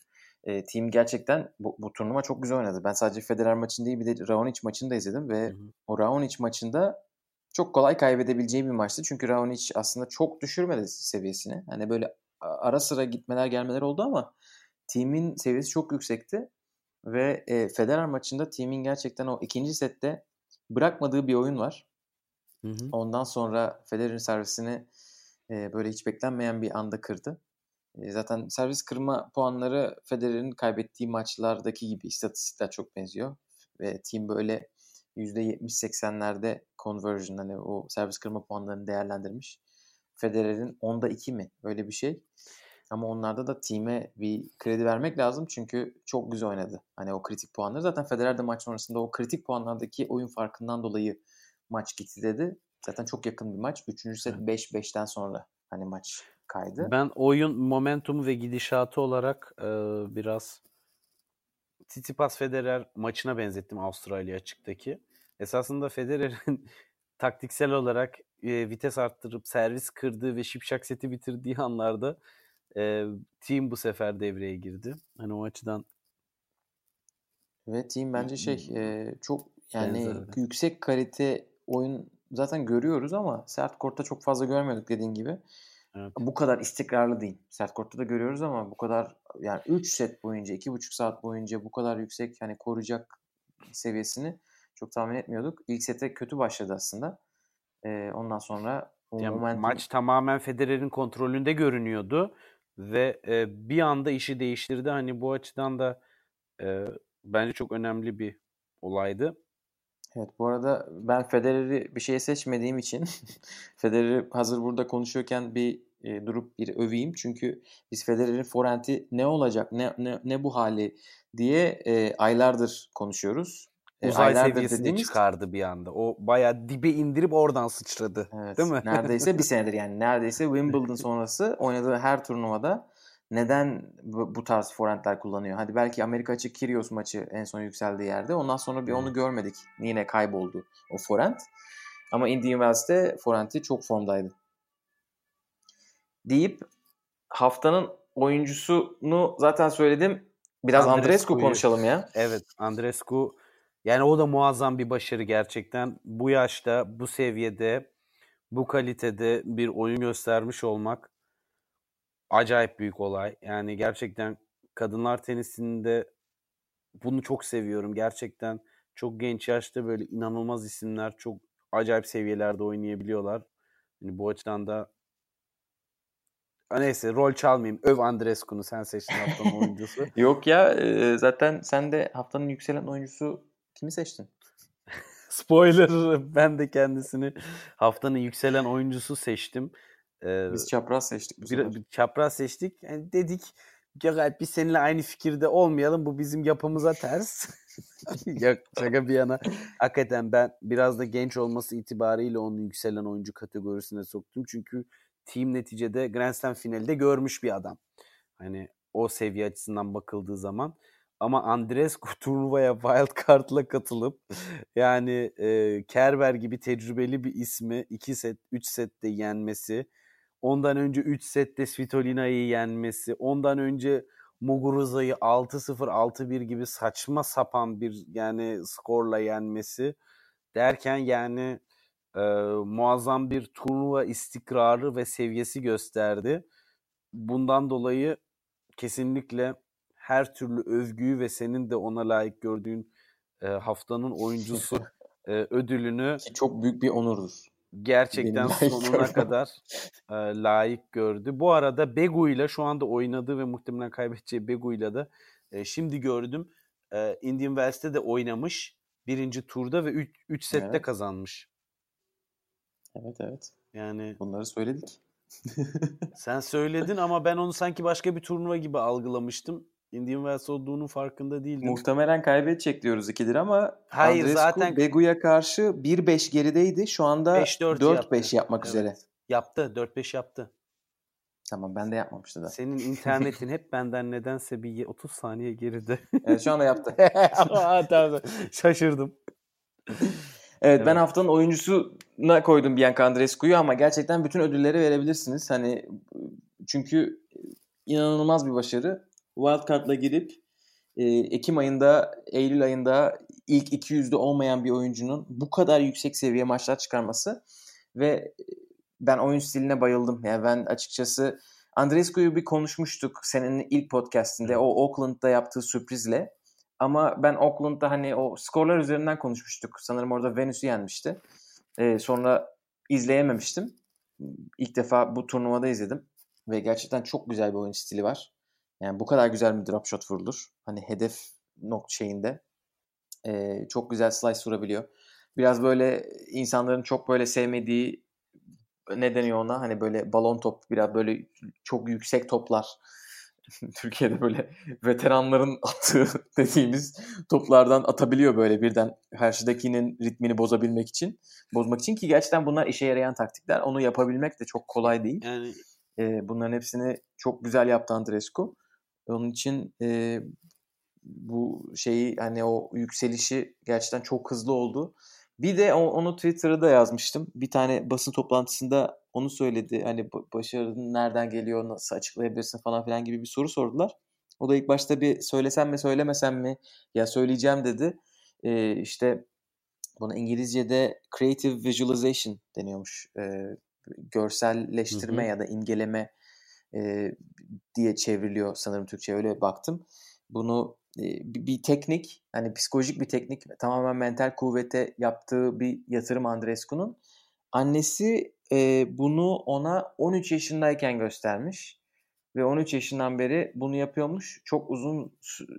e, 0.44 0.64
team 0.64 0.90
gerçekten 0.90 1.50
bu, 1.60 1.76
bu 1.78 1.92
turnuva 1.92 2.22
çok 2.22 2.42
güzel 2.42 2.58
oynadı. 2.58 2.80
Ben 2.84 2.92
sadece 2.92 3.20
Federer 3.20 3.54
maçını 3.54 3.86
değil 3.86 4.00
bir 4.00 4.06
de 4.06 4.28
Raonic 4.28 4.60
maçını 4.62 4.90
da 4.90 4.94
izledim 4.94 5.28
ve 5.28 5.46
hı 5.46 5.50
hı. 5.50 5.56
o 5.86 5.98
Raonic 5.98 6.36
maçında 6.38 7.08
çok 7.52 7.74
kolay 7.74 7.96
kaybedebileceği 7.96 8.64
bir 8.64 8.70
maçtı. 8.70 9.02
Çünkü 9.02 9.28
Raonic 9.28 9.72
aslında 9.74 10.08
çok 10.08 10.40
düşürmedi 10.40 10.88
seviyesini. 10.88 11.62
Hani 11.68 11.90
böyle 11.90 12.14
ara 12.40 12.80
sıra 12.80 13.04
gitmeler 13.04 13.46
gelmeler 13.46 13.82
oldu 13.82 14.02
ama 14.02 14.34
team'in 14.86 15.34
seviyesi 15.36 15.68
çok 15.68 15.92
yüksekti. 15.92 16.50
Ve 17.04 17.44
e, 17.46 17.68
Federer 17.68 18.06
maçında 18.06 18.50
team'in 18.50 18.82
gerçekten 18.82 19.26
o 19.26 19.38
ikinci 19.42 19.74
sette 19.74 20.24
bırakmadığı 20.70 21.26
bir 21.26 21.34
oyun 21.34 21.58
var. 21.58 21.86
Hı 22.62 22.68
hı. 22.68 22.88
Ondan 22.92 23.24
sonra 23.24 23.84
Federer'in 23.90 24.18
servisini 24.18 24.86
e, 25.50 25.72
böyle 25.72 25.88
hiç 25.88 26.06
beklenmeyen 26.06 26.62
bir 26.62 26.78
anda 26.78 27.00
kırdı. 27.00 27.40
E, 27.98 28.10
zaten 28.12 28.48
servis 28.48 28.82
kırma 28.82 29.30
puanları 29.34 29.96
Federer'in 30.04 30.50
kaybettiği 30.50 31.10
maçlardaki 31.10 31.88
gibi 31.88 32.06
istatistikler 32.06 32.70
çok 32.70 32.96
benziyor. 32.96 33.36
Ve 33.80 34.02
team 34.02 34.28
böyle 34.28 34.68
%70-80'lerde 35.16 36.64
conversion 36.84 37.36
hani 37.38 37.58
o 37.58 37.86
servis 37.88 38.18
kırma 38.18 38.44
puanlarını 38.44 38.86
değerlendirmiş. 38.86 39.60
Federer'in 40.18 40.78
10'da 40.82 41.08
2 41.08 41.32
mi? 41.32 41.50
Öyle 41.62 41.86
bir 41.86 41.92
şey. 41.92 42.22
Ama 42.90 43.06
onlarda 43.06 43.46
da 43.46 43.60
team'e 43.60 44.12
bir 44.16 44.50
kredi 44.58 44.84
vermek 44.84 45.18
lazım 45.18 45.46
çünkü 45.46 45.94
çok 46.06 46.32
güzel 46.32 46.48
oynadı. 46.48 46.82
Hani 46.96 47.14
o 47.14 47.22
kritik 47.22 47.54
puanları. 47.54 47.82
Zaten 47.82 48.04
Federer 48.04 48.38
de 48.38 48.42
maç 48.42 48.62
sonrasında 48.62 48.98
o 48.98 49.10
kritik 49.10 49.46
puanlardaki 49.46 50.06
oyun 50.08 50.26
farkından 50.26 50.82
dolayı 50.82 51.20
maç 51.70 51.96
gitti 51.96 52.22
dedi. 52.22 52.58
Zaten 52.86 53.04
çok 53.04 53.26
yakın 53.26 53.52
bir 53.54 53.58
maç. 53.58 53.84
Üçüncü 53.88 54.20
set 54.20 54.34
5-5'ten 54.34 55.04
sonra 55.04 55.46
hani 55.70 55.84
maç 55.84 56.24
kaydı. 56.46 56.88
Ben 56.90 57.10
oyun 57.14 57.56
momentumu 57.58 58.26
ve 58.26 58.34
gidişatı 58.34 59.00
olarak 59.00 59.52
e, 59.58 59.66
biraz 60.14 60.62
Tsitsipas 61.88 62.38
Federer 62.38 62.90
maçına 62.94 63.38
benzettim 63.38 63.78
Avustralya 63.78 64.36
açıktaki. 64.36 65.00
Esasında 65.40 65.88
Federer'in 65.88 66.68
taktiksel 67.18 67.70
olarak 67.70 68.18
e, 68.42 68.70
vites 68.70 68.98
arttırıp 68.98 69.48
servis 69.48 69.90
kırdığı 69.90 70.36
ve 70.36 70.44
şipşak 70.44 70.86
seti 70.86 71.10
bitirdiği 71.10 71.56
anlarda 71.58 72.16
e, 72.76 73.04
team 73.40 73.70
bu 73.70 73.76
sefer 73.76 74.20
devreye 74.20 74.56
girdi. 74.56 74.94
Hani 75.18 75.34
o 75.34 75.44
açıdan 75.44 75.84
ve 77.68 77.88
team 77.88 78.12
bence 78.12 78.36
şey 78.36 78.70
e, 78.76 79.14
çok 79.22 79.48
yani 79.72 79.94
Benzerdi. 79.94 80.40
yüksek 80.40 80.80
kalite 80.80 81.46
oyun 81.66 82.10
zaten 82.32 82.66
görüyoruz 82.66 83.12
ama 83.12 83.44
sert 83.46 83.78
kortta 83.78 84.02
çok 84.02 84.22
fazla 84.22 84.44
görmüyorduk 84.44 84.88
dediğin 84.88 85.14
gibi. 85.14 85.38
Evet. 85.96 86.12
Bu 86.18 86.34
kadar 86.34 86.58
istikrarlı 86.58 87.20
değil. 87.20 87.38
Sert 87.50 87.74
kortta 87.74 87.98
da 87.98 88.04
görüyoruz 88.04 88.42
ama 88.42 88.70
bu 88.70 88.76
kadar 88.76 89.16
yani 89.40 89.60
3 89.66 89.88
set 89.88 90.22
boyunca 90.22 90.54
2,5 90.54 90.94
saat 90.94 91.22
boyunca 91.22 91.64
bu 91.64 91.70
kadar 91.70 91.96
yüksek 91.96 92.36
hani 92.40 92.58
koruyacak 92.58 93.18
seviyesini 93.72 94.38
çok 94.78 94.92
tahmin 94.92 95.14
etmiyorduk. 95.14 95.58
İlk 95.68 95.82
sete 95.82 96.14
kötü 96.14 96.38
başladı 96.38 96.72
aslında. 96.74 97.18
E, 97.84 98.10
ondan 98.12 98.38
sonra 98.38 98.92
yani 99.12 99.34
momentum... 99.34 99.60
maç 99.60 99.88
tamamen 99.88 100.38
Federer'in 100.38 100.88
kontrolünde 100.88 101.52
görünüyordu 101.52 102.34
ve 102.78 103.20
e, 103.26 103.68
bir 103.68 103.80
anda 103.80 104.10
işi 104.10 104.40
değiştirdi. 104.40 104.90
Hani 104.90 105.20
bu 105.20 105.32
açıdan 105.32 105.78
da 105.78 106.00
e, 106.62 106.84
bence 107.24 107.52
çok 107.52 107.72
önemli 107.72 108.18
bir 108.18 108.38
olaydı. 108.82 109.36
Evet 110.16 110.28
bu 110.38 110.46
arada 110.46 110.88
ben 110.90 111.28
Federer'i 111.28 111.94
bir 111.96 112.00
şeye 112.00 112.20
seçmediğim 112.20 112.78
için 112.78 113.04
Federer'i 113.76 114.28
hazır 114.30 114.62
burada 114.62 114.86
konuşuyorken 114.86 115.54
bir 115.54 115.82
e, 116.04 116.26
durup 116.26 116.58
bir 116.58 116.76
öveyim. 116.76 117.12
Çünkü 117.12 117.62
biz 117.92 118.04
Federer'in 118.04 118.42
forenti 118.42 119.08
ne 119.12 119.26
olacak, 119.26 119.72
ne 119.72 119.94
ne, 119.98 120.20
ne 120.24 120.44
bu 120.44 120.54
hali 120.54 120.96
diye 121.36 121.82
e, 121.86 122.14
aylardır 122.16 122.90
konuşuyoruz. 122.94 123.68
E, 124.02 124.08
Uzay 124.08 124.34
seviyesine 124.34 124.78
dediğimiz... 124.78 125.02
çıkardı 125.02 125.52
bir 125.52 125.62
anda. 125.62 125.90
O 125.90 126.16
bayağı 126.18 126.68
dibe 126.68 126.88
indirip 126.88 127.32
oradan 127.32 127.68
sıçradı. 127.68 128.28
Evet, 128.32 128.58
değil 128.58 128.70
mi? 128.70 128.82
Neredeyse 128.84 129.38
bir 129.38 129.42
senedir 129.42 129.72
yani. 129.72 129.98
Neredeyse 130.00 130.44
Wimbledon 130.44 130.94
sonrası 130.94 131.56
oynadığı 131.58 131.96
her 131.96 132.24
turnuvada 132.24 132.86
neden 133.30 133.82
bu, 134.02 134.34
bu 134.34 134.44
tarz 134.44 134.72
forentler 134.72 135.20
kullanıyor? 135.20 135.56
Hadi 135.56 135.74
belki 135.74 136.04
Amerika 136.04 136.32
açık 136.32 136.54
Kyrgios 136.54 136.90
maçı 136.90 137.28
en 137.30 137.44
son 137.44 137.60
yükseldiği 137.60 138.08
yerde. 138.08 138.34
Ondan 138.34 138.56
sonra 138.56 138.86
bir 138.86 138.92
onu 138.92 139.12
görmedik. 139.12 139.54
Yine 139.78 140.06
kayboldu 140.06 140.64
o 140.94 140.98
forent. 140.98 141.42
Ama 142.12 142.28
Indian 142.28 142.58
Wells'te 142.60 143.16
forenti 143.24 143.62
çok 143.62 143.84
formdaydı. 143.84 144.34
Deyip 146.24 146.60
haftanın 147.28 147.90
oyuncusunu 148.14 149.36
zaten 149.38 149.68
söyledim. 149.68 150.24
Biraz 150.64 150.86
Andrescu 150.86 151.38
konuşalım 151.38 151.84
ya. 151.84 152.08
Evet 152.14 152.42
Andrescu 152.58 153.34
yani 153.84 154.02
o 154.02 154.18
da 154.18 154.26
muazzam 154.26 154.78
bir 154.78 154.90
başarı 154.90 155.22
gerçekten. 155.22 156.00
Bu 156.04 156.30
yaşta, 156.30 157.00
bu 157.00 157.06
seviyede, 157.06 157.90
bu 158.52 158.66
kalitede 158.66 159.42
bir 159.44 159.68
oyun 159.68 160.00
göstermiş 160.00 160.64
olmak 160.64 161.10
acayip 162.30 162.78
büyük 162.78 163.00
olay. 163.00 163.36
Yani 163.42 163.76
gerçekten 163.76 164.36
kadınlar 164.74 165.22
tenisinde 165.22 166.10
bunu 166.94 167.22
çok 167.22 167.44
seviyorum. 167.44 167.94
Gerçekten 167.94 168.60
çok 168.94 169.20
genç 169.20 169.48
yaşta 169.48 169.86
böyle 169.86 170.04
inanılmaz 170.04 170.66
isimler 170.66 171.16
çok 171.16 171.40
acayip 171.72 172.06
seviyelerde 172.06 172.62
oynayabiliyorlar. 172.62 173.42
Yani 174.02 174.18
bu 174.18 174.28
açıdan 174.28 174.66
da 174.66 174.90
neyse 176.72 177.12
rol 177.12 177.32
çalmayayım. 177.32 177.80
Öv 177.82 177.98
Andrescu'nu 177.98 178.64
sen 178.64 178.82
seçtin 178.82 179.14
haftanın 179.14 179.60
oyuncusu. 179.60 180.06
Yok 180.16 180.46
ya 180.46 180.76
zaten 181.18 181.60
sen 181.60 181.92
de 181.92 182.10
haftanın 182.14 182.48
yükselen 182.48 182.86
oyuncusu 182.86 183.47
kimi 183.78 183.92
seçtin? 183.92 184.28
Spoiler 185.28 185.90
ben 186.34 186.58
de 186.58 186.70
kendisini 186.70 187.32
haftanın 187.76 188.18
yükselen 188.18 188.64
oyuncusu 188.64 189.16
seçtim. 189.16 189.70
Ee, 190.24 190.52
biz 190.52 190.68
çapraz 190.68 191.08
seçtik 191.08 191.38
bu 191.38 191.74
bir, 191.74 191.84
Çapraz 191.90 192.36
seçtik. 192.36 192.82
Yani 192.82 193.12
dedik 193.12 193.42
Gökhan 194.00 194.34
biz 194.40 194.50
seninle 194.50 194.78
aynı 194.78 195.02
fikirde 195.02 195.48
olmayalım. 195.48 196.06
Bu 196.06 196.18
bizim 196.18 196.44
yapımıza 196.44 196.92
ters. 196.92 197.48
Yok 198.26 198.58
şaka 198.78 199.08
bir 199.08 199.14
yana. 199.14 199.38
Hakikaten 199.78 200.32
ben 200.32 200.52
biraz 200.62 200.98
da 200.98 201.04
genç 201.04 201.36
olması 201.36 201.76
itibariyle 201.76 202.38
onu 202.38 202.60
yükselen 202.60 203.04
oyuncu 203.04 203.32
kategorisine 203.32 204.04
soktum. 204.04 204.44
Çünkü 204.48 204.84
team 205.24 205.54
neticede 205.54 206.08
Grand 206.08 206.34
Slam 206.34 206.54
finalde 206.54 206.94
görmüş 206.94 207.42
bir 207.42 207.56
adam. 207.56 207.78
Hani 208.38 208.68
o 208.94 209.08
seviye 209.08 209.46
açısından 209.46 209.94
bakıldığı 209.94 210.36
zaman. 210.36 210.74
Ama 211.20 211.42
Andrescu 211.42 212.08
turnuvaya 212.20 212.74
wild 212.74 213.26
card'la 213.26 213.68
katılıp 213.68 214.20
yani 214.76 215.32
e, 215.38 215.84
Kerber 215.88 216.34
gibi 216.34 216.60
tecrübeli 216.60 217.24
bir 217.24 217.34
ismi 217.34 217.86
2 217.90 218.14
set 218.14 218.38
3 218.52 218.66
sette 218.66 219.08
yenmesi 219.08 219.86
Ondan 220.42 220.76
önce 220.76 221.00
3 221.00 221.24
sette 221.24 221.66
Svitolina'yı 221.66 222.46
yenmesi. 222.46 223.14
Ondan 223.14 223.58
önce 223.58 224.04
Muguruza'yı 224.40 225.14
6-0 225.14 225.88
6-1 225.88 226.42
gibi 226.42 226.66
saçma 226.66 227.22
sapan 227.22 227.80
bir 227.80 228.04
yani 228.08 228.60
skorla 228.66 229.18
yenmesi 229.18 229.94
derken 230.54 230.96
yani 230.96 231.60
e, 232.16 232.20
muazzam 232.64 233.30
bir 233.30 233.46
turnuva 233.46 234.04
istikrarı 234.04 234.96
ve 234.96 235.04
seviyesi 235.04 235.62
gösterdi. 235.62 236.44
Bundan 237.12 237.70
dolayı 237.70 238.16
kesinlikle 238.76 239.54
her 240.08 240.34
türlü 240.34 240.60
övgüyü 240.60 241.18
ve 241.18 241.28
senin 241.28 241.70
de 241.70 241.76
ona 241.76 242.08
layık 242.08 242.40
gördüğün 242.40 242.92
e, 243.42 243.46
haftanın 243.46 244.10
oyuncusu 244.10 244.80
e, 245.26 245.32
ödülünü 245.32 246.16
çok 246.34 246.62
büyük 246.62 246.82
bir 246.82 246.88
onurdur 246.88 247.48
gerçekten 247.82 248.46
sonuna 248.46 249.12
kadar 249.12 249.48
e, 250.10 250.14
layık 250.14 250.92
gördü. 250.92 251.30
Bu 251.40 251.52
arada 251.52 251.96
Begu 251.96 252.28
ile 252.28 252.48
şu 252.48 252.62
anda 252.62 252.84
oynadığı 252.84 253.38
ve 253.38 253.44
muhtemelen 253.44 253.90
kaybedeceği 253.90 254.48
Begu 254.48 254.74
ile 254.74 254.94
de 254.94 255.08
e, 255.52 255.64
şimdi 255.64 256.00
gördüm. 256.00 256.48
E, 256.92 257.18
Indian 257.22 257.54
Wells'te 257.54 257.94
de 257.94 258.00
oynamış 258.00 258.76
birinci 259.06 259.46
turda 259.46 259.84
ve 259.84 260.08
3 260.28 260.44
sette 260.44 260.66
evet. 260.66 260.82
kazanmış. 260.82 261.48
Evet 262.94 263.16
evet. 263.20 263.50
Yani 263.74 264.16
Bunları 264.18 264.46
söyledik. 264.46 265.00
sen 266.16 266.40
söyledin 266.40 266.96
ama 266.96 267.24
ben 267.24 267.36
onu 267.36 267.52
sanki 267.52 267.84
başka 267.84 268.16
bir 268.16 268.20
turnuva 268.20 268.56
gibi 268.56 268.78
algılamıştım. 268.78 269.66
Indian 269.92 270.18
Wells 270.22 270.50
olduğunun 270.50 270.86
farkında 270.86 271.44
değildim. 271.44 271.68
Muhtemelen 271.68 272.22
kaybedecek 272.22 272.82
diyoruz 272.82 273.08
2'dir 273.10 273.34
ama 273.34 273.78
Hayır, 273.88 274.20
Andreescu 274.20 274.38
zaten- 274.40 274.76
Begu'ya 274.76 275.20
karşı 275.20 275.62
1-5 275.62 276.30
gerideydi. 276.30 276.86
Şu 276.86 277.04
anda 277.04 277.34
5-4 277.40 277.80
4-5 277.80 278.14
yaptı. 278.16 278.36
yapmak 278.36 278.60
Evet. 278.64 278.68
üzere. 278.74 278.94
Yaptı. 279.28 279.72
4-5 279.74 280.14
yaptı. 280.14 280.50
Tamam 281.50 281.74
ben 281.74 281.92
de 281.92 281.96
yapmamıştı 281.96 282.42
da. 282.42 282.48
Senin 282.48 282.78
internetin 282.78 283.48
hep 283.48 283.72
benden 283.72 284.10
nedense 284.10 284.62
bir 284.62 284.70
ye- 284.70 284.86
30 284.86 285.10
saniye 285.12 285.52
geride. 285.52 285.98
Evet 286.24 286.40
şu 286.40 286.52
anda 286.52 286.64
yaptı. 286.64 286.94
Tamam. 287.88 288.20
Şaşırdım. 288.52 289.14
Evet, 290.62 290.80
ben 290.80 290.86
Evet. 290.92 290.96
haftanın 290.96 291.28
oyuncusuna 291.28 292.42
koydum 292.42 292.76
Bianca 292.76 293.04
Andreescu'yu 293.04 293.56
ama 293.56 293.74
gerçekten 293.74 294.24
bütün 294.24 294.40
ödülleri 294.40 294.78
verebilirsiniz. 294.80 295.50
Hani 295.50 295.86
çünkü 296.66 297.20
inanılmaz 297.86 298.46
bir 298.46 298.52
başarı. 298.54 299.08
Wildcard'la 299.38 299.94
girip 299.94 300.32
e, 300.96 301.04
Ekim 301.04 301.58
ayında, 301.58 302.14
Eylül 302.26 302.62
ayında 302.62 303.18
ilk 303.46 303.72
200'de 303.72 304.16
olmayan 304.16 304.64
bir 304.64 304.70
oyuncunun 304.70 305.26
bu 305.28 305.50
kadar 305.50 305.80
yüksek 305.80 306.16
seviye 306.16 306.44
maçlar 306.44 306.78
çıkarması 306.78 307.44
ve 307.96 308.34
ben 309.00 309.18
oyun 309.18 309.38
stiline 309.38 309.80
bayıldım. 309.80 310.24
Yani 310.24 310.44
ben 310.44 310.64
açıkçası 310.64 311.40
Andreescu'yu 311.76 312.36
bir 312.36 312.44
konuşmuştuk 312.44 313.20
senin 313.22 313.66
ilk 313.70 313.90
podcastinde 313.90 314.58
o 314.58 314.64
Oakland'da 314.64 315.28
yaptığı 315.28 315.62
sürprizle. 315.62 316.34
Ama 316.78 317.22
ben 317.22 317.34
Oakland'da 317.34 317.90
hani 317.90 318.14
o 318.14 318.36
skorlar 318.36 318.78
üzerinden 318.78 319.18
konuşmuştuk. 319.18 319.80
Sanırım 319.80 320.12
orada 320.12 320.36
Venüs'ü 320.36 320.66
yenmişti. 320.66 321.20
Ee, 321.78 321.98
sonra 321.98 322.54
izleyememiştim. 322.88 323.74
İlk 324.58 324.76
defa 324.76 325.16
bu 325.16 325.26
turnuvada 325.26 325.68
izledim. 325.68 326.06
Ve 326.48 326.60
gerçekten 326.60 327.02
çok 327.02 327.30
güzel 327.30 327.50
bir 327.50 327.58
oyun 327.58 327.72
stili 327.72 328.02
var. 328.02 328.32
Yani 328.80 329.00
bu 329.00 329.06
kadar 329.06 329.26
güzel 329.28 329.60
bir 329.60 329.66
drop 329.66 329.86
shot 329.86 330.10
vurulur. 330.10 330.44
Hani 330.66 330.80
hedef 330.80 331.20
nok 331.62 331.86
şeyinde. 331.90 332.42
Ee, 333.26 333.66
çok 333.68 333.90
güzel 333.90 334.10
slice 334.10 334.40
vurabiliyor. 334.46 334.84
Biraz 335.36 335.62
böyle 335.62 336.04
insanların 336.28 336.82
çok 336.82 337.08
böyle 337.08 337.26
sevmediği 337.26 338.04
ne 338.96 339.14
deniyor 339.14 339.38
ona? 339.38 339.60
Hani 339.60 339.80
böyle 339.80 340.12
balon 340.12 340.38
top 340.38 340.62
biraz 340.70 340.94
böyle 340.94 341.26
çok 341.64 341.88
yüksek 341.88 342.28
toplar. 342.28 342.66
Türkiye'de 343.76 344.20
böyle 344.20 344.50
veteranların 344.84 345.58
attığı 345.62 346.06
dediğimiz 346.38 347.00
toplardan 347.30 347.84
atabiliyor 347.86 348.36
böyle 348.36 348.62
birden 348.62 348.94
karşıdakinin 349.18 349.98
ritmini 350.02 350.38
bozabilmek 350.38 350.88
için. 350.88 351.20
Bozmak 351.54 351.80
için 351.80 351.94
ki 351.94 352.08
gerçekten 352.08 352.46
bunlar 352.46 352.66
işe 352.66 352.86
yarayan 352.86 353.14
taktikler. 353.14 353.60
Onu 353.60 353.80
yapabilmek 353.80 354.40
de 354.40 354.44
çok 354.44 354.68
kolay 354.68 355.04
değil. 355.04 355.24
Yani 355.24 355.52
E, 355.98 356.28
bunların 356.28 356.52
hepsini 356.52 356.96
çok 357.16 357.44
güzel 357.44 357.68
yaptı 357.68 357.94
Andrescu. 357.94 358.56
Onun 359.08 359.30
için 359.30 359.74
e, 359.82 360.20
bu 361.04 361.72
şeyi 361.76 362.16
hani 362.16 362.44
o 362.44 362.70
yükselişi 362.72 363.54
gerçekten 363.66 364.00
çok 364.00 364.30
hızlı 364.30 364.52
oldu. 364.52 364.94
Bir 365.38 365.58
de 365.58 365.74
onu 365.74 366.16
Twitter'da 366.16 366.60
da 366.60 366.70
yazmıştım. 366.70 367.26
Bir 367.34 367.50
tane 367.50 367.90
basın 367.90 368.12
toplantısında 368.12 369.00
onu 369.12 369.30
söyledi. 369.30 369.82
Hani 369.82 370.00
ba- 370.00 370.32
başarının 370.34 370.94
nereden 370.94 371.30
geliyor, 371.30 371.68
nasıl 371.68 371.96
açıklayabilirsin 371.96 372.58
falan 372.58 372.84
filan 372.84 373.04
gibi 373.04 373.22
bir 373.22 373.26
soru 373.26 373.48
sordular. 373.48 373.92
O 374.40 374.48
da 374.48 374.56
ilk 374.56 374.68
başta 374.68 375.00
bir 375.00 375.20
söylesem 375.20 375.70
mi 375.70 375.78
söylemesem 375.78 376.40
mi 376.40 376.56
ya 376.94 377.06
söyleyeceğim 377.06 377.64
dedi. 377.64 377.98
E, 378.42 378.76
işte 378.76 379.24
buna 380.00 380.16
İngilizce'de 380.16 381.00
creative 381.18 381.64
visualization 381.64 382.38
deniyormuş. 382.56 383.06
E, 383.18 383.22
görselleştirme 383.96 385.22
Hı 385.22 385.26
hı. 385.26 385.28
ya 385.28 385.38
da 385.38 385.44
imgeleme 385.44 386.10
e, 386.74 387.12
diye 387.74 387.94
çevriliyor 387.96 388.54
sanırım 388.54 388.86
Türkçe 388.86 389.14
öyle 389.14 389.40
baktım. 389.40 389.86
Bunu 390.30 390.76
e, 390.98 391.02
bir, 391.24 391.62
teknik 391.62 392.24
hani 392.32 392.54
psikolojik 392.54 393.00
bir 393.00 393.08
teknik 393.08 393.42
tamamen 393.58 393.96
mental 393.96 394.34
kuvvete 394.36 394.94
yaptığı 394.98 395.60
bir 395.60 395.80
yatırım 395.88 396.26
Andrescu'nun. 396.26 396.96
Annesi 397.52 398.34
e, 398.52 398.86
bunu 398.98 399.36
ona 399.36 399.94
13 399.98 400.32
yaşındayken 400.32 400.98
göstermiş 400.98 401.80
ve 402.36 402.44
13 402.44 402.74
yaşından 402.74 403.18
beri 403.18 403.52
bunu 403.54 403.76
yapıyormuş. 403.76 404.42
Çok 404.44 404.70
uzun 404.70 405.12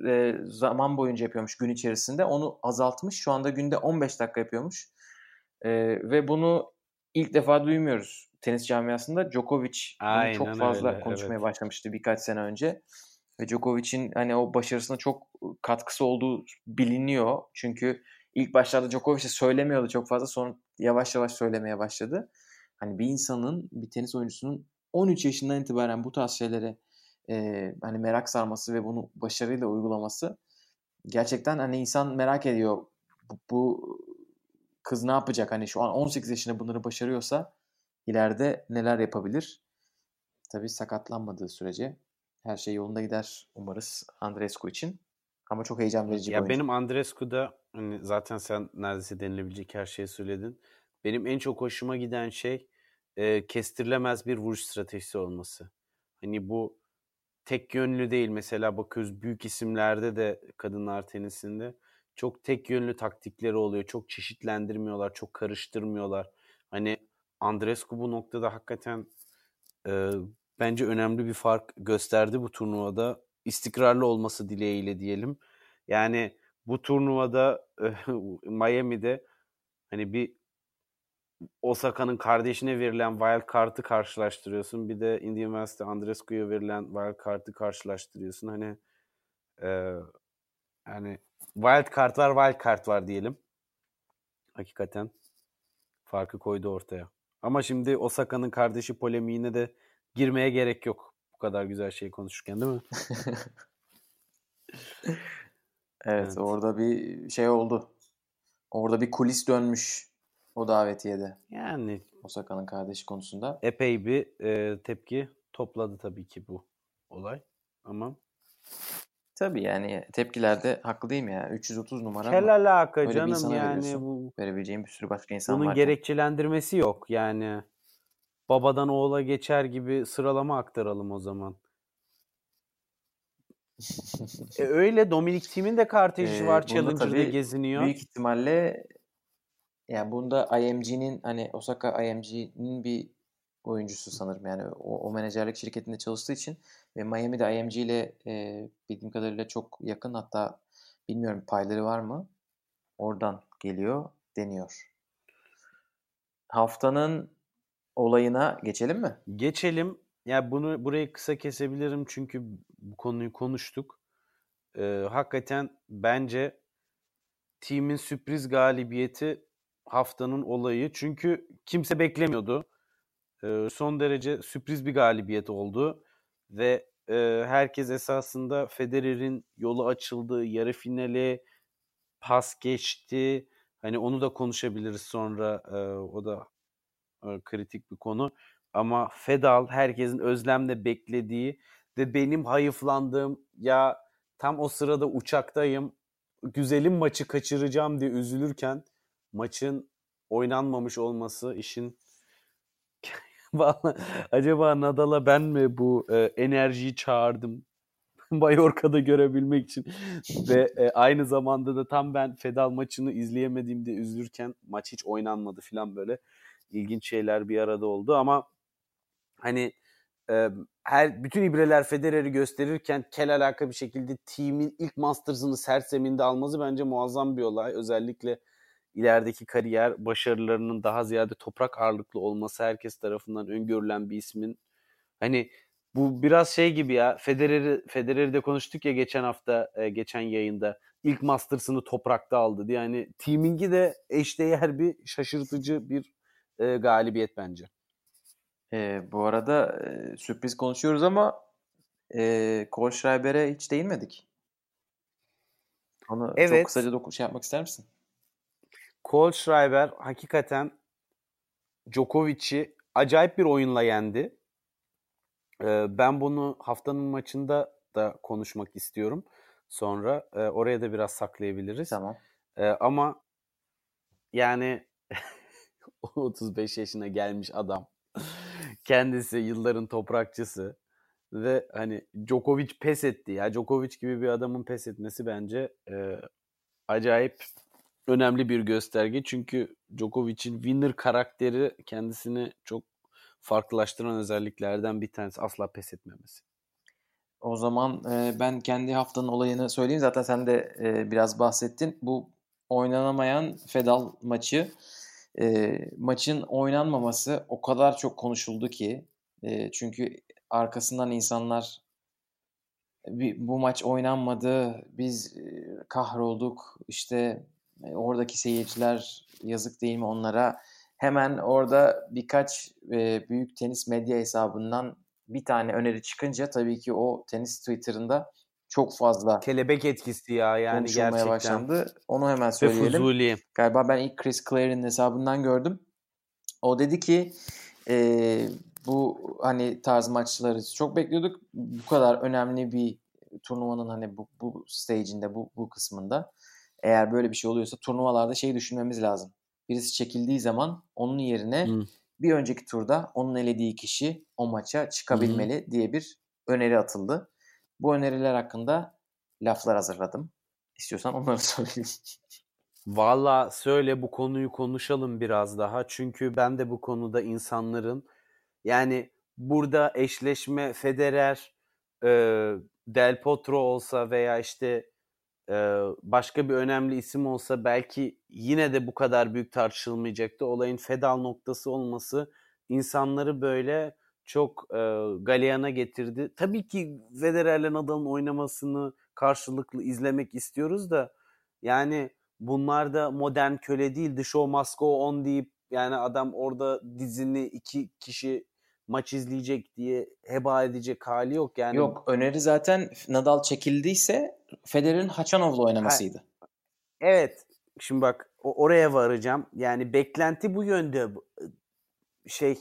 e, 0.07 0.33
zaman 0.43 0.97
boyunca 0.97 1.23
yapıyormuş 1.25 1.57
gün 1.57 1.69
içerisinde. 1.69 2.25
Onu 2.25 2.59
azaltmış. 2.63 3.15
Şu 3.15 3.31
anda 3.31 3.49
günde 3.49 3.77
15 3.77 4.19
dakika 4.19 4.39
yapıyormuş. 4.39 4.89
E, 5.61 5.69
ve 6.09 6.27
bunu 6.27 6.71
ilk 7.13 7.33
defa 7.33 7.63
duymuyoruz 7.63 8.28
tenis 8.41 8.67
camiasında. 8.67 9.31
Djokovic 9.31 9.79
Aynen 9.99 10.33
çok 10.33 10.55
fazla 10.55 10.89
öyle, 10.89 10.99
konuşmaya 10.99 11.33
evet. 11.33 11.41
başlamıştı 11.41 11.93
birkaç 11.93 12.19
sene 12.19 12.39
önce. 12.39 12.81
Ve 13.39 13.47
Djokovic'in 13.47 14.11
hani 14.13 14.35
o 14.35 14.53
başarısına 14.53 14.97
çok 14.97 15.27
katkısı 15.61 16.05
olduğu 16.05 16.45
biliniyor. 16.67 17.41
Çünkü 17.53 18.03
ilk 18.35 18.53
başlarda 18.53 18.91
Djokovic 18.91 19.21
söylemiyordu 19.21 19.87
çok 19.87 20.07
fazla. 20.07 20.27
Sonra 20.27 20.55
yavaş 20.79 21.15
yavaş 21.15 21.31
söylemeye 21.31 21.79
başladı. 21.79 22.29
Hani 22.77 22.99
bir 22.99 23.05
insanın, 23.05 23.69
bir 23.71 23.89
tenis 23.89 24.15
oyuncusunun 24.15 24.65
13 24.93 25.25
yaşından 25.25 25.61
itibaren 25.61 26.03
bu 26.03 26.11
tarz 26.11 26.31
şeylere 26.31 26.77
e, 27.29 27.65
hani 27.81 27.97
merak 27.97 28.29
sarması 28.29 28.73
ve 28.73 28.83
bunu 28.83 29.09
başarıyla 29.15 29.67
uygulaması 29.67 30.37
gerçekten 31.07 31.59
hani 31.59 31.77
insan 31.77 32.15
merak 32.15 32.45
ediyor. 32.45 32.85
Bu, 33.31 33.39
bu 33.49 33.99
kız 34.83 35.03
ne 35.03 35.11
yapacak? 35.11 35.51
Hani 35.51 35.67
şu 35.67 35.81
an 35.81 35.91
18 35.91 36.29
yaşında 36.29 36.59
bunları 36.59 36.83
başarıyorsa 36.83 37.53
ileride 38.09 38.65
neler 38.69 38.99
yapabilir? 38.99 39.61
Tabii 40.51 40.69
sakatlanmadığı 40.69 41.49
sürece 41.49 41.97
her 42.43 42.57
şey 42.57 42.73
yolunda 42.73 43.01
gider 43.01 43.47
umarız 43.55 44.07
Andreescu 44.21 44.69
için. 44.69 44.99
Ama 45.49 45.63
çok 45.63 45.79
heyecan 45.79 46.09
verici 46.11 46.31
bir 46.35 46.35
Ya 46.35 46.41
oyuncu. 46.41 46.49
benim 46.49 46.69
Andrescu'da 46.69 47.59
hani 47.73 47.99
zaten 48.05 48.37
sen 48.37 48.69
neredeyse 48.73 49.19
denilebilecek 49.19 49.75
her 49.75 49.85
şeyi 49.85 50.07
söyledin. 50.07 50.61
Benim 51.03 51.27
en 51.27 51.39
çok 51.39 51.61
hoşuma 51.61 51.97
giden 51.97 52.29
şey 52.29 52.67
e, 53.17 53.47
kestirilemez 53.47 54.25
bir 54.25 54.37
vuruş 54.37 54.61
stratejisi 54.65 55.17
olması. 55.17 55.71
Hani 56.21 56.49
bu 56.49 56.79
tek 57.45 57.75
yönlü 57.75 58.11
değil. 58.11 58.29
Mesela 58.29 58.77
bakıyoruz 58.77 59.21
büyük 59.21 59.45
isimlerde 59.45 60.15
de 60.15 60.41
kadınlar 60.57 61.07
tenisinde 61.07 61.75
çok 62.15 62.43
tek 62.43 62.69
yönlü 62.69 62.95
taktikleri 62.95 63.55
oluyor. 63.55 63.83
Çok 63.83 64.09
çeşitlendirmiyorlar, 64.09 65.13
çok 65.13 65.33
karıştırmıyorlar. 65.33 66.31
Hani 66.71 67.08
Andrescu 67.39 67.99
bu 67.99 68.11
noktada 68.11 68.53
hakikaten 68.53 69.05
e, 69.87 70.11
bence 70.59 70.85
önemli 70.85 71.25
bir 71.25 71.33
fark 71.33 71.73
gösterdi 71.77 72.41
bu 72.41 72.51
turnuvada. 72.51 73.21
İstikrarlı 73.45 74.05
olması 74.05 74.49
dileğiyle 74.49 74.99
diyelim. 74.99 75.37
Yani 75.87 76.37
bu 76.67 76.81
turnuvada 76.81 77.67
Miami'de 78.43 79.25
hani 79.91 80.13
bir 80.13 80.33
Osaka'nın 81.61 82.17
kardeşine 82.17 82.79
verilen 82.79 83.11
wild 83.11 83.53
card'ı 83.53 83.81
karşılaştırıyorsun. 83.81 84.89
Bir 84.89 84.99
de 84.99 85.19
Indian 85.19 85.51
Wells'te 85.51 85.83
Andrescu'ya 85.83 86.49
verilen 86.49 86.83
wild 86.83 87.25
card'ı 87.25 87.53
karşılaştırıyorsun. 87.53 88.47
Hani 88.47 88.77
e, 89.61 89.67
yani 90.87 91.19
wild 91.53 91.95
card 91.95 92.17
var, 92.17 92.51
wild 92.51 92.63
card 92.65 92.87
var 92.87 93.07
diyelim. 93.07 93.37
Hakikaten 94.53 95.09
farkı 96.03 96.39
koydu 96.39 96.69
ortaya. 96.69 97.09
Ama 97.41 97.61
şimdi 97.61 97.97
Osaka'nın 97.97 98.49
kardeşi 98.49 98.93
polemiğine 98.93 99.53
de 99.53 99.73
girmeye 100.15 100.49
gerek 100.49 100.85
yok. 100.85 101.13
Bu 101.33 101.37
kadar 101.37 101.63
güzel 101.65 101.91
şey 101.91 102.11
konuşurken 102.11 102.61
değil 102.61 102.71
mi? 102.71 102.81
Evet, 106.05 106.25
Evet. 106.25 106.37
orada 106.37 106.77
bir 106.77 107.29
şey 107.29 107.49
oldu. 107.49 107.91
Orada 108.71 109.01
bir 109.01 109.11
kulis 109.11 109.47
dönmüş 109.47 110.09
o 110.55 110.67
davetiyede. 110.67 111.37
Yani 111.49 112.01
Osaka'nın 112.23 112.65
kardeşi 112.65 113.05
konusunda. 113.05 113.59
epey 113.61 114.05
bir 114.05 114.41
e, 114.45 114.81
tepki 114.83 115.29
topladı 115.53 115.97
tabii 115.97 116.27
ki 116.27 116.47
bu 116.47 116.65
olay. 117.09 117.41
Ama 117.83 118.15
Tabii 119.39 119.63
yani 119.63 120.05
tepkilerde 120.13 120.79
haklı 120.83 121.09
değil 121.09 121.23
mi 121.23 121.33
ya? 121.33 121.49
330 121.49 122.01
numara 122.01 122.31
kel 122.31 122.55
alaka 122.55 123.01
Öyle 123.01 123.13
canım 123.13 123.53
yani 123.53 124.01
bu 124.01 124.33
Verebileceğim 124.39 124.85
bir 124.85 124.89
sürü 124.89 125.09
başka 125.09 125.35
insan 125.35 125.59
bunun 125.59 125.69
var. 125.69 125.75
gerekçelendirmesi 125.75 126.77
yok. 126.77 127.09
Yani 127.09 127.61
babadan 128.49 128.89
oğula 128.89 129.21
geçer 129.21 129.65
gibi 129.65 130.05
sıralama 130.05 130.57
aktaralım 130.57 131.11
o 131.11 131.19
zaman. 131.19 131.55
E 134.59 134.63
öyle 134.63 135.11
Dominik 135.11 135.43
Thiem'in 135.43 135.77
de 135.77 135.87
kardeşi 135.87 136.43
Ee, 136.43 136.47
var 136.47 136.65
Challenger'da 136.65 137.23
geziniyor. 137.23 137.83
Büyük 137.83 137.97
ihtimalle 137.97 138.83
yani 139.87 140.11
bunda 140.11 140.59
IMG'nin 140.59 141.19
hani 141.23 141.49
Osaka 141.53 142.03
IMG'nin 142.03 142.83
bir 142.83 143.09
oyuncusu 143.69 144.11
sanırım 144.11 144.45
yani 144.45 144.63
o, 144.63 144.97
o 144.97 145.11
menajerlik 145.11 145.55
şirketinde 145.55 145.97
çalıştığı 145.97 146.33
için 146.33 146.57
ve 146.97 147.03
Miami'de 147.03 147.59
IMG 147.59 147.77
ile 147.77 148.13
e, 148.27 148.69
bildiğim 148.89 149.11
kadarıyla 149.11 149.47
çok 149.47 149.77
yakın 149.81 150.13
hatta 150.13 150.59
bilmiyorum 151.09 151.43
payları 151.47 151.85
var 151.85 151.99
mı 151.99 152.27
oradan 152.97 153.41
geliyor 153.59 154.09
deniyor. 154.37 154.91
haftanın 156.47 157.31
olayına 157.95 158.59
geçelim 158.63 159.01
mi? 159.01 159.17
Geçelim. 159.35 159.97
Ya 160.25 160.51
bunu 160.51 160.85
burayı 160.85 161.13
kısa 161.13 161.35
kesebilirim 161.35 162.05
çünkü 162.07 162.43
bu 162.79 162.97
konuyu 162.97 163.33
konuştuk. 163.33 163.99
Ee, 164.77 165.05
hakikaten 165.09 165.69
bence 165.89 166.59
team'in 167.61 167.95
sürpriz 167.95 168.49
galibiyeti 168.49 169.45
haftanın 169.85 170.41
olayı. 170.41 170.91
Çünkü 170.93 171.47
kimse 171.65 171.99
beklemiyordu. 171.99 172.65
Son 173.71 173.99
derece 173.99 174.41
sürpriz 174.41 174.85
bir 174.85 174.93
galibiyet 174.93 175.49
oldu 175.49 176.03
ve 176.49 176.85
herkes 177.47 177.89
esasında 177.89 178.67
Federer'in 178.67 179.45
yolu 179.57 179.87
açıldığı 179.87 180.45
yarı 180.45 180.73
finale 180.73 181.43
pas 182.21 182.59
geçti. 182.59 183.49
Hani 183.81 183.97
onu 183.97 184.21
da 184.21 184.29
konuşabiliriz 184.29 185.01
sonra. 185.01 185.63
O 186.13 186.25
da 186.25 186.47
kritik 187.43 187.91
bir 187.91 187.95
konu. 187.95 188.31
Ama 188.73 189.09
Fedal 189.13 189.67
herkesin 189.67 190.19
özlemle 190.19 190.85
beklediği 190.85 191.59
ve 191.97 192.13
benim 192.13 192.45
hayıflandığım 192.45 193.41
ya 193.57 193.97
tam 194.37 194.59
o 194.59 194.67
sırada 194.67 195.05
uçaktayım 195.05 195.95
güzelim 196.43 196.93
maçı 196.93 197.27
kaçıracağım 197.27 197.99
diye 197.99 198.11
üzülürken 198.11 198.83
maçın 199.33 199.89
oynanmamış 200.29 200.97
olması 200.97 201.53
işin 201.53 201.97
acaba 204.31 204.81
Nadal'a 204.81 205.25
ben 205.25 205.41
mi 205.41 205.77
bu 205.77 206.07
e, 206.09 206.17
enerjiyi 206.17 206.95
çağırdım 206.95 207.65
Mallorca'da 208.31 208.99
görebilmek 208.99 209.65
için 209.65 209.85
ve 210.49 210.73
e, 210.77 210.89
aynı 210.89 211.25
zamanda 211.25 211.75
da 211.75 211.87
tam 211.87 212.13
ben 212.13 212.35
Fedal 212.35 212.69
maçını 212.69 213.11
izleyemediğimde 213.11 213.91
üzülürken 213.91 214.55
maç 214.67 214.91
hiç 214.91 215.05
oynanmadı 215.05 215.61
falan 215.61 215.95
böyle 215.95 216.17
ilginç 216.71 217.09
şeyler 217.09 217.49
bir 217.49 217.57
arada 217.59 217.85
oldu 217.85 218.15
ama 218.15 218.47
hani 219.39 219.73
e, 220.29 220.49
her 220.83 221.23
bütün 221.23 221.43
ibreler 221.43 221.83
Federer'i 221.83 222.31
gösterirken 222.31 223.05
kel 223.11 223.35
alaka 223.35 223.69
bir 223.69 223.75
şekilde 223.75 224.17
team'in 224.25 224.75
ilk 224.79 224.97
Masters'ını 224.97 225.57
sert 225.57 225.89
zeminde 225.89 226.23
alması 226.23 226.59
bence 226.59 226.83
muazzam 226.83 227.37
bir 227.37 227.43
olay. 227.43 227.73
Özellikle 227.75 228.39
ilerideki 228.95 229.45
kariyer 229.45 230.05
başarılarının 230.05 230.83
daha 230.83 231.03
ziyade 231.03 231.35
toprak 231.35 231.81
ağırlıklı 231.81 232.19
olması 232.19 232.63
herkes 232.63 232.97
tarafından 232.97 233.47
öngörülen 233.47 234.09
bir 234.09 234.17
ismin 234.17 234.59
hani 235.19 235.49
bu 235.95 236.23
biraz 236.23 236.49
şey 236.49 236.73
gibi 236.73 236.93
ya 236.93 237.17
Federer'i 237.17 237.83
Federer'i 237.87 238.33
de 238.33 238.41
konuştuk 238.41 238.85
ya 238.85 238.91
geçen 238.91 239.23
hafta 239.23 239.71
e, 239.75 239.89
geçen 239.89 240.21
yayında 240.21 240.79
ilk 241.03 241.21
Masters'ını 241.21 241.83
toprakta 241.83 242.37
aldı 242.37 242.67
diye 242.67 242.77
yani 242.77 243.09
teaming'i 243.17 243.71
de 243.71 243.95
eşdeğer 244.09 244.79
bir 244.79 244.95
şaşırtıcı 245.05 245.89
bir 245.89 246.13
e, 246.59 246.77
galibiyet 246.77 247.37
bence. 247.37 247.65
E, 248.73 249.01
bu 249.11 249.25
arada 249.25 249.79
e, 249.85 250.17
sürpriz 250.17 250.57
konuşuyoruz 250.57 251.03
ama 251.03 251.41
e, 252.15 252.67
Kohlschreiber'e 252.71 253.53
hiç 253.53 253.71
değinmedik. 253.71 254.27
Onu 256.09 256.33
evet. 256.37 256.49
çok 256.49 256.65
kısaca 256.65 256.91
doku 256.91 257.11
şey 257.11 257.23
yapmak 257.23 257.43
ister 257.43 257.61
misin? 257.61 257.85
Kohlschreiber 259.03 259.91
hakikaten 259.97 260.79
Djokovic'i 261.91 262.75
acayip 262.95 263.37
bir 263.37 263.45
oyunla 263.45 263.81
yendi. 263.81 264.35
Ee, 265.63 265.85
ben 265.89 266.21
bunu 266.21 266.55
haftanın 266.59 267.03
maçında 267.03 267.73
da 267.95 268.19
konuşmak 268.23 268.75
istiyorum. 268.75 269.25
Sonra 269.69 270.29
e, 270.33 270.39
oraya 270.39 270.81
da 270.81 270.93
biraz 270.93 271.11
saklayabiliriz. 271.11 271.89
Tamam. 271.89 272.17
Ee, 272.57 272.65
ama 272.65 273.21
yani 274.33 274.87
35 276.15 276.77
yaşına 276.77 277.07
gelmiş 277.07 277.51
adam 277.53 277.87
Kendisi 278.83 279.37
yılların 279.37 279.87
toprakçısı 279.87 280.77
ve 281.33 281.67
hani 281.73 282.07
Djokovic 282.27 282.69
pes 282.81 283.03
etti. 283.03 283.31
Ya 283.31 283.53
Djokovic 283.53 283.97
gibi 284.01 284.21
bir 284.21 284.27
adamın 284.27 284.63
pes 284.63 284.87
etmesi 284.87 285.25
bence 285.25 285.73
e, 285.91 286.21
acayip 286.87 287.43
önemli 288.09 288.49
bir 288.49 288.59
gösterge. 288.59 289.23
Çünkü 289.23 289.75
Djokovic'in 289.97 290.55
winner 290.55 290.95
karakteri 290.95 291.75
kendisini 291.85 292.51
çok 292.63 292.83
farklılaştıran 293.41 294.17
özelliklerden 294.17 295.01
bir 295.01 295.11
tanesi 295.11 295.41
asla 295.41 295.67
pes 295.67 295.93
etmemesi. 295.93 296.43
O 297.41 297.55
zaman 297.55 298.03
e, 298.11 298.39
ben 298.39 298.59
kendi 298.59 298.93
haftanın 298.93 299.27
olayını 299.27 299.69
söyleyeyim. 299.69 299.99
Zaten 299.99 300.21
sen 300.21 300.47
de 300.47 300.75
e, 300.79 301.11
biraz 301.11 301.39
bahsettin. 301.39 301.97
Bu 302.01 302.29
oynanamayan 302.69 303.57
Fedal 303.67 304.11
maçı 304.21 304.71
e, 305.39 305.77
maçın 305.97 306.41
oynanmaması 306.41 307.45
o 307.49 307.61
kadar 307.61 307.97
çok 307.97 308.17
konuşuldu 308.17 308.69
ki 308.69 309.05
e, 309.43 309.71
çünkü 309.71 310.15
arkasından 310.49 311.11
insanlar 311.11 311.81
bu 313.37 313.59
maç 313.59 313.83
oynanmadı 313.83 314.85
biz 314.97 315.37
e, 315.37 315.77
kahrolduk 315.89 316.77
işte 316.87 317.43
e, 317.83 317.95
oradaki 317.95 318.37
seyirciler 318.37 319.25
yazık 319.43 319.81
değil 319.81 319.97
mi 319.97 320.05
onlara 320.05 320.57
hemen 320.97 321.37
orada 321.37 322.07
birkaç 322.11 322.71
e, 322.91 323.29
büyük 323.29 323.57
tenis 323.57 323.87
medya 323.87 324.17
hesabından 324.17 324.95
bir 325.27 325.45
tane 325.45 325.73
öneri 325.73 326.01
çıkınca 326.01 326.49
tabii 326.49 326.79
ki 326.79 326.93
o 326.93 327.25
tenis 327.27 327.59
Twitter'ında 327.59 328.31
çok 328.69 328.97
fazla 328.97 329.39
kelebek 329.39 329.85
etkisi 329.85 330.33
ya 330.33 330.57
yani 330.57 330.87
gerçekten. 330.87 331.27
başlandı. 331.27 331.95
Onu 332.07 332.29
hemen 332.29 332.49
söyleyelim. 332.49 332.91
Fuzuli. 332.91 333.37
Galiba 333.53 333.87
ben 333.87 333.97
ilk 333.97 334.17
Chris 334.17 334.43
Clare'in 334.49 334.83
hesabından 334.83 335.43
gördüm. 335.43 335.79
O 336.61 336.79
dedi 336.79 336.99
ki 336.99 337.33
e, 337.89 338.47
bu 338.85 339.17
hani 339.41 339.81
tarz 339.81 340.07
maçları 340.07 340.73
çok 340.73 340.95
bekliyorduk. 340.95 341.41
Bu 341.53 341.85
kadar 341.85 342.17
önemli 342.17 342.71
bir 342.71 342.97
turnuvanın 343.43 343.89
hani 343.89 344.17
bu, 344.17 344.27
bu 344.41 344.65
stage'inde, 344.67 345.35
bu, 345.35 345.49
bu 345.55 345.69
kısmında 345.69 346.31
eğer 346.83 347.11
böyle 347.11 347.31
bir 347.31 347.35
şey 347.35 347.51
oluyorsa 347.51 347.77
turnuvalarda 347.77 348.33
şey 348.33 348.55
düşünmemiz 348.55 349.01
lazım. 349.01 349.33
Birisi 349.69 349.93
çekildiği 349.93 350.39
zaman 350.39 350.83
onun 350.95 351.17
yerine 351.17 351.65
hmm. 351.65 351.83
bir 352.19 352.33
önceki 352.33 352.65
turda 352.65 353.11
onun 353.13 353.35
elediği 353.35 353.75
kişi 353.75 354.25
o 354.37 354.47
maça 354.47 354.89
çıkabilmeli 354.89 355.65
hmm. 355.65 355.71
diye 355.71 355.93
bir 355.93 356.19
öneri 356.47 356.79
atıldı. 356.79 357.31
Bu 357.79 357.95
öneriler 357.95 358.33
hakkında 358.33 358.99
laflar 359.41 359.75
hazırladım. 359.75 360.31
İstiyorsan 360.75 361.13
onları 361.13 361.37
söyleyeyim. 361.37 361.89
Valla 362.87 363.51
söyle 363.51 364.01
bu 364.01 364.11
konuyu 364.11 364.51
konuşalım 364.51 365.19
biraz 365.21 365.57
daha. 365.57 365.87
Çünkü 365.87 366.35
ben 366.35 366.57
de 366.57 366.69
bu 366.69 366.81
konuda 366.81 367.21
insanların 367.21 368.07
yani 368.63 369.11
burada 369.37 369.91
eşleşme 369.95 370.73
Federer, 370.73 371.53
e, 372.03 372.09
Del 372.87 373.21
Potro 373.21 373.57
olsa 373.57 374.09
veya 374.09 374.39
işte 374.39 374.89
başka 376.03 376.49
bir 376.49 376.53
önemli 376.53 376.97
isim 376.97 377.27
olsa 377.27 377.63
belki 377.63 378.19
yine 378.29 378.73
de 378.73 378.87
bu 378.87 378.93
kadar 378.93 379.33
büyük 379.33 379.51
tartışılmayacaktı. 379.51 380.45
Olayın 380.45 380.77
fedal 380.77 381.17
noktası 381.17 381.71
olması 381.71 382.31
insanları 382.69 383.41
böyle 383.41 383.95
çok 384.25 384.67
e, 384.73 384.77
galeyana 385.21 385.69
getirdi. 385.69 386.33
Tabii 386.35 386.67
ki 386.67 387.01
Federer'le 387.19 387.73
Nadal'ın 387.73 388.05
oynamasını 388.05 388.93
karşılıklı 389.15 389.83
izlemek 389.83 390.35
istiyoruz 390.35 390.91
da 390.91 391.13
yani 391.61 392.09
bunlar 392.39 392.93
da 392.93 393.11
modern 393.11 393.55
köle 393.57 393.95
değil. 393.95 394.15
The 394.15 394.23
show 394.23 394.57
must 394.57 394.77
go 394.77 395.07
on 395.07 395.25
deyip 395.25 395.51
yani 395.71 395.95
adam 395.95 396.33
orada 396.33 396.81
dizini 396.99 397.45
iki 397.45 397.89
kişi 397.99 398.45
maç 398.89 399.13
izleyecek 399.13 399.77
diye 399.77 400.09
heba 400.23 400.63
edecek 400.63 401.07
hali 401.07 401.35
yok 401.35 401.57
yani. 401.57 401.77
Yok 401.77 402.03
öneri 402.07 402.39
zaten 402.39 402.89
Nadal 403.07 403.41
çekildiyse 403.41 404.39
Federer'in 404.65 405.07
Haçanov'la 405.07 405.63
oynamasıydı. 405.63 406.17
Ha, 406.39 406.47
evet. 407.01 407.45
Şimdi 407.79 408.01
bak 408.01 408.29
oraya 408.43 408.93
varacağım. 408.93 409.45
Yani 409.55 409.93
beklenti 409.93 410.55
bu 410.55 410.63
yönde 410.63 411.07
şey 412.27 412.57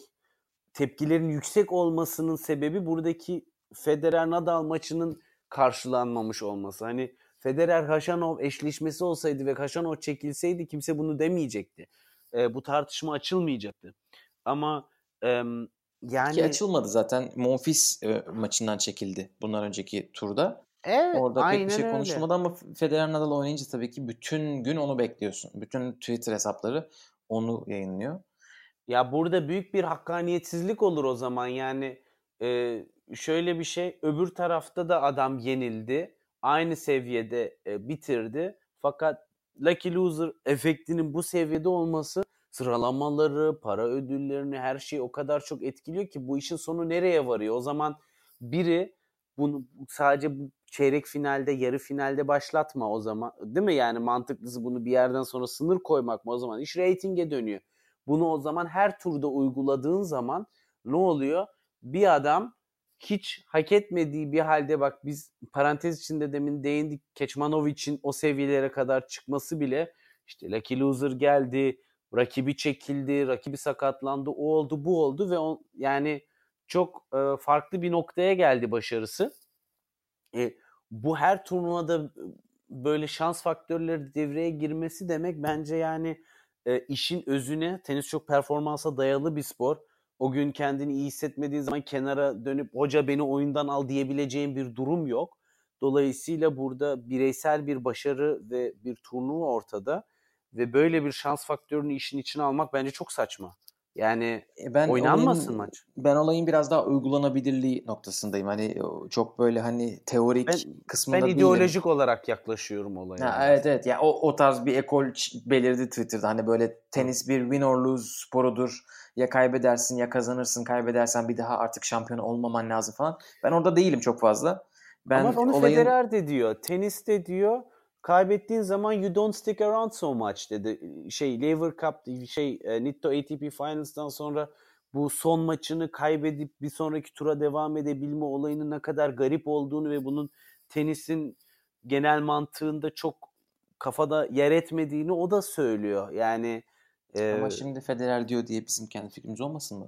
tepkilerin 0.72 1.28
yüksek 1.28 1.72
olmasının 1.72 2.36
sebebi 2.36 2.86
buradaki 2.86 3.44
Federer 3.74 4.30
Nadal 4.30 4.62
maçının 4.62 5.22
karşılanmamış 5.48 6.42
olması. 6.42 6.84
Hani 6.84 7.14
Federer 7.38 7.84
Haşanov 7.84 8.38
eşleşmesi 8.40 9.04
olsaydı 9.04 9.46
ve 9.46 9.52
Haşanov 9.52 9.96
çekilseydi 9.96 10.66
kimse 10.66 10.98
bunu 10.98 11.18
demeyecekti. 11.18 11.86
E, 12.34 12.54
bu 12.54 12.62
tartışma 12.62 13.12
açılmayacaktı. 13.12 13.94
Ama 14.44 14.88
e, 15.24 15.42
yani 16.02 16.34
ki 16.34 16.44
açılmadı 16.44 16.88
zaten. 16.88 17.30
Monfils 17.36 18.02
e, 18.02 18.24
maçından 18.32 18.78
çekildi 18.78 19.30
bundan 19.40 19.64
önceki 19.64 20.10
turda. 20.12 20.64
Evet, 20.84 21.16
Orada 21.20 21.50
pek 21.50 21.66
bir 21.66 21.72
şey 21.72 21.90
konuşulmadı 21.90 22.34
ama 22.34 22.54
Federer 22.76 23.12
Nadal 23.12 23.32
oynayınca 23.32 23.64
tabii 23.70 23.90
ki 23.90 24.08
bütün 24.08 24.62
gün 24.62 24.76
onu 24.76 24.98
bekliyorsun. 24.98 25.50
Bütün 25.54 25.92
Twitter 25.92 26.32
hesapları 26.32 26.90
onu 27.28 27.64
yayınlıyor. 27.66 28.20
Ya 28.88 29.12
burada 29.12 29.48
büyük 29.48 29.74
bir 29.74 29.84
hakkaniyetsizlik 29.84 30.82
olur 30.82 31.04
o 31.04 31.14
zaman 31.14 31.46
yani 31.46 32.02
e, 32.42 32.78
şöyle 33.14 33.58
bir 33.58 33.64
şey 33.64 33.98
öbür 34.02 34.26
tarafta 34.26 34.88
da 34.88 35.02
adam 35.02 35.38
yenildi 35.38 36.14
aynı 36.42 36.76
seviyede 36.76 37.58
e, 37.66 37.88
bitirdi 37.88 38.58
fakat 38.82 39.28
Lucky 39.60 39.94
Loser 39.94 40.32
efektinin 40.46 41.14
bu 41.14 41.22
seviyede 41.22 41.68
olması 41.68 42.22
sıralamaları, 42.58 43.60
para 43.60 43.86
ödüllerini 43.86 44.58
her 44.58 44.78
şeyi 44.78 45.02
o 45.02 45.12
kadar 45.12 45.40
çok 45.40 45.62
etkiliyor 45.62 46.06
ki 46.06 46.28
bu 46.28 46.38
işin 46.38 46.56
sonu 46.56 46.88
nereye 46.88 47.26
varıyor? 47.26 47.56
O 47.56 47.60
zaman 47.60 47.96
biri 48.40 48.96
bunu 49.38 49.64
sadece 49.88 50.38
bu 50.38 50.50
çeyrek 50.66 51.06
finalde, 51.06 51.52
yarı 51.52 51.78
finalde 51.78 52.28
başlatma 52.28 52.90
o 52.90 53.00
zaman. 53.00 53.32
Değil 53.40 53.66
mi? 53.66 53.74
Yani 53.74 53.98
mantıklısı 53.98 54.64
bunu 54.64 54.84
bir 54.84 54.90
yerden 54.90 55.22
sonra 55.22 55.46
sınır 55.46 55.78
koymak 55.78 56.24
mı 56.24 56.32
o 56.32 56.38
zaman? 56.38 56.60
iş 56.60 56.76
reytinge 56.76 57.30
dönüyor. 57.30 57.60
Bunu 58.06 58.28
o 58.28 58.38
zaman 58.38 58.66
her 58.66 58.98
turda 58.98 59.26
uyguladığın 59.26 60.02
zaman 60.02 60.46
ne 60.84 60.96
oluyor? 60.96 61.46
Bir 61.82 62.14
adam 62.16 62.54
hiç 62.98 63.44
hak 63.46 63.72
etmediği 63.72 64.32
bir 64.32 64.40
halde 64.40 64.80
bak 64.80 65.04
biz 65.04 65.32
parantez 65.52 66.00
içinde 66.00 66.32
demin 66.32 66.62
değindik 66.64 67.02
Keçmanovic'in 67.14 68.00
o 68.02 68.12
seviyelere 68.12 68.72
kadar 68.72 69.06
çıkması 69.06 69.60
bile 69.60 69.92
işte 70.26 70.50
Lucky 70.50 70.80
Loser 70.80 71.10
geldi, 71.10 71.80
rakibi 72.16 72.56
çekildi, 72.56 73.26
rakibi 73.26 73.56
sakatlandı, 73.56 74.30
o 74.30 74.44
oldu, 74.44 74.84
bu 74.84 75.04
oldu 75.04 75.30
ve 75.30 75.38
on, 75.38 75.66
yani 75.74 76.22
çok 76.66 77.06
e, 77.14 77.36
farklı 77.40 77.82
bir 77.82 77.92
noktaya 77.92 78.34
geldi 78.34 78.70
başarısı. 78.70 79.32
E, 80.34 80.54
bu 80.90 81.16
her 81.16 81.44
turnuvada 81.44 82.12
böyle 82.70 83.06
şans 83.06 83.42
faktörleri 83.42 84.14
devreye 84.14 84.50
girmesi 84.50 85.08
demek 85.08 85.42
bence 85.42 85.76
yani 85.76 86.24
e, 86.66 86.78
işin 86.78 87.28
özüne 87.28 87.82
tenis 87.82 88.06
çok 88.06 88.28
performansa 88.28 88.96
dayalı 88.96 89.36
bir 89.36 89.42
spor. 89.42 89.76
O 90.18 90.32
gün 90.32 90.52
kendini 90.52 90.92
iyi 90.92 91.06
hissetmediğin 91.06 91.62
zaman 91.62 91.80
kenara 91.80 92.44
dönüp 92.44 92.74
hoca 92.74 93.08
beni 93.08 93.22
oyundan 93.22 93.68
al 93.68 93.88
diyebileceğin 93.88 94.56
bir 94.56 94.76
durum 94.76 95.06
yok. 95.06 95.38
Dolayısıyla 95.80 96.56
burada 96.56 97.10
bireysel 97.10 97.66
bir 97.66 97.84
başarı 97.84 98.40
ve 98.50 98.74
bir 98.84 98.96
turnuva 98.96 99.46
ortada 99.46 100.04
ve 100.54 100.72
böyle 100.72 101.04
bir 101.04 101.12
şans 101.12 101.46
faktörünü 101.46 101.94
işin 101.94 102.18
içine 102.18 102.42
almak 102.42 102.72
bence 102.72 102.90
çok 102.90 103.12
saçma. 103.12 103.56
Yani 103.98 104.44
e 104.64 104.74
ben 104.74 104.88
oynanmasın 104.88 105.44
olayın, 105.44 105.56
maç. 105.56 105.84
Ben 105.96 106.16
olayın 106.16 106.46
biraz 106.46 106.70
daha 106.70 106.84
uygulanabilirliği 106.84 107.84
noktasındayım. 107.86 108.46
Hani 108.46 108.78
çok 109.10 109.38
böyle 109.38 109.60
hani 109.60 110.00
teorik 110.06 110.48
ben, 110.48 110.58
kısmında 110.86 111.26
Ben 111.26 111.30
ideolojik 111.30 111.84
değilim. 111.84 111.96
olarak 111.96 112.28
yaklaşıyorum 112.28 112.96
olaya. 112.96 113.38
Ha, 113.38 113.48
evet 113.48 113.66
evet. 113.66 113.86
Ya 113.86 113.92
yani 113.92 114.00
o, 114.02 114.28
o 114.28 114.36
tarz 114.36 114.66
bir 114.66 114.76
ekol 114.76 115.04
belirdi 115.46 115.88
Twitter'da. 115.88 116.28
Hani 116.28 116.46
böyle 116.46 116.80
tenis 116.90 117.28
bir 117.28 117.40
win 117.40 117.60
or 117.60 117.76
lose 117.76 118.26
sporudur. 118.26 118.84
Ya 119.16 119.28
kaybedersin 119.28 119.96
ya 119.96 120.10
kazanırsın. 120.10 120.64
Kaybedersen 120.64 121.28
bir 121.28 121.36
daha 121.36 121.58
artık 121.58 121.84
şampiyon 121.84 122.18
olmaman 122.18 122.70
lazım 122.70 122.94
falan. 122.94 123.18
Ben 123.44 123.52
orada 123.52 123.76
değilim 123.76 124.00
çok 124.00 124.20
fazla. 124.20 124.64
Ben 125.06 125.24
Ama 125.24 125.40
onu 125.40 125.56
olayın... 125.56 125.76
Federer 125.76 126.10
de 126.10 126.28
diyor. 126.28 126.54
Tenis 126.62 127.06
de 127.06 127.26
diyor 127.26 127.62
kaybettiğin 128.08 128.62
zaman 128.62 128.92
you 128.92 129.14
don't 129.14 129.36
stick 129.36 129.60
around 129.60 129.92
so 129.92 130.14
much 130.14 130.50
dedi. 130.50 130.80
Şey 131.10 131.42
Lever 131.42 131.72
Cup 131.80 132.28
şey 132.28 132.58
e, 132.64 132.84
Nitto 132.84 133.08
ATP 133.08 133.40
Finals'tan 133.40 134.08
sonra 134.08 134.50
bu 134.94 135.10
son 135.10 135.40
maçını 135.40 135.90
kaybedip 135.90 136.62
bir 136.62 136.70
sonraki 136.70 137.14
tura 137.14 137.40
devam 137.40 137.76
edebilme 137.76 138.24
olayının 138.24 138.70
ne 138.70 138.78
kadar 138.78 139.08
garip 139.10 139.48
olduğunu 139.48 139.90
ve 139.90 140.04
bunun 140.04 140.30
tenisin 140.68 141.36
genel 141.86 142.20
mantığında 142.20 142.94
çok 142.94 143.14
kafada 143.78 144.26
yer 144.26 144.50
etmediğini 144.50 145.12
o 145.12 145.30
da 145.30 145.42
söylüyor. 145.42 146.10
Yani 146.10 146.62
ee, 147.14 147.34
ama 147.38 147.50
şimdi 147.50 147.80
Federer 147.80 148.28
diyor 148.28 148.46
diye 148.46 148.66
bizim 148.66 148.86
kendi 148.86 149.10
fikrimiz 149.10 149.40
olmasın 149.40 149.78
mı? 149.78 149.86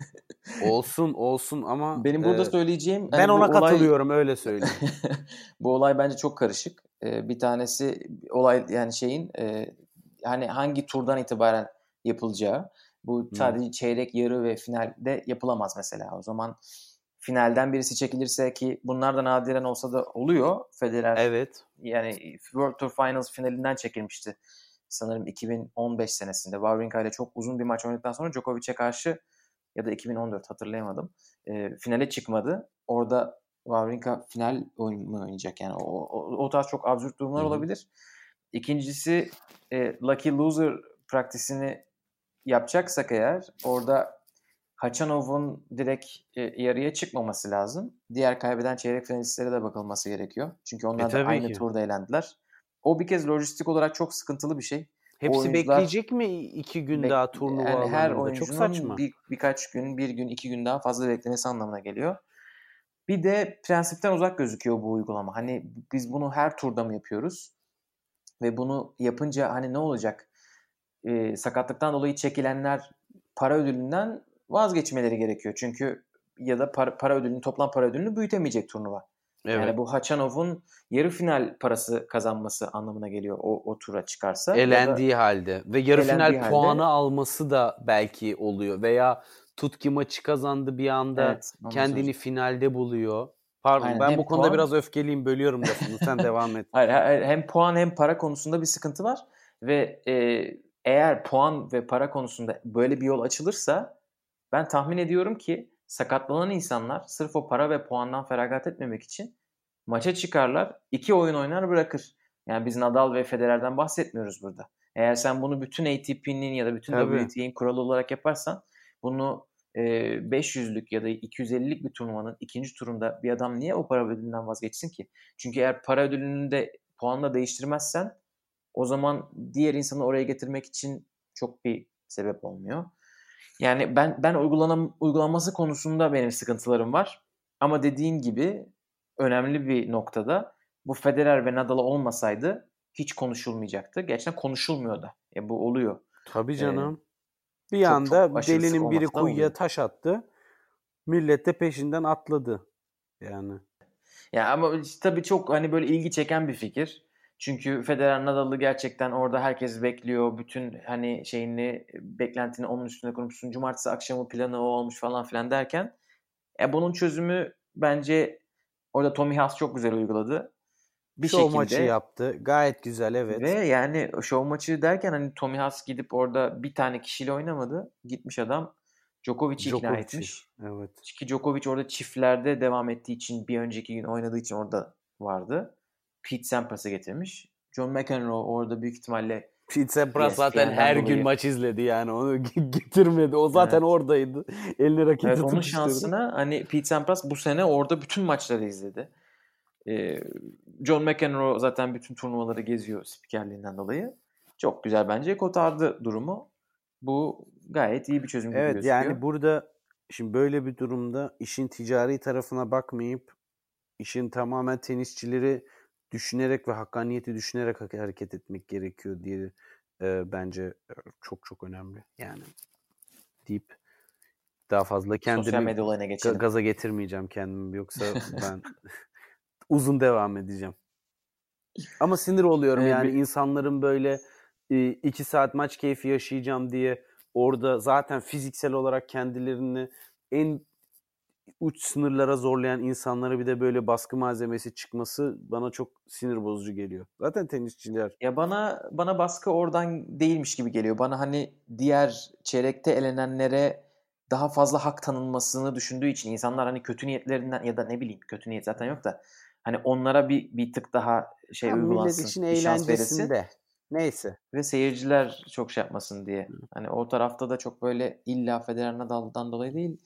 olsun 0.70 1.14
olsun 1.14 1.62
ama 1.62 2.04
benim 2.04 2.24
burada 2.24 2.42
e, 2.42 2.44
söyleyeceğim 2.44 3.08
ben 3.12 3.18
hani 3.18 3.32
ona 3.32 3.48
olay, 3.48 3.60
katılıyorum 3.60 4.10
öyle 4.10 4.36
söyleyeyim. 4.36 4.74
bu 5.60 5.74
olay 5.74 5.98
bence 5.98 6.16
çok 6.16 6.38
karışık. 6.38 6.87
Ee, 7.02 7.28
bir 7.28 7.38
tanesi 7.38 8.08
olay 8.30 8.66
yani 8.68 8.92
şeyin 8.92 9.30
e, 9.38 9.74
hani 10.24 10.46
hangi 10.46 10.86
turdan 10.86 11.18
itibaren 11.18 11.68
yapılacağı. 12.04 12.70
Bu 13.04 13.30
sadece 13.36 13.64
hmm. 13.64 13.70
çeyrek, 13.70 14.14
yarı 14.14 14.42
ve 14.42 14.56
finalde 14.56 15.24
yapılamaz 15.26 15.74
mesela. 15.76 16.18
O 16.18 16.22
zaman 16.22 16.56
finalden 17.18 17.72
birisi 17.72 17.96
çekilirse 17.96 18.54
ki 18.54 18.80
bunlar 18.84 19.16
da 19.16 19.24
nadiren 19.24 19.64
olsa 19.64 19.92
da 19.92 20.04
oluyor. 20.04 20.64
Federer 20.72 21.16
evet. 21.16 21.64
yani 21.78 22.38
World 22.42 22.76
Tour 22.78 22.90
Finals 22.90 23.32
finalinden 23.32 23.74
çekilmişti 23.74 24.36
sanırım 24.88 25.26
2015 25.26 26.10
senesinde 26.10 26.56
Wawrinka 26.56 27.00
ile 27.00 27.10
çok 27.10 27.32
uzun 27.34 27.58
bir 27.58 27.64
maç 27.64 27.86
oynadıktan 27.86 28.12
sonra 28.12 28.32
Djokovic'e 28.32 28.74
karşı 28.74 29.18
ya 29.76 29.86
da 29.86 29.90
2014 29.90 30.50
hatırlayamadım. 30.50 31.12
E, 31.46 31.76
finale 31.76 32.08
çıkmadı. 32.08 32.70
Orada 32.86 33.40
Wawrinka 33.68 34.24
final 34.28 34.64
oyunu 34.76 35.22
oynayacak 35.22 35.60
yani. 35.60 35.74
O, 35.74 36.00
o, 36.00 36.44
o 36.44 36.50
tarz 36.50 36.66
çok 36.66 36.88
absürt 36.88 37.18
durumlar 37.20 37.40
Hı-hı. 37.40 37.48
olabilir. 37.48 37.88
İkincisi 38.52 39.30
e, 39.72 39.98
Lucky 40.02 40.36
Loser 40.36 40.74
praktisini 41.08 41.84
yapacaksak 42.44 43.12
eğer 43.12 43.46
orada 43.64 44.18
Hachanov'un 44.76 45.66
direkt 45.76 46.06
e, 46.36 46.62
yarıya 46.62 46.92
çıkmaması 46.92 47.50
lazım. 47.50 47.94
Diğer 48.14 48.40
kaybeden 48.40 48.76
çeyrek 48.76 49.06
finalistlere 49.06 49.52
de 49.52 49.62
bakılması 49.62 50.08
gerekiyor. 50.08 50.50
Çünkü 50.64 50.86
onlar 50.86 51.10
e, 51.10 51.12
da 51.12 51.28
aynı 51.28 51.46
ki. 51.46 51.52
turda 51.52 51.80
elendiler. 51.80 52.36
O 52.82 53.00
bir 53.00 53.06
kez 53.06 53.28
lojistik 53.28 53.68
olarak 53.68 53.94
çok 53.94 54.14
sıkıntılı 54.14 54.58
bir 54.58 54.62
şey. 54.62 54.86
Hepsi 55.18 55.38
oyuncular, 55.38 55.54
bekleyecek 55.54 56.12
mi 56.12 56.40
iki 56.40 56.84
gün 56.84 57.02
be, 57.02 57.08
daha 57.08 57.30
turnuva 57.30 57.68
yani 57.68 57.88
her 57.88 58.10
oyuncunun 58.10 58.46
çok 58.46 58.48
saçma. 58.48 58.96
Bir, 58.96 59.12
birkaç 59.30 59.70
gün, 59.70 59.96
bir 59.96 60.08
gün, 60.08 60.28
iki 60.28 60.48
gün 60.48 60.64
daha 60.64 60.78
fazla 60.78 61.08
beklemesi 61.08 61.48
anlamına 61.48 61.78
geliyor. 61.78 62.16
Bir 63.08 63.22
de 63.22 63.60
prensipten 63.64 64.12
uzak 64.12 64.38
gözüküyor 64.38 64.82
bu 64.82 64.92
uygulama. 64.92 65.36
Hani 65.36 65.66
biz 65.92 66.12
bunu 66.12 66.32
her 66.32 66.56
turda 66.56 66.84
mı 66.84 66.94
yapıyoruz? 66.94 67.52
Ve 68.42 68.56
bunu 68.56 68.94
yapınca 68.98 69.50
hani 69.50 69.72
ne 69.72 69.78
olacak? 69.78 70.28
Ee, 71.04 71.36
sakatlıktan 71.36 71.94
dolayı 71.94 72.14
çekilenler 72.14 72.90
para 73.36 73.54
ödülünden 73.54 74.22
vazgeçmeleri 74.50 75.18
gerekiyor. 75.18 75.54
Çünkü 75.58 76.04
ya 76.38 76.58
da 76.58 76.72
para, 76.72 76.96
para 76.96 77.16
ödülünü, 77.16 77.40
toplam 77.40 77.70
para 77.70 77.86
ödülünü 77.86 78.16
büyütemeyecek 78.16 78.68
turnuva. 78.68 79.06
Evet. 79.46 79.66
Yani 79.66 79.76
bu 79.76 79.92
Haçanov'un 79.92 80.62
yarı 80.90 81.10
final 81.10 81.56
parası 81.58 82.06
kazanması 82.06 82.68
anlamına 82.72 83.08
geliyor 83.08 83.38
o, 83.40 83.62
o 83.70 83.78
tura 83.78 84.04
çıkarsa. 84.04 84.56
Elendiği 84.56 85.14
halde 85.14 85.62
ve 85.66 85.78
yarı 85.78 86.02
final 86.02 86.34
halde, 86.34 86.50
puanı 86.50 86.86
alması 86.86 87.50
da 87.50 87.78
belki 87.86 88.36
oluyor 88.36 88.82
veya 88.82 89.22
Tutki 89.58 89.90
maçı 89.90 90.22
kazandı 90.22 90.78
bir 90.78 90.88
anda 90.88 91.32
evet, 91.32 91.54
kendini 91.70 91.94
söyleyeyim. 91.94 92.18
finalde 92.18 92.74
buluyor. 92.74 93.28
Pardon 93.62 93.86
Aynen, 93.86 94.00
ben 94.00 94.18
bu 94.18 94.24
konuda 94.24 94.42
puan... 94.42 94.54
biraz 94.54 94.72
öfkeliyim 94.72 95.24
bölüyorum 95.24 95.62
lafını 95.62 95.98
sen 95.98 96.18
devam 96.28 96.56
et. 96.56 96.66
Hayır, 96.72 97.22
hem 97.22 97.46
puan 97.46 97.76
hem 97.76 97.94
para 97.94 98.18
konusunda 98.18 98.60
bir 98.60 98.66
sıkıntı 98.66 99.04
var 99.04 99.18
ve 99.62 100.02
e, 100.08 100.44
eğer 100.84 101.24
puan 101.24 101.72
ve 101.72 101.86
para 101.86 102.10
konusunda 102.10 102.60
böyle 102.64 103.00
bir 103.00 103.06
yol 103.06 103.20
açılırsa 103.20 103.98
ben 104.52 104.68
tahmin 104.68 104.98
ediyorum 104.98 105.38
ki 105.38 105.70
sakatlanan 105.86 106.50
insanlar 106.50 107.02
sırf 107.06 107.36
o 107.36 107.48
para 107.48 107.70
ve 107.70 107.86
puandan 107.86 108.24
feragat 108.24 108.66
etmemek 108.66 109.02
için 109.02 109.36
maça 109.86 110.14
çıkarlar, 110.14 110.76
iki 110.90 111.14
oyun 111.14 111.34
oynar 111.34 111.68
bırakır. 111.68 112.16
Yani 112.46 112.66
biz 112.66 112.76
Nadal 112.76 113.14
ve 113.14 113.24
Federer'den 113.24 113.76
bahsetmiyoruz 113.76 114.42
burada. 114.42 114.68
Eğer 114.96 115.14
sen 115.14 115.42
bunu 115.42 115.62
bütün 115.62 115.84
ATP'nin 115.84 116.52
ya 116.52 116.66
da 116.66 116.74
bütün 116.74 116.92
Tabii. 116.92 117.18
WTA'nin 117.18 117.52
kuralı 117.52 117.80
olarak 117.80 118.10
yaparsan 118.10 118.62
bunu 119.02 119.46
e, 119.78 119.82
500'lük 120.30 120.86
ya 120.90 121.02
da 121.02 121.08
250'lik 121.08 121.84
bir 121.84 121.90
turnuvanın 121.90 122.36
ikinci 122.40 122.74
turunda 122.74 123.20
bir 123.22 123.30
adam 123.30 123.60
niye 123.60 123.74
o 123.74 123.88
para 123.88 124.08
ödülünden 124.08 124.46
vazgeçsin 124.46 124.88
ki? 124.88 125.08
Çünkü 125.36 125.60
eğer 125.60 125.82
para 125.82 126.02
ödülünü 126.02 126.50
de 126.50 126.72
puanla 127.00 127.34
değiştirmezsen 127.34 128.14
o 128.74 128.84
zaman 128.84 129.30
diğer 129.54 129.74
insanı 129.74 130.04
oraya 130.04 130.22
getirmek 130.22 130.66
için 130.66 131.06
çok 131.34 131.64
bir 131.64 131.86
sebep 132.08 132.44
olmuyor. 132.44 132.84
Yani 133.60 133.96
ben 133.96 134.16
ben 134.22 134.34
uygulanam, 134.34 134.96
uygulanması 135.00 135.52
konusunda 135.52 136.12
benim 136.12 136.32
sıkıntılarım 136.32 136.92
var. 136.92 137.22
Ama 137.60 137.82
dediğin 137.82 138.18
gibi 138.18 138.66
önemli 139.18 139.68
bir 139.68 139.92
noktada 139.92 140.56
bu 140.86 140.94
Federer 140.94 141.46
ve 141.46 141.54
Nadal 141.54 141.78
olmasaydı 141.78 142.70
hiç 142.94 143.12
konuşulmayacaktı. 143.12 144.00
Gerçekten 144.00 144.34
konuşulmuyor 144.34 145.02
da. 145.02 145.14
E, 145.36 145.48
bu 145.48 145.66
oluyor. 145.66 146.00
Tabii 146.26 146.56
canım. 146.56 147.00
Bir 147.72 147.82
çok, 147.82 147.92
anda 147.92 148.28
çok 148.28 148.46
delinin 148.46 148.90
biri 148.90 149.06
kuyuya 149.06 149.34
oluyor. 149.34 149.54
taş 149.54 149.78
attı. 149.78 150.24
Millet 151.06 151.46
de 151.46 151.52
peşinden 151.52 152.02
atladı. 152.02 152.66
Yani. 153.20 153.54
Ya 154.32 154.52
ama 154.52 154.72
tabii 155.02 155.22
çok 155.22 155.48
hani 155.48 155.72
böyle 155.72 155.86
ilgi 155.86 156.10
çeken 156.10 156.48
bir 156.48 156.54
fikir. 156.54 157.08
Çünkü 157.38 157.82
Federer 157.82 158.24
Nadal'ı 158.24 158.56
gerçekten 158.56 159.10
orada 159.10 159.40
herkes 159.40 159.82
bekliyor. 159.82 160.38
Bütün 160.38 160.80
hani 160.86 161.26
şeyini 161.26 161.86
beklentini 161.94 162.66
onun 162.66 162.86
üstüne 162.86 163.12
kurmuşsun. 163.12 163.50
Cumartesi 163.50 163.90
akşamı 163.90 164.28
planı 164.28 164.60
o 164.60 164.64
olmuş 164.64 165.00
falan 165.00 165.24
filan 165.24 165.50
derken 165.50 165.96
e 166.60 166.72
bunun 166.72 166.92
çözümü 166.92 167.52
bence 167.76 168.40
orada 168.92 169.12
Tommy 169.12 169.36
Haas 169.36 169.56
çok 169.56 169.74
güzel 169.76 169.92
uyguladı. 169.94 170.52
Bir 171.18 171.28
show 171.28 171.42
şekilde. 171.42 171.56
maçı 171.58 171.82
yaptı. 171.82 172.36
Gayet 172.40 172.82
güzel 172.82 173.14
evet. 173.14 173.40
Ve 173.40 173.50
yani 173.50 174.10
show 174.22 174.48
maçı 174.48 174.82
derken 174.82 175.12
hani 175.12 175.32
Tommy 175.34 175.58
Haas 175.58 175.86
gidip 175.86 176.14
orada 176.14 176.62
bir 176.62 176.74
tane 176.74 177.00
kişiyle 177.00 177.32
oynamadı. 177.32 177.90
Gitmiş 178.04 178.38
adam 178.38 178.74
Djokovic'i 179.24 179.76
ikna 179.76 179.96
etmiş. 179.96 180.48
Evet. 180.62 180.90
Çünkü 181.02 181.28
Djokovic 181.28 181.70
orada 181.70 181.88
çiftlerde 181.88 182.60
devam 182.60 182.90
ettiği 182.90 183.12
için 183.12 183.48
bir 183.48 183.58
önceki 183.60 183.94
gün 183.94 184.04
oynadığı 184.04 184.38
için 184.38 184.54
orada 184.54 184.94
vardı. 185.20 185.74
Pete 186.22 186.44
Sampras'ı 186.44 186.88
getirmiş. 186.90 187.48
John 187.72 187.90
McEnroe 187.90 188.44
orada 188.44 188.82
büyük 188.82 188.96
ihtimalle 188.96 189.50
Pete 189.74 189.88
Sampras 189.88 190.34
zaten 190.34 190.60
ESPN'den 190.60 190.76
her 190.82 190.96
gün 190.96 191.06
dolayı. 191.06 191.22
maç 191.22 191.44
izledi 191.44 191.82
yani 191.82 192.12
onu 192.12 192.42
getirmedi. 192.70 193.36
O 193.36 193.48
zaten 193.48 193.78
Evet. 193.78 193.88
oradaydı. 193.88 194.44
Eline 194.78 195.06
raketi 195.06 195.26
Evet, 195.28 195.40
onun 195.40 195.60
şansına 195.60 196.32
hani 196.34 196.64
Pete 196.64 196.84
Sampras 196.84 197.30
bu 197.30 197.36
sene 197.36 197.64
orada 197.64 198.02
bütün 198.02 198.24
maçları 198.24 198.64
izledi. 198.64 199.08
John 200.84 201.04
McEnroe 201.04 201.58
zaten 201.58 201.94
bütün 201.94 202.14
turnuvaları 202.14 202.60
geziyor 202.60 203.04
spikerliğinden 203.04 203.76
dolayı. 203.76 204.14
Çok 204.58 204.84
güzel 204.84 205.08
bence 205.08 205.36
kotardı 205.36 206.04
durumu. 206.04 206.48
Bu 207.02 207.46
gayet 207.70 208.08
iyi 208.08 208.22
bir 208.22 208.28
çözüm 208.28 208.50
gibi 208.50 208.60
Evet 208.60 208.74
gözüküyor. 208.74 209.02
yani 209.04 209.22
burada 209.22 209.72
şimdi 210.10 210.34
böyle 210.34 210.66
bir 210.66 210.76
durumda 210.76 211.36
işin 211.40 211.68
ticari 211.68 212.18
tarafına 212.18 212.70
bakmayıp 212.70 213.32
işin 213.98 214.28
tamamen 214.28 214.78
tenisçileri 214.78 215.64
düşünerek 216.10 216.68
ve 216.68 216.72
hakkaniyeti 216.72 217.34
düşünerek 217.34 217.80
ha- 217.80 217.88
hareket 217.92 218.34
etmek 218.34 218.68
gerekiyor 218.68 219.24
diye 219.24 219.50
e, 220.00 220.32
bence 220.32 220.74
çok 221.20 221.46
çok 221.46 221.64
önemli. 221.64 222.04
Yani 222.18 222.42
deyip 223.48 223.76
daha 224.70 224.84
fazla 224.84 225.18
kendimi 225.18 225.74
gaza 226.38 226.60
getirmeyeceğim 226.60 227.26
kendimi 227.26 227.76
yoksa 227.76 228.04
ben 228.42 228.62
uzun 229.68 230.00
devam 230.00 230.36
edeceğim. 230.36 230.74
Ama 232.00 232.16
sinir 232.16 232.44
oluyorum 232.44 232.84
Ee, 232.84 232.88
yani 232.88 233.08
bir- 233.08 233.12
insanların 233.12 233.82
böyle 233.82 234.20
e, 234.70 234.88
iki 234.88 235.24
saat 235.24 235.54
maç 235.54 235.76
keyfi 235.76 236.08
yaşayacağım 236.08 236.72
diye 236.72 237.04
orada 237.34 237.78
zaten 237.78 238.20
fiziksel 238.20 238.72
olarak 238.72 239.08
kendilerini 239.08 239.88
en 240.32 240.60
uç 241.60 241.82
sınırlara 241.82 242.36
zorlayan 242.36 242.82
insanlara 242.82 243.38
bir 243.38 243.46
de 243.46 243.60
böyle 243.60 243.86
baskı 243.86 244.16
malzemesi 244.16 244.74
çıkması 244.74 245.36
bana 245.40 245.70
çok 245.70 245.92
sinir 246.08 246.44
bozucu 246.44 246.72
geliyor. 246.72 247.06
Zaten 247.20 247.46
tenisçiler 247.46 248.12
Ya 248.20 248.36
bana 248.36 248.82
bana 248.92 249.18
baskı 249.18 249.50
oradan 249.50 250.20
değilmiş 250.20 250.56
gibi 250.56 250.72
geliyor. 250.72 250.98
Bana 250.98 251.20
hani 251.20 251.54
diğer 251.78 252.30
çeyrekte 252.44 252.90
elenenlere 252.92 253.84
daha 254.30 254.48
fazla 254.48 254.84
hak 254.84 255.02
tanınmasını 255.02 255.74
düşündüğü 255.74 256.08
için 256.08 256.32
insanlar 256.32 256.66
hani 256.66 256.82
kötü 256.82 257.06
niyetlerinden 257.06 257.62
ya 257.64 257.76
da 257.76 257.84
ne 257.84 258.00
bileyim 258.00 258.20
kötü 258.28 258.50
niyet 258.50 258.64
zaten 258.64 258.86
yok 258.86 259.04
da 259.04 259.22
hani 259.68 259.78
onlara 259.84 260.28
bir 260.28 260.52
bir 260.52 260.72
tık 260.72 260.92
daha 260.92 261.26
şey 261.52 261.72
millet 261.72 261.84
uygulansın, 261.88 262.24
için 262.26 262.42
bir 262.42 262.56
şans 262.56 262.88
verilsin 262.88 263.16
eğlencesinde. 263.18 263.48
Neyse. 263.90 264.38
ve 264.54 264.62
seyirciler 264.62 265.44
çok 265.52 265.72
şey 265.72 265.84
yapmasın 265.84 266.26
diye. 266.26 266.48
Hani 266.74 266.90
o 266.90 267.08
tarafta 267.08 267.50
da 267.50 267.56
çok 267.56 267.82
böyle 267.82 268.22
illa 268.26 268.60
Federer 268.60 268.98
Nadal'dan 268.98 269.52
dolayı 269.52 269.74
değil 269.74 269.96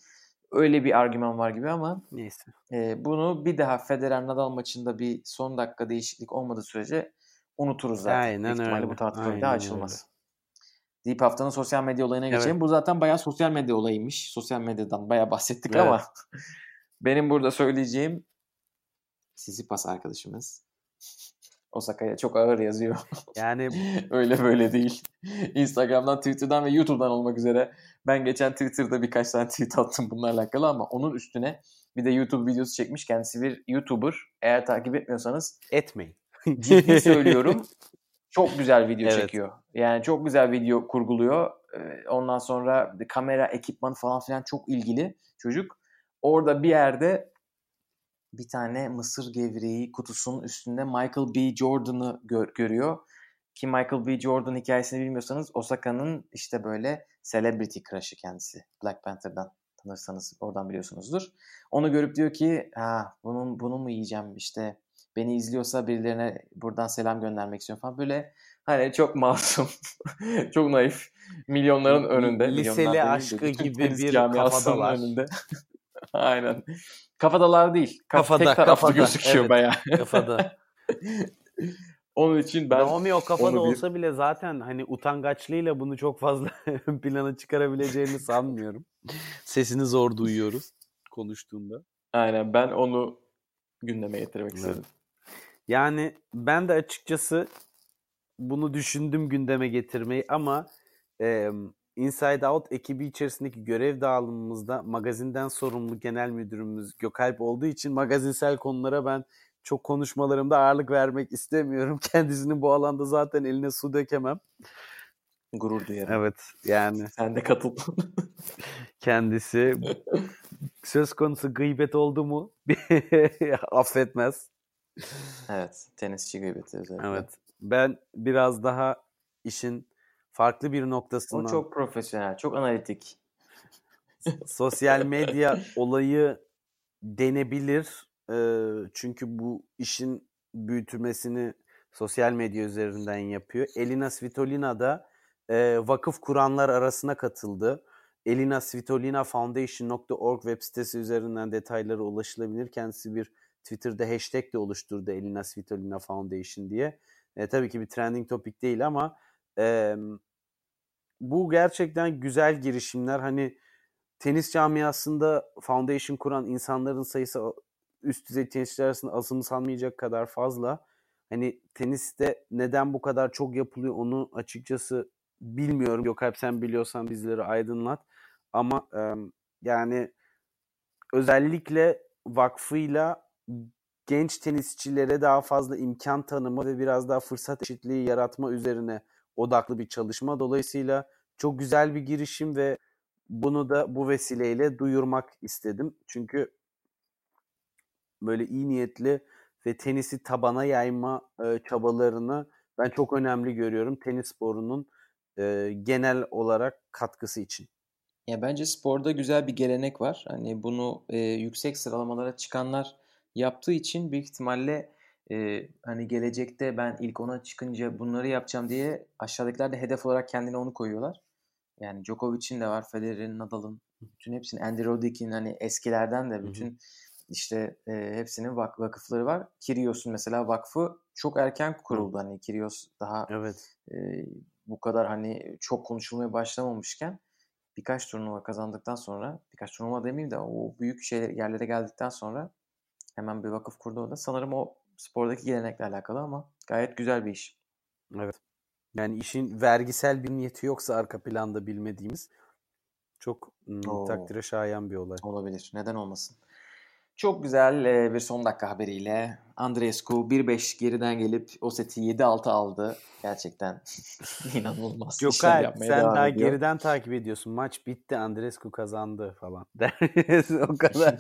öyle 0.53 0.85
bir 0.85 0.99
argüman 0.99 1.39
var 1.39 1.51
gibi 1.51 1.71
ama 1.71 2.03
Neyse. 2.13 2.43
e, 2.73 3.05
bunu 3.05 3.45
bir 3.45 3.59
daha 3.59 3.79
Federer 3.79 4.27
Nadal 4.27 4.51
maçında 4.51 4.99
bir 4.99 5.21
son 5.25 5.59
dakika 5.59 5.89
değişiklik 5.89 6.33
olmadığı 6.33 6.63
sürece 6.63 7.13
unuturuz 7.59 8.01
zaten. 8.01 8.21
Aynen 8.21 8.43
Büyük 8.45 8.61
ihtimalle 8.61 8.83
öyle, 8.83 8.91
bu 8.91 8.97
tartışma 8.97 9.37
bir 9.37 9.41
daha 9.41 9.53
öyle. 9.53 9.65
açılmaz. 9.65 10.07
Deyip 11.05 11.21
haftanın 11.21 11.51
sosyal 11.51 11.85
medya 11.85 12.07
olayına 12.07 12.27
Evet. 12.27 12.39
geçelim. 12.39 12.61
Bu 12.61 12.69
zaten 12.69 13.01
bayağı 13.01 13.19
sosyal 13.19 13.51
medya 13.51 13.77
olayıymış. 13.77 14.33
Sosyal 14.33 14.61
medyadan 14.61 15.11
bayağı 15.11 15.31
bahsettik 15.31 15.77
Evet. 15.77 15.87
ama 15.87 16.03
benim 17.01 17.31
burada 17.31 17.51
söyleyeceğim 17.51 18.25
Sizipas 19.35 19.87
arkadaşımız 19.87 20.65
Osaka'ya 21.73 22.17
çok 22.17 22.37
ağır 22.37 22.59
yazıyor. 22.59 22.97
Yani 23.37 23.69
Öyle 24.11 24.43
böyle 24.43 24.73
değil. 24.73 25.03
Instagram'dan, 25.55 26.17
Twitter'dan 26.17 26.65
ve 26.65 26.71
YouTube'dan 26.71 27.11
olmak 27.11 27.39
üzere 27.39 27.73
ben 28.07 28.25
geçen 28.25 28.53
Twitter'da 28.53 29.03
birkaç 29.03 29.31
tane 29.31 29.49
tweet 29.49 29.79
attım 29.79 30.11
bununla 30.11 30.31
alakalı 30.31 30.69
ama 30.69 30.85
onun 30.85 31.15
üstüne 31.15 31.61
bir 31.97 32.05
de 32.05 32.11
YouTube 32.11 32.53
videosu 32.53 32.75
çekmiş. 32.75 33.05
Kendisi 33.07 33.43
bir 33.43 33.65
YouTuber. 33.69 34.15
Eğer 34.43 34.67
takip 34.67 34.95
etmiyorsanız 34.95 35.61
etmeyin. 35.73 36.17
ciddi 36.59 37.01
söylüyorum. 37.01 37.63
Çok 38.31 38.59
güzel 38.59 38.89
video 38.89 39.09
Evet. 39.09 39.21
çekiyor. 39.21 39.53
Yani 39.75 40.03
çok 40.03 40.25
güzel 40.25 40.51
video 40.51 40.87
kurguluyor. 40.89 41.51
Ee, 41.77 42.09
Ondan 42.09 42.39
sonra 42.39 42.95
kamera, 43.09 43.47
ekipmanı 43.47 43.95
falan 43.95 44.21
filan 44.21 44.43
çok 44.47 44.69
ilgili 44.69 45.17
çocuk. 45.39 45.79
Orada 46.23 46.63
bir 46.63 46.69
yerde 46.69 47.32
bir 48.33 48.49
tane 48.49 48.89
mısır 48.89 49.33
gevreği 49.33 49.93
kutusunun 49.93 50.43
üstünde 50.43 50.85
Michael 50.85 51.35
B. 51.35 51.57
Jordan'ı 51.57 52.21
gör- 52.25 52.55
görüyor. 52.55 52.99
Ki 53.55 53.67
Michael 53.67 54.07
B. 54.07 54.21
Jordan 54.21 54.57
hikayesini 54.57 55.01
bilmiyorsanız 55.01 55.51
Osaka'nın 55.55 56.25
işte 56.33 56.65
böyle 56.65 57.07
celebrity 57.23 57.79
crush'ı 57.91 58.17
kendisi. 58.17 58.65
Black 58.85 59.03
Panther'dan 59.03 59.53
tanırsanız 59.77 60.35
oradan 60.41 60.69
biliyorsunuzdur. 60.69 61.23
Onu 61.71 61.93
görüp 61.93 62.17
diyor 62.17 62.33
ki 62.33 62.71
ha 62.75 63.17
bunun 63.25 63.61
bunu 63.61 63.79
mu 63.79 63.91
yiyeceğim 63.91 64.37
işte 64.37 64.77
beni 65.17 65.37
izliyorsa 65.37 65.87
birilerine 65.87 66.43
buradan 66.55 66.87
selam 66.87 67.21
göndermek 67.21 67.61
istiyorum 67.61 67.81
falan. 67.81 67.99
Böyle 67.99 68.35
hani 68.65 68.93
çok 68.93 69.17
masum, 69.17 69.69
çok 70.55 70.71
naif. 70.71 71.13
Milyonların 71.49 72.05
önünde. 72.05 72.57
Liseli 72.57 72.89
milyonlar 72.89 73.17
aşkı 73.17 73.49
gibi 73.49 73.91
bir 73.91 74.15
kafadalar. 74.15 74.95
önünde. 74.95 75.27
Aynen. 76.13 76.63
Kafadalar 77.19 77.75
değil. 77.75 77.99
Kaf- 78.09 78.09
Kafada, 78.09 78.45
tek 78.45 78.57
taraflı 78.57 78.67
kafada, 78.67 78.93
gözüküyor 78.93 79.37
evet. 79.37 79.51
bayağı. 79.51 79.73
Kafada. 79.97 80.57
Onun 82.15 82.39
için 82.39 82.71
ben 82.71 82.79
Naomi 82.79 83.15
o 83.15 83.21
kafada 83.25 83.53
bir- 83.53 83.57
olsa 83.57 83.95
bile 83.95 84.13
zaten 84.13 84.61
hani 84.61 84.85
utangaçlığıyla 84.85 85.81
bunu 85.81 85.97
çok 85.97 86.21
fazla 86.21 86.51
ön 86.87 86.99
plana 86.99 87.37
çıkarabileceğini 87.37 88.19
sanmıyorum. 88.19 88.85
Sesini 89.45 89.85
zor 89.87 90.17
duyuyoruz 90.17 90.73
konuştuğunda. 91.11 91.83
aynen 92.13 92.53
ben 92.55 92.69
onu 92.69 93.21
gündeme 93.83 94.19
getirmek 94.19 94.53
Evet. 94.53 94.59
istedim. 94.65 94.85
Yani 95.69 96.15
ben 96.35 96.69
de 96.69 96.73
açıkçası 96.73 97.47
bunu 98.39 98.75
düşündüm 98.75 99.29
gündeme 99.29 99.69
getirmeyi 99.69 100.25
ama 100.29 100.67
e, 101.21 101.51
Inside 101.97 102.49
Out 102.49 102.73
ekibi 102.73 103.07
içerisindeki 103.07 103.65
görev 103.65 104.01
dağılımımızda 104.01 104.83
magazinden 104.83 105.49
sorumlu 105.49 106.01
genel 106.01 106.31
müdürümüz 106.31 106.97
Gökalp 106.97 107.41
olduğu 107.41 107.67
için 107.67 107.93
magazinsel 107.93 108.57
konulara 108.57 109.05
ben 109.05 109.25
çok 109.63 109.85
konuşmalarımda 109.85 110.59
ağırlık 110.59 110.91
vermek 110.91 111.33
istemiyorum. 111.33 111.99
Kendisinin 112.13 112.63
bu 112.63 112.73
alanda 112.73 113.05
zaten 113.05 113.45
eline 113.45 113.71
su 113.71 113.93
dökemem. 113.93 114.41
Gurur 115.53 115.87
duyarım. 115.87 116.13
Evet 116.13 116.35
yani 116.65 117.09
Sen 117.09 117.37
de 117.37 117.43
katıl. 117.43 117.77
kendisi 119.01 119.75
söz 120.85 121.13
konusu 121.13 121.55
gıybet 121.55 121.95
oldu 121.95 122.25
mu 122.25 122.53
affetmez. 123.73 124.51
evet. 125.49 125.87
Tenisçi 125.97 126.41
gıybeti 126.41 126.79
özellikle. 126.79 127.09
Evet. 127.09 127.29
Ben 127.61 127.99
biraz 128.17 128.63
daha 128.63 128.97
işin 129.45 129.87
farklı 130.33 130.73
bir 130.73 130.91
noktasından 130.91 131.45
O 131.45 131.49
çok 131.49 131.73
profesyonel, 131.73 132.37
çok 132.37 132.57
analitik. 132.57 133.19
sosyal 134.47 135.05
medya 135.05 135.59
olayı 135.77 136.41
denebilir. 137.03 138.09
Çünkü 138.95 139.39
bu 139.39 139.63
işin 139.79 140.29
büyütülmesini 140.55 141.55
sosyal 141.93 142.33
medya 142.33 142.65
üzerinden 142.65 143.19
yapıyor. 143.19 143.67
Elina 143.77 144.11
Svitolina 144.11 144.81
da 144.81 145.09
e, 145.49 145.79
vakıf 145.79 146.21
kuranlar 146.21 146.69
arasına 146.69 147.15
katıldı. 147.15 147.85
Elina 148.27 148.61
Svitolina 148.61 149.25
Foundation.org 149.25 150.43
web 150.43 150.63
sitesi 150.63 150.99
üzerinden 150.99 151.53
detaylara 151.53 152.03
ulaşılabilir. 152.03 152.73
Kendisi 152.73 153.15
bir 153.15 153.33
Twitter'da 153.65 154.09
hashtag 154.09 154.53
de 154.53 154.59
oluşturdu 154.59 155.11
Elina 155.11 155.45
Svitolina 155.45 155.99
Foundation 155.99 156.71
diye. 156.71 156.99
E, 157.37 157.47
tabii 157.47 157.69
ki 157.69 157.81
bir 157.81 157.87
trending 157.87 158.29
topic 158.29 158.61
değil 158.63 158.87
ama 158.87 159.17
e, 159.59 159.97
bu 161.21 161.51
gerçekten 161.51 162.21
güzel 162.21 162.61
girişimler. 162.61 163.21
Hani 163.21 163.59
tenis 164.19 164.53
camiasında 164.53 165.45
foundation 165.61 166.17
kuran 166.17 166.47
insanların 166.47 167.03
sayısı 167.03 167.53
üst 168.03 168.29
düzey 168.29 168.49
tenisçiler 168.49 168.87
arasında 168.87 169.13
azımsanmayacak 169.13 169.99
kadar 169.99 170.27
fazla. 170.27 170.87
Hani 171.31 171.61
teniste 171.75 172.45
neden 172.51 172.95
bu 172.95 173.01
kadar 173.01 173.33
çok 173.33 173.57
yapılıyor 173.57 173.95
onu 173.95 174.31
açıkçası 174.35 175.11
bilmiyorum. 175.41 176.05
Yok 176.05 176.23
hep 176.23 176.39
sen 176.39 176.63
biliyorsan 176.63 177.11
bizleri 177.11 177.43
aydınlat. 177.43 178.01
Ama 178.53 178.89
e, 178.97 179.01
yani 179.63 180.13
özellikle 181.13 182.03
vakfıyla 182.27 183.31
genç 184.07 184.39
tenisçilere 184.39 185.21
daha 185.21 185.41
fazla 185.41 185.77
imkan 185.77 186.23
tanıma 186.27 186.67
ve 186.67 186.79
biraz 186.79 187.09
daha 187.09 187.21
fırsat 187.21 187.63
eşitliği 187.63 188.09
yaratma 188.09 188.53
üzerine 188.53 189.03
odaklı 189.37 189.79
bir 189.79 189.89
çalışma. 189.89 190.41
Dolayısıyla 190.41 191.09
çok 191.37 191.59
güzel 191.59 191.95
bir 191.95 192.01
girişim 192.01 192.57
ve 192.57 192.79
bunu 193.29 193.69
da 193.69 193.95
bu 193.95 194.09
vesileyle 194.09 194.79
duyurmak 194.79 195.31
istedim. 195.43 195.95
Çünkü 196.07 196.51
böyle 198.23 198.47
iyi 198.47 198.69
niyetli 198.69 199.21
ve 199.67 199.77
tenisi 199.77 200.23
tabana 200.23 200.65
yayma 200.65 201.23
e, 201.45 201.59
çabalarını 201.69 202.47
ben 202.79 202.91
çok 202.91 203.13
önemli 203.13 203.55
görüyorum 203.55 203.97
tenis 203.97 204.29
sporunun 204.29 204.89
e, 205.39 205.73
genel 205.83 206.25
olarak 206.31 206.93
katkısı 206.93 207.41
için. 207.41 207.69
Ya 208.29 208.43
bence 208.43 208.67
sporda 208.67 209.11
güzel 209.11 209.47
bir 209.47 209.57
gelenek 209.57 210.01
var. 210.01 210.25
Hani 210.29 210.63
bunu 210.63 211.05
e, 211.09 211.19
yüksek 211.19 211.79
sıralamalara 211.79 212.37
çıkanlar 212.37 212.97
yaptığı 213.35 213.73
için 213.73 214.13
büyük 214.13 214.25
ihtimalle 214.25 214.93
e, 215.31 215.69
hani 215.83 216.09
gelecekte 216.09 216.77
ben 216.77 216.97
ilk 217.01 217.21
ona 217.21 217.43
çıkınca 217.43 217.99
bunları 217.99 218.29
yapacağım 218.29 218.69
diye 218.69 219.07
aşağıdakiler 219.19 219.73
de 219.73 219.77
hedef 219.81 220.07
olarak 220.07 220.29
kendine 220.29 220.57
onu 220.57 220.75
koyuyorlar. 220.75 221.21
Yani 221.81 222.05
Djokovic'in 222.05 222.61
de 222.61 222.67
var, 222.67 222.85
Federer'in, 222.93 223.39
Nadal'ın, 223.39 223.81
bütün 224.03 224.33
hepsinin, 224.33 224.61
Andy 224.61 224.85
Roddick'in 224.85 225.31
hani 225.31 225.57
eskilerden 225.61 226.31
de 226.31 226.45
bütün 226.47 226.79
işte 227.29 227.77
e, 227.87 227.93
hepsinin 227.93 228.57
vak 228.57 228.81
vakıfları 228.81 229.27
var. 229.27 229.49
Kyrgios'un 229.61 230.13
mesela 230.13 230.49
vakfı 230.49 230.99
çok 231.15 231.39
erken 231.39 231.77
kuruldu. 231.85 232.19
Hani 232.19 232.41
Kyrgios 232.41 232.87
daha 233.01 233.27
Evet. 233.31 233.77
e, 233.93 233.97
bu 234.67 234.81
kadar 234.81 235.07
hani 235.07 235.57
çok 235.61 235.87
konuşulmaya 235.87 236.33
başlamamışken 236.33 237.19
birkaç 237.77 238.11
turnuva 238.11 238.43
kazandıktan 238.43 238.95
sonra 238.95 239.39
birkaç 239.53 239.77
turnuva 239.77 240.05
demeyeyim 240.05 240.31
de 240.31 240.39
o 240.39 240.75
büyük 240.81 241.03
şeyler 241.03 241.31
yerlere 241.31 241.67
geldikten 241.67 242.09
sonra 242.09 242.51
hemen 243.17 243.45
bir 243.45 243.49
vakıf 243.49 243.79
kurdu 243.79 244.01
o 244.01 244.11
da. 244.11 244.17
Sanırım 244.17 244.53
o 244.53 244.75
spordaki 245.03 245.45
gelenekle 245.45 245.85
alakalı 245.85 246.19
ama 246.21 246.49
gayet 246.67 246.97
güzel 246.97 247.27
bir 247.27 247.31
iş. 247.31 247.57
Evet. 248.21 248.37
Yani 248.95 249.19
işin 249.19 249.61
vergisel 249.61 250.25
bir 250.25 250.31
niyeti 250.31 250.67
yoksa 250.67 250.95
arka 250.95 251.19
planda 251.19 251.67
bilmediğimiz 251.67 252.29
çok 253.19 253.53
Oo. 253.89 254.05
takdire 254.05 254.43
şayan 254.43 254.91
bir 254.91 254.97
olay. 254.97 255.19
Olabilir. 255.23 255.71
Neden 255.75 255.95
olmasın? 255.95 256.37
Çok 257.17 257.43
güzel 257.43 257.85
bir 258.15 258.21
son 258.21 258.45
dakika 258.45 258.71
haberiyle 258.71 259.39
Andreescu 259.57 260.15
1-5 260.15 260.81
geriden 260.81 261.19
gelip 261.19 261.51
o 261.61 261.71
seti 261.71 262.01
7-6 262.01 262.51
aldı. 262.51 262.97
Gerçekten 263.23 263.81
inanılmaz 264.55 265.19
Gökay 265.19 265.63
yapmaya 265.63 265.87
sen 265.87 266.05
daha 266.05 266.29
ediyor. 266.29 266.51
geriden 266.51 266.79
takip 266.79 267.13
ediyorsun. 267.13 267.53
Maç 267.53 267.87
bitti 267.87 268.17
Andrescu 268.17 268.71
kazandı 268.71 269.37
falan. 269.41 269.67
o 270.69 270.77
kadar. 270.79 271.19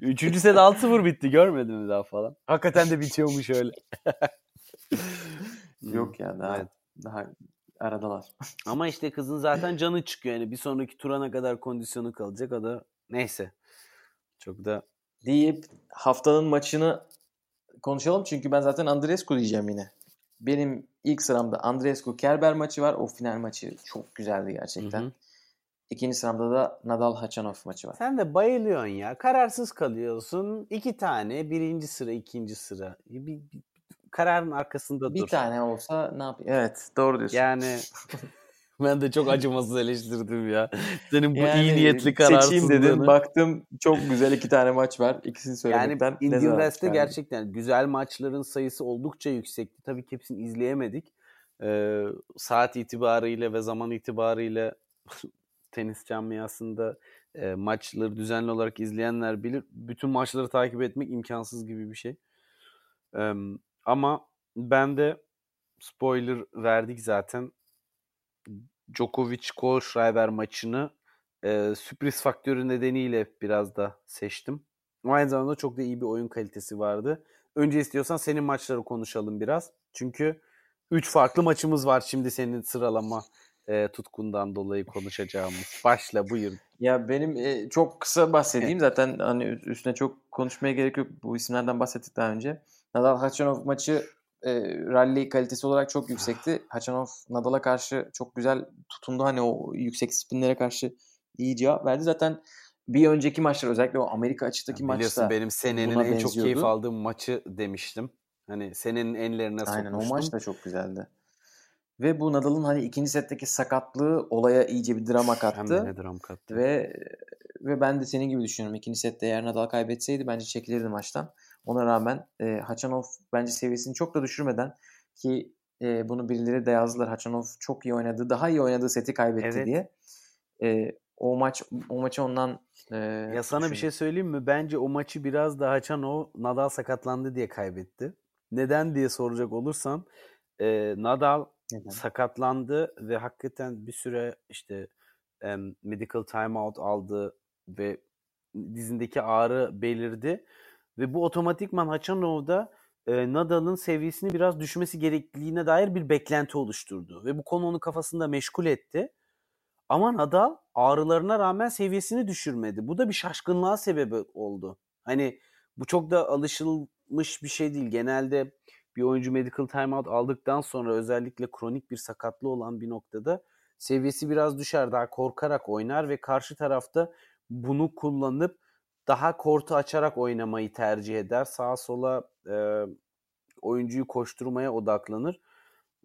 Üçüncü 0.00 0.40
set 0.40 0.56
6-0 0.56 1.04
bitti 1.04 1.30
görmedin 1.30 1.74
mi 1.74 1.88
daha 1.88 2.02
falan. 2.02 2.36
Hakikaten 2.46 2.90
de 2.90 3.00
bitiyormuş 3.00 3.50
öyle. 3.50 3.70
Yok 5.82 6.20
ya 6.20 6.38
daha, 6.38 6.56
Evet. 6.56 6.68
daha 7.04 7.26
aradalar. 7.80 8.24
Ama 8.66 8.88
işte 8.88 9.10
kızın 9.10 9.38
zaten 9.38 9.76
canı 9.76 10.02
çıkıyor. 10.04 10.34
Yani 10.34 10.50
bir 10.50 10.56
sonraki 10.56 10.96
turana 10.96 11.30
kadar 11.30 11.60
kondisyonu 11.60 12.12
kalacak. 12.12 12.52
O 12.52 12.62
da 12.62 12.84
neyse. 13.10 13.52
Çok 14.38 14.64
da 14.64 14.82
Deyip 15.24 15.64
haftanın 15.88 16.44
maçını 16.44 17.00
konuşalım 17.82 18.24
çünkü 18.24 18.52
ben 18.52 18.60
zaten 18.60 18.86
Andreescu 18.86 19.36
diyeceğim 19.38 19.68
yine. 19.68 19.90
Benim 20.40 20.86
ilk 21.04 21.22
sıramda 21.22 21.58
Andreescu 21.58 22.16
Kerber 22.16 22.52
maçı 22.54 22.82
var. 22.82 22.94
O 22.94 23.06
final 23.06 23.38
maçı 23.38 23.76
çok 23.84 24.14
güzeldi 24.14 24.52
gerçekten. 24.52 25.00
Hı 25.00 25.06
hı. 25.06 25.12
İkinci 25.90 26.16
sıramda 26.16 26.50
da 26.50 26.80
Nadal 26.84 27.16
Hachanov 27.16 27.54
maçı 27.64 27.88
var. 27.88 27.94
Sen 27.98 28.18
de 28.18 28.34
bayılıyorsun 28.34 28.86
ya. 28.92 29.18
Kararsız 29.18 29.72
kalıyorsun. 29.72 30.66
İki 30.70 30.96
tane. 30.96 31.50
Birinci 31.50 31.86
sıra, 31.86 32.10
ikinci 32.12 32.54
sıra. 32.54 32.96
Bir, 33.10 33.26
bir- 33.26 33.40
kararın 34.10 34.50
arkasında 34.50 35.14
Bir 35.14 35.20
dur. 35.20 35.26
tane 35.28 35.62
olsa 35.62 36.12
ne 36.16 36.22
yapayım? 36.22 36.52
Evet 36.52 36.88
doğru 36.96 37.18
diyorsun. 37.18 37.36
Yani 37.36 37.76
ben 38.80 39.00
de 39.00 39.10
çok 39.10 39.28
acımasız 39.28 39.76
eleştirdim 39.76 40.48
ya. 40.50 40.70
Senin 41.10 41.34
bu 41.34 41.38
Yani 41.38 41.60
iyi 41.62 41.76
niyetli 41.76 42.00
Seçeyim 42.00 42.14
kararsızlığını. 42.14 42.82
dedim. 42.82 43.06
Baktım 43.06 43.66
çok 43.80 43.98
güzel 44.10 44.32
iki 44.32 44.48
tane 44.48 44.70
maç 44.70 45.00
var. 45.00 45.20
İkisini 45.24 45.50
Yani 45.50 45.58
söylemekten 45.58 46.12
ne 46.20 46.26
Indian 46.26 46.40
West'te 46.50 46.88
gerçekten 46.88 47.52
güzel 47.52 47.86
maçların 47.86 48.42
sayısı 48.42 48.84
oldukça 48.84 49.30
yüksekti. 49.30 49.82
Tabii 49.82 50.02
ki 50.06 50.12
hepsini 50.16 50.42
izleyemedik. 50.42 51.12
Ee, 51.62 52.02
saat 52.36 52.76
itibarıyla 52.76 53.52
ve 53.52 53.62
zaman 53.62 53.90
itibarıyla 53.90 54.72
tenis 55.76 56.04
camiasında 56.04 56.98
e, 57.34 57.54
maçları 57.54 58.16
düzenli 58.16 58.50
olarak 58.50 58.80
izleyenler 58.80 59.42
bilir. 59.42 59.64
Bütün 59.70 60.10
maçları 60.10 60.48
takip 60.48 60.82
etmek 60.82 61.10
imkansız 61.10 61.66
gibi 61.66 61.90
bir 61.90 61.96
şey. 61.96 62.16
Ee, 63.16 63.32
ama 63.84 64.28
ben 64.56 64.96
de 64.96 65.22
spoiler 65.80 66.44
verdik 66.54 67.00
zaten. 67.00 67.52
Djokovic 68.94 69.48
Kohlschreiber 69.56 70.28
maçını 70.28 70.90
e, 71.44 71.74
sürpriz 71.78 72.22
faktörü 72.22 72.68
nedeniyle 72.68 73.26
biraz 73.42 73.76
da 73.76 73.98
seçtim. 74.06 74.62
Aynı 75.04 75.28
zamanda 75.28 75.54
çok 75.54 75.76
da 75.76 75.82
iyi 75.82 76.00
bir 76.00 76.06
oyun 76.06 76.28
kalitesi 76.28 76.78
vardı. 76.78 77.24
Önce 77.56 77.80
istiyorsan 77.80 78.16
senin 78.16 78.44
maçları 78.44 78.84
konuşalım 78.84 79.40
biraz. 79.40 79.70
Çünkü 79.92 80.40
3 80.90 81.10
farklı 81.10 81.42
maçımız 81.42 81.86
var 81.86 82.00
şimdi 82.00 82.30
senin 82.30 82.60
sıralama 82.60 83.24
e, 83.68 83.88
tutkundan 83.88 84.56
dolayı 84.56 84.86
konuşacağımız. 84.86 85.80
Başla 85.84 86.30
buyur. 86.30 86.52
Ya 86.80 87.08
benim 87.08 87.36
e, 87.36 87.68
çok 87.68 88.00
kısa 88.00 88.32
bahsedeyim 88.32 88.80
zaten 88.80 89.18
hani 89.18 89.44
üstüne 89.44 89.94
çok 89.94 90.30
konuşmaya 90.30 90.72
gerek 90.72 90.96
yok. 90.96 91.06
Bu 91.22 91.36
isimlerden 91.36 91.80
bahsettik 91.80 92.16
daha 92.16 92.30
önce. 92.30 92.62
Nadal 92.94 93.18
Hachanov 93.18 93.64
maçı 93.64 94.06
e, 94.42 94.78
rally 94.78 95.28
kalitesi 95.28 95.66
olarak 95.66 95.90
çok 95.90 96.10
yüksekti. 96.10 96.62
Hachanov 96.68 97.06
Nadal'a 97.30 97.62
karşı 97.62 98.10
çok 98.12 98.34
güzel 98.34 98.64
tutundu. 98.88 99.24
Hani 99.24 99.42
o 99.42 99.74
yüksek 99.74 100.14
spinlere 100.14 100.56
karşı 100.56 100.94
iyi 101.38 101.56
cevap 101.56 101.86
verdi. 101.86 102.02
Zaten 102.02 102.42
bir 102.88 103.08
önceki 103.08 103.40
maçlar 103.40 103.70
özellikle 103.70 103.98
o 103.98 104.08
Amerika 104.10 104.46
açıktaki 104.46 104.82
Biliyorsun 104.82 105.02
maçta 105.02 105.30
benim 105.30 105.50
senenin 105.50 105.98
en 105.98 106.18
çok 106.18 106.32
keyif 106.32 106.64
aldığım 106.64 106.94
maçı 106.94 107.42
demiştim. 107.46 108.10
Hani 108.46 108.74
senenin 108.74 109.14
enlerine 109.14 109.62
Aynen 109.62 109.92
o 109.92 110.00
sokmuştum. 110.00 110.16
maç 110.16 110.32
da 110.32 110.40
çok 110.40 110.62
güzeldi. 110.62 111.06
Ve 112.00 112.20
bu 112.20 112.32
Nadal'ın 112.32 112.64
hani 112.64 112.82
ikinci 112.84 113.10
setteki 113.10 113.46
sakatlığı 113.46 114.26
olaya 114.30 114.66
iyice 114.66 114.96
bir 114.96 115.06
drama 115.06 115.32
Hem 115.42 115.68
de 115.68 115.76
kattı. 115.76 115.84
ne 115.84 115.96
dram 115.96 116.18
kattı. 116.18 116.56
Ve 116.56 116.92
ve 117.60 117.80
ben 117.80 118.00
de 118.00 118.04
senin 118.06 118.28
gibi 118.28 118.42
düşünüyorum. 118.42 118.74
İkinci 118.74 118.98
sette 118.98 119.26
eğer 119.26 119.44
Nadal 119.44 119.66
kaybetseydi 119.66 120.26
bence 120.26 120.44
çekilirdi 120.44 120.88
maçtan. 120.88 121.32
Ona 121.66 121.84
rağmen 121.86 122.26
e, 122.40 122.60
Hachanov 122.60 123.02
bence 123.32 123.52
seviyesini 123.52 123.94
çok 123.94 124.14
da 124.14 124.22
düşürmeden 124.22 124.74
ki 125.14 125.52
e, 125.82 126.08
bunu 126.08 126.28
birileri 126.28 126.66
de 126.66 126.70
yazdılar. 126.70 127.08
Hachanov 127.08 127.44
çok 127.60 127.86
iyi 127.86 127.94
oynadı. 127.94 128.30
Daha 128.30 128.48
iyi 128.48 128.62
oynadığı 128.62 128.88
seti 128.88 129.14
kaybetti 129.14 129.46
Evet. 129.54 129.66
diye. 129.66 129.90
E, 130.62 130.92
o 131.16 131.36
maç 131.36 131.62
o 131.88 132.00
maçı 132.00 132.22
ondan 132.24 132.60
e, 132.92 132.96
Ya 132.96 133.42
sana 133.42 133.58
bir 133.60 133.64
düşündüm. 133.64 133.76
şey 133.80 133.90
söyleyeyim 133.90 134.28
mi? 134.28 134.46
Bence 134.46 134.78
o 134.78 134.88
maçı 134.88 135.24
biraz 135.24 135.60
daha 135.60 135.72
Haçanov 135.72 136.24
Nadal 136.36 136.68
sakatlandı 136.68 137.34
diye 137.34 137.48
kaybetti. 137.48 138.12
Neden 138.52 138.94
diye 138.94 139.08
soracak 139.08 139.52
olursan 139.52 140.04
e, 140.60 140.94
Nadal 140.96 141.44
Neden? 141.72 141.90
sakatlandı 141.90 142.94
ve 142.98 143.16
hakikaten 143.16 143.86
bir 143.86 143.92
süre 143.92 144.36
işte 144.48 144.88
em, 145.40 145.74
medical 145.82 146.22
timeout 146.22 146.78
aldı 146.78 147.36
ve 147.68 148.00
dizindeki 148.54 149.22
ağrı 149.22 149.82
belirdi 149.82 150.44
ve 150.98 151.14
bu 151.14 151.24
otomatikman 151.24 151.88
Haçanov'da 151.88 152.72
e, 153.06 153.32
Nadal'ın 153.32 153.74
seviyesini 153.74 154.34
biraz 154.34 154.60
düşmesi 154.60 154.98
gerekliliğine 154.98 155.66
dair 155.66 155.94
bir 155.94 156.08
beklenti 156.08 156.58
oluşturdu 156.58 157.24
ve 157.24 157.38
bu 157.38 157.44
konu 157.44 157.66
onu 157.66 157.80
kafasında 157.80 158.28
meşgul 158.28 158.66
etti. 158.66 159.12
Ama 159.88 160.16
Nadal 160.16 160.56
ağrılarına 160.74 161.38
rağmen 161.38 161.68
seviyesini 161.68 162.28
düşürmedi. 162.28 162.88
Bu 162.88 162.98
da 162.98 163.08
bir 163.08 163.14
şaşkınlığa 163.14 163.76
sebep 163.76 164.26
oldu. 164.34 164.78
Hani 165.04 165.40
bu 165.76 165.84
çok 165.84 166.10
da 166.10 166.28
alışılmış 166.28 167.42
bir 167.42 167.48
şey 167.48 167.74
değil. 167.74 167.86
Genelde 167.86 168.52
bir 168.96 169.02
oyuncu 169.02 169.32
medical 169.32 169.66
timeout 169.66 170.08
aldıktan 170.08 170.60
sonra 170.60 170.94
özellikle 170.94 171.46
kronik 171.52 171.90
bir 171.90 171.96
sakatlığı 171.96 172.48
olan 172.48 172.80
bir 172.80 172.90
noktada 172.90 173.42
seviyesi 173.78 174.30
biraz 174.30 174.58
düşer. 174.58 174.92
Daha 174.92 175.10
korkarak 175.10 175.68
oynar 175.68 176.08
ve 176.08 176.20
karşı 176.20 176.56
tarafta 176.56 177.12
bunu 177.50 177.94
kullanıp 177.94 178.58
daha 179.08 179.36
kortu 179.36 179.74
açarak 179.74 180.18
oynamayı 180.18 180.72
tercih 180.72 181.18
eder. 181.18 181.44
Sağa 181.44 181.76
sola 181.76 182.22
e, 182.50 182.82
oyuncuyu 183.62 184.06
koşturmaya 184.06 184.72
odaklanır. 184.72 185.40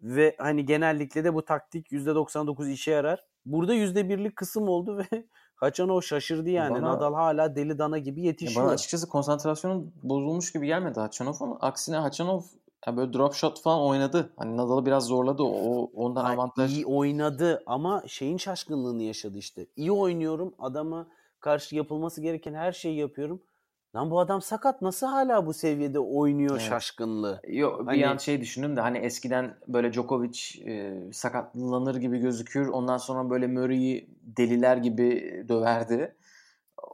Ve 0.02 0.34
hani 0.38 0.64
genellikle 0.66 1.24
de 1.24 1.34
bu 1.34 1.44
taktik 1.44 1.92
%99 1.92 2.70
işe 2.70 2.90
yarar. 2.90 3.24
Burada 3.46 3.74
%1'lik 3.74 4.36
kısım 4.36 4.68
oldu 4.68 4.98
ve 4.98 5.24
Haçanov 5.54 6.00
şaşırdı 6.00 6.50
yani. 6.50 6.74
Bana- 6.74 6.88
Nadal 6.92 7.14
hala 7.14 7.56
deli 7.56 7.78
dana 7.78 7.98
gibi 7.98 8.22
yetişiyor. 8.22 8.64
bana 8.66 8.72
açıkçası 8.72 9.08
konsantrasyonun 9.08 9.94
bozulmuş 10.02 10.52
gibi 10.52 10.66
gelmedi 10.66 11.00
Hachanov'un. 11.00 11.58
Aksine 11.60 11.96
Hachanov 11.96 12.42
ya 12.86 12.96
böyle 12.96 13.12
drop 13.12 13.34
shot 13.34 13.60
falan 13.62 13.80
oynadı. 13.80 14.32
Hani 14.36 14.56
Nadal'ı 14.56 14.86
biraz 14.86 15.06
zorladı. 15.06 15.42
O 15.42 15.90
ondan 15.94 16.24
Ay, 16.24 16.34
avantaj. 16.34 16.72
iyi 16.76 16.86
oynadı 16.86 17.62
ama 17.66 18.02
şeyin 18.06 18.36
şaşkınlığını 18.36 19.02
yaşadı 19.02 19.38
işte. 19.38 19.66
İyi 19.76 19.92
oynuyorum. 19.92 20.54
Adama 20.58 21.06
karşı 21.40 21.76
yapılması 21.76 22.20
gereken 22.20 22.54
her 22.54 22.72
şeyi 22.72 22.96
yapıyorum. 22.98 23.42
Lan 23.96 24.10
bu 24.10 24.20
adam 24.20 24.42
sakat. 24.42 24.82
Nasıl 24.82 25.06
hala 25.06 25.46
bu 25.46 25.52
seviyede 25.52 25.98
oynuyor 25.98 26.50
Evet. 26.52 26.62
şaşkınlığı? 26.68 27.40
Yo, 27.48 27.78
bir 27.80 27.84
Hani- 27.86 28.08
an 28.08 28.16
şey 28.16 28.40
düşündüm 28.40 28.76
de 28.76 28.80
hani 28.80 28.98
eskiden 28.98 29.54
böyle 29.68 29.92
Djokovic 29.92 30.38
e, 30.66 30.94
sakatlanır 31.12 31.94
gibi 31.96 32.18
gözükür. 32.18 32.68
Ondan 32.68 32.96
sonra 32.96 33.30
böyle 33.30 33.46
Murray'i 33.46 34.08
deliler 34.22 34.76
gibi 34.76 35.44
döverdi. 35.48 36.14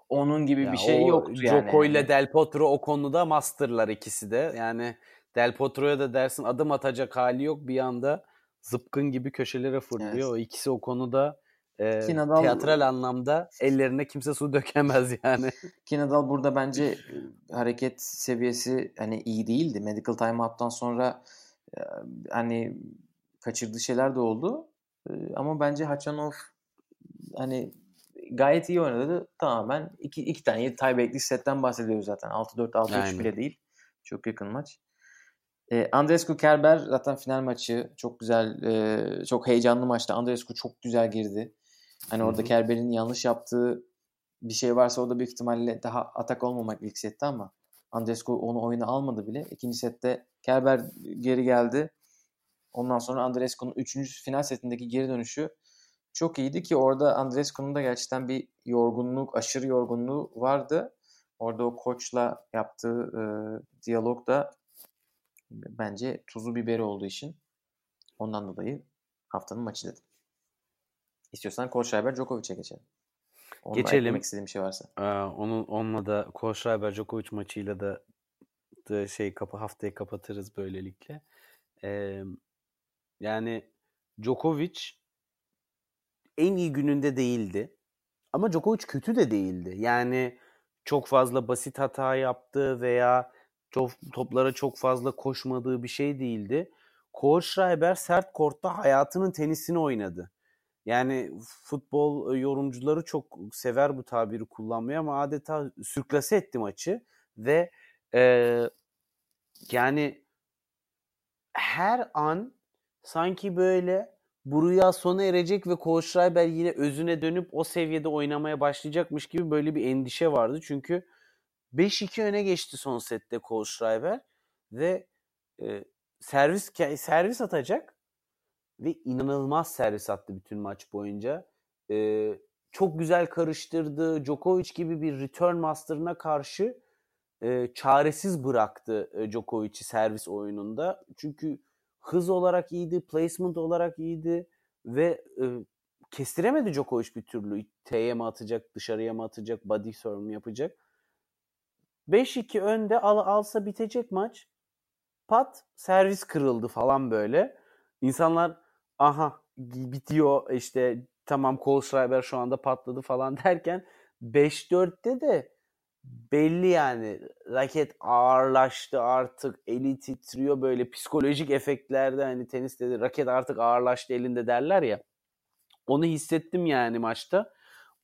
Onun 0.09 0.47
gibi 0.47 0.62
Ya 0.62 0.73
bir 0.73 0.77
şey 0.77 1.06
yoktu 1.06 1.32
yani. 1.43 1.65
Joko 1.66 1.85
ile 1.85 1.98
Yani. 1.98 2.09
Del 2.09 2.31
Potro 2.32 2.69
o 2.70 2.81
konuda 2.81 3.24
masterlar 3.24 3.89
ikisi 3.89 4.31
de. 4.31 4.55
Yani 4.59 4.97
Del 5.36 5.56
Potro'ya 5.56 5.98
da 5.98 6.12
dersin 6.14 6.44
adım 6.44 6.72
atacak 6.72 7.16
hali 7.16 7.44
yok. 7.44 7.59
Bir 7.68 7.78
anda 7.78 8.24
zıpkın 8.62 9.10
gibi 9.10 9.32
köşelere 9.32 9.80
fırlıyor. 9.80 10.12
Evet. 10.14 10.24
O 10.24 10.36
ikisi 10.36 10.70
o 10.70 10.80
konuda 10.80 11.40
e, 11.78 12.00
Ki 12.00 12.12
Nadal- 12.16 12.42
teatral 12.42 12.80
anlamda 12.88 13.50
ellerine 13.60 14.06
kimse 14.06 14.34
su 14.34 14.52
dökemez 14.52 15.12
yani. 15.24 15.50
Ki 15.86 15.98
Nadal 15.98 16.28
burada 16.28 16.55
bence 16.55 16.84
e, 16.84 16.96
hareket 17.55 18.02
seviyesi 18.02 18.94
hani 18.98 19.22
iyi 19.22 19.46
değildi. 19.46 19.80
Medical 19.80 20.14
timeout'tan 20.14 20.68
sonra 20.68 21.22
e, 21.78 21.80
hani 22.30 22.78
kaçırdığı 23.40 23.80
şeyler 23.80 24.14
de 24.14 24.20
oldu. 24.20 24.66
E, 25.10 25.12
Ama 25.36 25.60
bence 25.60 25.84
Hachanov 25.84 26.32
hani 27.36 27.72
gayet 28.32 28.68
iyi 28.68 28.80
oynadı. 28.80 29.28
Tamamen 29.38 29.90
iki, 29.98 30.24
iki 30.24 30.42
tane 30.42 30.76
tiebreak'li 30.76 31.20
setten 31.20 31.62
bahsediyoruz 31.62 32.06
zaten. 32.06 32.30
6-4, 32.30 32.70
6-3 32.70 32.94
Aynen. 32.94 33.18
bile 33.18 33.36
değil. 33.36 33.59
Çok 34.05 34.26
yakın 34.26 34.48
maç. 34.48 34.78
E, 35.72 35.88
Andreescu 35.92 36.36
Kerber 36.36 36.78
zaten 36.78 37.16
final 37.16 37.42
maçı 37.42 37.92
çok 37.96 38.20
güzel, 38.20 38.62
e, 38.62 39.24
çok 39.24 39.46
heyecanlı 39.46 39.86
maçtı. 39.86 40.14
Andreescu 40.14 40.54
çok 40.54 40.82
güzel 40.82 41.10
girdi. 41.10 41.54
Hani 42.10 42.24
orada. 42.24 42.44
Kerber'in 42.44 42.90
yanlış 42.90 43.24
yaptığı 43.24 43.82
bir 44.42 44.54
şey 44.54 44.76
varsa 44.76 45.02
o 45.02 45.10
da 45.10 45.18
büyük 45.18 45.32
ihtimalle 45.32 45.82
daha 45.82 46.00
atak 46.00 46.44
olmamak 46.44 46.82
ilk 46.82 46.98
sette 46.98 47.26
ama 47.26 47.52
Andreescu 47.92 48.32
onu 48.32 48.62
oyuna 48.62 48.86
almadı 48.86 49.26
bile. 49.26 49.46
İkinci 49.50 49.78
sette 49.78 50.26
Kerber 50.42 50.80
geri 51.18 51.44
geldi. 51.44 51.90
Ondan 52.72 52.98
sonra 52.98 53.22
Andreescu'nun 53.22 53.72
üçüncü 53.76 54.22
final 54.22 54.42
setindeki 54.42 54.88
geri 54.88 55.08
dönüşü 55.08 55.48
çok 56.12 56.38
iyiydi 56.38 56.62
ki 56.62 56.76
orada 56.76 57.16
Andreescu'nun 57.16 57.74
da 57.74 57.82
gerçekten 57.82 58.28
bir 58.28 58.48
yorgunluk, 58.64 59.36
aşırı 59.36 59.66
yorgunluğu 59.66 60.30
vardı. 60.34 60.94
Orada 61.38 61.64
o 61.64 61.76
koçla 61.76 62.46
yaptığı 62.52 63.10
e, 63.18 63.22
diyalog 63.86 64.26
da 64.26 64.50
bence 65.50 66.22
tuzu 66.26 66.54
biberi 66.54 66.82
olduğu 66.82 67.06
için 67.06 67.36
ondan 68.18 68.48
dolayı 68.48 68.82
haftanın 69.28 69.62
maçı 69.62 69.88
dedim. 69.88 70.02
İstiyorsan 71.32 71.70
Kohlschreiber 71.70 72.16
Djokovic'e 72.16 72.54
geçelim. 72.54 72.82
Onunla 73.62 73.80
Geçelim. 73.80 74.04
eklemek 74.04 74.22
istediğim 74.22 74.46
bir 74.46 74.50
şey 74.50 74.62
varsa. 74.62 74.88
Aa, 74.96 75.32
onun 75.36 75.64
onunla 75.64 76.06
da 76.06 76.30
Kohlschreiber 76.34 76.94
Djokovic 76.94 77.28
maçıyla 77.30 77.80
da, 77.80 78.02
da 78.88 79.06
şey 79.06 79.34
kapı 79.34 79.56
haftayı 79.56 79.94
kapatırız 79.94 80.56
böylelikle. 80.56 81.22
Ee, 81.84 82.22
yani 83.20 83.64
Djokovic 84.22 84.80
en 86.38 86.56
iyi 86.56 86.72
gününde 86.72 87.16
değildi. 87.16 87.74
Ama 88.32 88.52
Djokovic 88.52 88.86
kötü 88.86 89.16
de 89.16 89.30
değildi. 89.30 89.74
Yani 89.76 90.38
çok 90.84 91.06
fazla 91.06 91.48
basit 91.48 91.78
hata 91.78 92.14
yaptı 92.14 92.80
veya 92.80 93.32
çok, 93.70 93.90
toplara 94.12 94.52
çok 94.52 94.78
fazla 94.78 95.10
koşmadığı 95.10 95.82
bir 95.82 95.88
şey 95.88 96.20
değildi. 96.20 96.70
Kohlschreiber 97.12 97.94
sert 97.94 98.32
kortta 98.32 98.78
hayatının 98.78 99.30
tenisini 99.30 99.78
oynadı. 99.78 100.30
Yani 100.86 101.32
futbol 101.64 102.34
e, 102.34 102.38
yorumcuları 102.38 103.04
çok 103.04 103.38
sever 103.52 103.96
bu 103.96 104.02
tabiri 104.02 104.44
kullanmayı 104.44 104.98
ama 104.98 105.20
adeta 105.20 105.72
sürklase 105.84 106.36
etti 106.36 106.58
maçı 106.58 107.04
ve 107.38 107.70
e, 108.14 108.62
yani 109.72 110.24
her 111.52 112.10
an 112.14 112.54
sanki 113.02 113.56
böyle 113.56 114.18
bu 114.44 114.70
rüya 114.70 114.92
sona 114.92 115.24
erecek 115.24 115.66
ve 115.66 115.76
Kohlschreiber 115.76 116.46
yine 116.46 116.70
özüne 116.70 117.22
dönüp 117.22 117.48
o 117.52 117.64
seviyede 117.64 118.08
oynamaya 118.08 118.60
başlayacakmış 118.60 119.26
gibi 119.26 119.50
böyle 119.50 119.74
bir 119.74 119.86
endişe 119.86 120.32
vardı. 120.32 120.60
Çünkü 120.62 121.06
5-2 121.74 122.22
öne 122.22 122.42
geçti 122.42 122.76
son 122.76 122.98
sette 122.98 123.38
Kohlschreiber 123.38 124.20
ve 124.72 125.06
e, 125.62 125.84
servis 126.20 126.72
servis 126.96 127.40
atacak 127.40 127.94
ve 128.80 128.92
inanılmaz 129.04 129.72
servis 129.72 130.10
attı 130.10 130.36
bütün 130.36 130.58
maç 130.58 130.92
boyunca. 130.92 131.48
Ee, 131.90 132.38
çok 132.72 132.98
güzel 132.98 133.26
karıştırdı. 133.26 134.24
Djokovic 134.24 134.70
gibi 134.74 135.02
bir 135.02 135.20
return 135.20 135.56
master'ına 135.56 136.18
karşı 136.18 136.78
e, 137.42 137.68
çaresiz 137.74 138.44
bıraktı 138.44 139.10
e, 139.14 139.30
Djokovic'i 139.30 139.84
servis 139.84 140.28
oyununda. 140.28 141.04
Çünkü 141.16 141.58
hız 142.00 142.30
olarak 142.30 142.72
iyiydi, 142.72 143.00
placement 143.00 143.56
olarak 143.56 143.98
iyiydi 143.98 144.46
ve 144.86 145.24
e, 145.40 145.44
kestiremedi 146.10 146.72
Djokovic 146.72 147.08
bir 147.16 147.22
türlü. 147.22 147.66
T'ye 147.84 148.14
mi 148.14 148.24
atacak, 148.24 148.74
dışarıya 148.74 149.14
mı 149.14 149.24
atacak, 149.24 149.64
body 149.64 149.92
serve 149.92 150.20
mi 150.20 150.32
yapacak. 150.32 150.78
5-2 152.09 152.60
önde 152.60 153.01
al, 153.01 153.18
alsa 153.18 153.66
bitecek 153.66 154.12
maç. 154.12 154.48
Pat 155.28 155.64
servis 155.76 156.24
kırıldı 156.24 156.68
falan 156.68 157.10
böyle. 157.10 157.56
İnsanlar 158.01 158.56
aha 158.98 159.40
bitiyor 159.56 160.51
işte 160.51 161.06
tamam 161.26 161.56
Kohlschreiber 161.56 162.22
şu 162.22 162.39
anda 162.39 162.56
patladı 162.56 163.02
falan 163.02 163.36
derken 163.44 163.86
5-4'te 164.22 165.20
de 165.20 165.59
belli 166.05 166.66
yani 166.66 167.20
raket 167.51 167.97
ağırlaştı 168.01 169.02
artık 169.02 169.59
eli 169.66 170.01
titriyor 170.01 170.62
böyle 170.62 170.90
psikolojik 170.90 171.51
efektlerde 171.51 172.24
hani 172.24 172.48
teniste 172.48 172.90
de 172.90 173.01
raket 173.01 173.28
artık 173.28 173.59
ağırlaştı 173.59 174.12
elinde 174.12 174.47
derler 174.47 174.82
ya 174.82 175.01
onu 175.86 176.05
hissettim 176.05 176.66
yani 176.66 176.98
maçta 176.98 177.52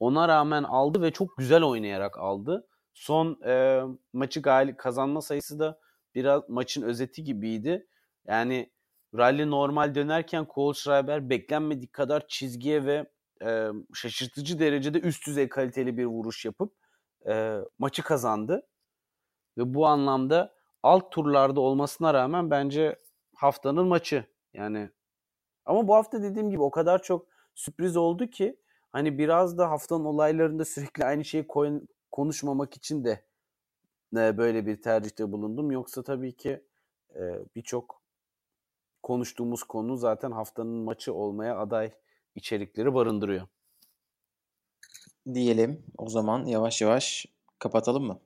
ona 0.01 0.28
rağmen 0.28 0.62
aldı 0.62 1.02
ve 1.02 1.10
çok 1.10 1.36
güzel 1.36 1.62
oynayarak 1.62 2.18
aldı 2.18 2.68
son 2.94 3.40
e, 3.46 3.82
maçı 4.12 4.42
galip 4.42 4.78
kazanma 4.78 5.22
sayısı 5.22 5.58
da 5.58 5.78
biraz 6.14 6.48
maçın 6.48 6.82
özeti 6.82 7.24
gibiydi 7.24 7.86
yani 8.26 8.70
rally 9.14 9.50
normal 9.50 9.94
dönerken 9.94 10.44
Kohlschreiber 10.44 11.30
beklenmedik 11.30 11.92
kadar 11.92 12.26
çizgiye 12.28 12.84
ve 12.84 13.06
e, 13.44 13.68
şaşırtıcı 13.94 14.58
derecede 14.58 15.00
üst 15.00 15.26
düzey 15.26 15.48
kaliteli 15.48 15.96
bir 15.96 16.04
vuruş 16.04 16.44
yapıp 16.44 16.72
e, 17.28 17.58
maçı 17.78 18.02
kazandı. 18.02 18.66
Ve 19.58 19.74
bu 19.74 19.86
anlamda 19.86 20.54
alt 20.82 21.12
turlarda 21.12 21.60
olmasına 21.60 22.14
rağmen 22.14 22.50
bence 22.50 22.98
haftanın 23.34 23.86
maçı. 23.86 24.24
Yani 24.54 24.90
ama 25.66 25.88
bu 25.88 25.94
hafta 25.94 26.22
dediğim 26.22 26.50
gibi 26.50 26.62
o 26.62 26.70
kadar 26.70 27.02
çok 27.02 27.26
sürpriz 27.54 27.96
oldu 27.96 28.26
ki 28.26 28.56
hani 28.92 29.18
biraz 29.18 29.58
da 29.58 29.70
haftanın 29.70 30.04
olaylarında 30.04 30.64
sürekli 30.64 31.04
aynı 31.04 31.24
şeyi 31.24 31.46
koy- 31.46 31.80
konuşmamak 32.14 32.76
için 32.76 33.04
de 33.04 33.24
e, 34.16 34.38
böyle 34.38 34.66
bir 34.66 34.82
tercihte 34.82 35.32
bulundum. 35.32 35.70
Yoksa 35.70 36.02
tabii 36.02 36.36
ki 36.36 36.64
e, 37.14 37.20
birçok 37.56 38.02
konuştuğumuz 39.02 39.62
konu 39.62 39.96
zaten 39.96 40.30
haftanın 40.30 40.84
maçı 40.84 41.14
olmaya 41.14 41.58
aday 41.58 41.92
içerikleri 42.34 42.94
barındırıyor. 42.94 43.46
Diyelim 45.34 45.84
o 45.98 46.08
zaman 46.08 46.46
yavaş 46.46 46.82
yavaş 46.82 47.26
kapatalım 47.58 48.04
mı? 48.04 48.20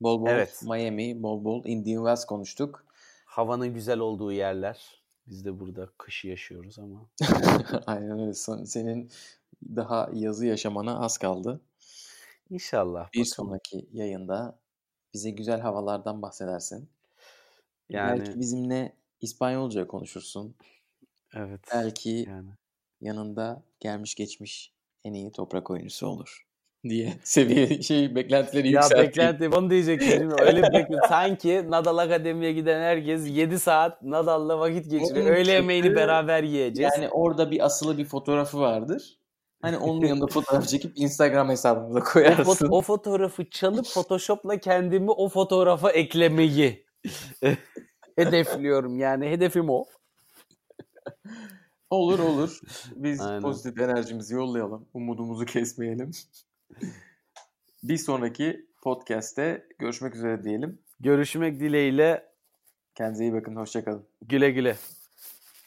Bol 0.00 0.20
bol 0.20 0.26
Evet. 0.26 0.62
Miami, 0.62 1.22
bol 1.22 1.44
bol 1.44 1.64
Indian 1.64 1.98
Wells 2.02 2.24
konuştuk. 2.24 2.84
Havanın 3.24 3.74
güzel 3.74 3.98
olduğu 3.98 4.32
yerler. 4.32 5.02
Biz 5.26 5.44
de 5.44 5.60
burada 5.60 5.88
kışı 5.98 6.28
yaşıyoruz 6.28 6.78
ama. 6.78 7.06
Aynen 7.86 8.20
öyle. 8.20 8.34
Sen- 8.34 8.64
Senin 8.64 9.10
daha 9.76 10.10
yazı 10.12 10.46
yaşamana 10.46 11.00
az 11.00 11.18
kaldı. 11.18 11.60
İnşallah. 12.50 13.12
Bir 13.14 13.20
bakalım. 13.20 13.26
sonraki 13.48 13.88
yayında 13.92 14.58
bize 15.14 15.30
güzel 15.30 15.60
havalardan 15.60 16.22
bahsedersin. 16.22 16.88
Yani 17.88 18.20
Belki 18.20 18.38
bizimle 18.40 18.92
İspanyolca 19.20 19.86
konuşursun. 19.86 20.54
evet. 21.34 21.60
Belki 21.74 22.10
Yani. 22.28 22.50
yanında 23.00 23.62
gelmiş 23.80 24.14
geçmiş 24.14 24.72
en 25.04 25.12
iyi 25.14 25.32
toprak 25.32 25.70
oyuncusu 25.70 26.06
olur 26.06 26.46
diye 26.84 27.14
seviye 27.24 27.82
şey 27.82 28.14
beklentileri 28.14 28.68
Ya 28.70 28.80
yükselteyim. 28.80 29.08
beklenti 29.08 29.48
onu 29.58 29.70
diyecektim? 29.70 30.30
Öyle 30.40 30.62
beklenti. 30.62 31.08
Sanki 31.08 31.70
Nadal 31.70 31.98
Akademi'ye 31.98 32.52
giden 32.52 32.80
herkes 32.80 33.28
7 33.30 33.58
saat 33.58 34.02
Nadal'la 34.02 34.58
vakit 34.58 34.90
geçiriyor. 34.90 35.26
Onun 35.26 35.34
Öğle 35.34 35.52
yemeğini 35.52 35.94
beraber 35.94 36.42
yiyeceğiz. 36.42 36.92
Yani 36.96 37.08
orada 37.08 37.50
bir 37.50 37.64
asılı 37.64 37.98
bir 37.98 38.04
fotoğrafı 38.04 38.60
vardır. 38.60 39.19
Hani 39.62 39.76
onun 39.78 40.06
yanında 40.06 40.26
fotoğraf 40.26 40.68
çekip 40.68 40.92
Instagram 40.98 41.48
hesabımıza 41.48 41.98
o, 42.00 42.04
koyarsın. 42.04 42.44
fot- 42.44 42.68
o 42.70 42.80
fotoğrafı 42.82 43.50
çalıp 43.50 43.86
Photoshop'la 43.86 44.58
kendimi 44.60 45.10
o 45.10 45.28
fotoğrafa 45.28 45.90
eklemeyi 45.90 46.86
hedefliyorum. 48.16 48.98
Yani 48.98 49.30
hedefim 49.30 49.70
o. 49.70 49.84
Olur 51.90 52.18
olur. 52.18 52.60
Biz 52.96 53.20
Aynen. 53.20 53.42
pozitif 53.42 53.80
enerjimizi 53.80 54.34
yollayalım. 54.34 54.88
Umudumuzu 54.94 55.44
kesmeyelim. 55.44 56.10
bir 57.82 57.96
sonraki 57.96 58.66
podcast'te 58.82 59.66
görüşmek 59.78 60.14
üzere 60.14 60.44
diyelim. 60.44 60.78
Görüşmek 61.00 61.60
dileğiyle 61.60 62.30
Kendinize 62.94 63.24
iyi 63.24 63.32
bakın. 63.32 63.56
Hoşçakalın. 63.56 64.06
güle 64.22 64.50
güle. 64.50 64.76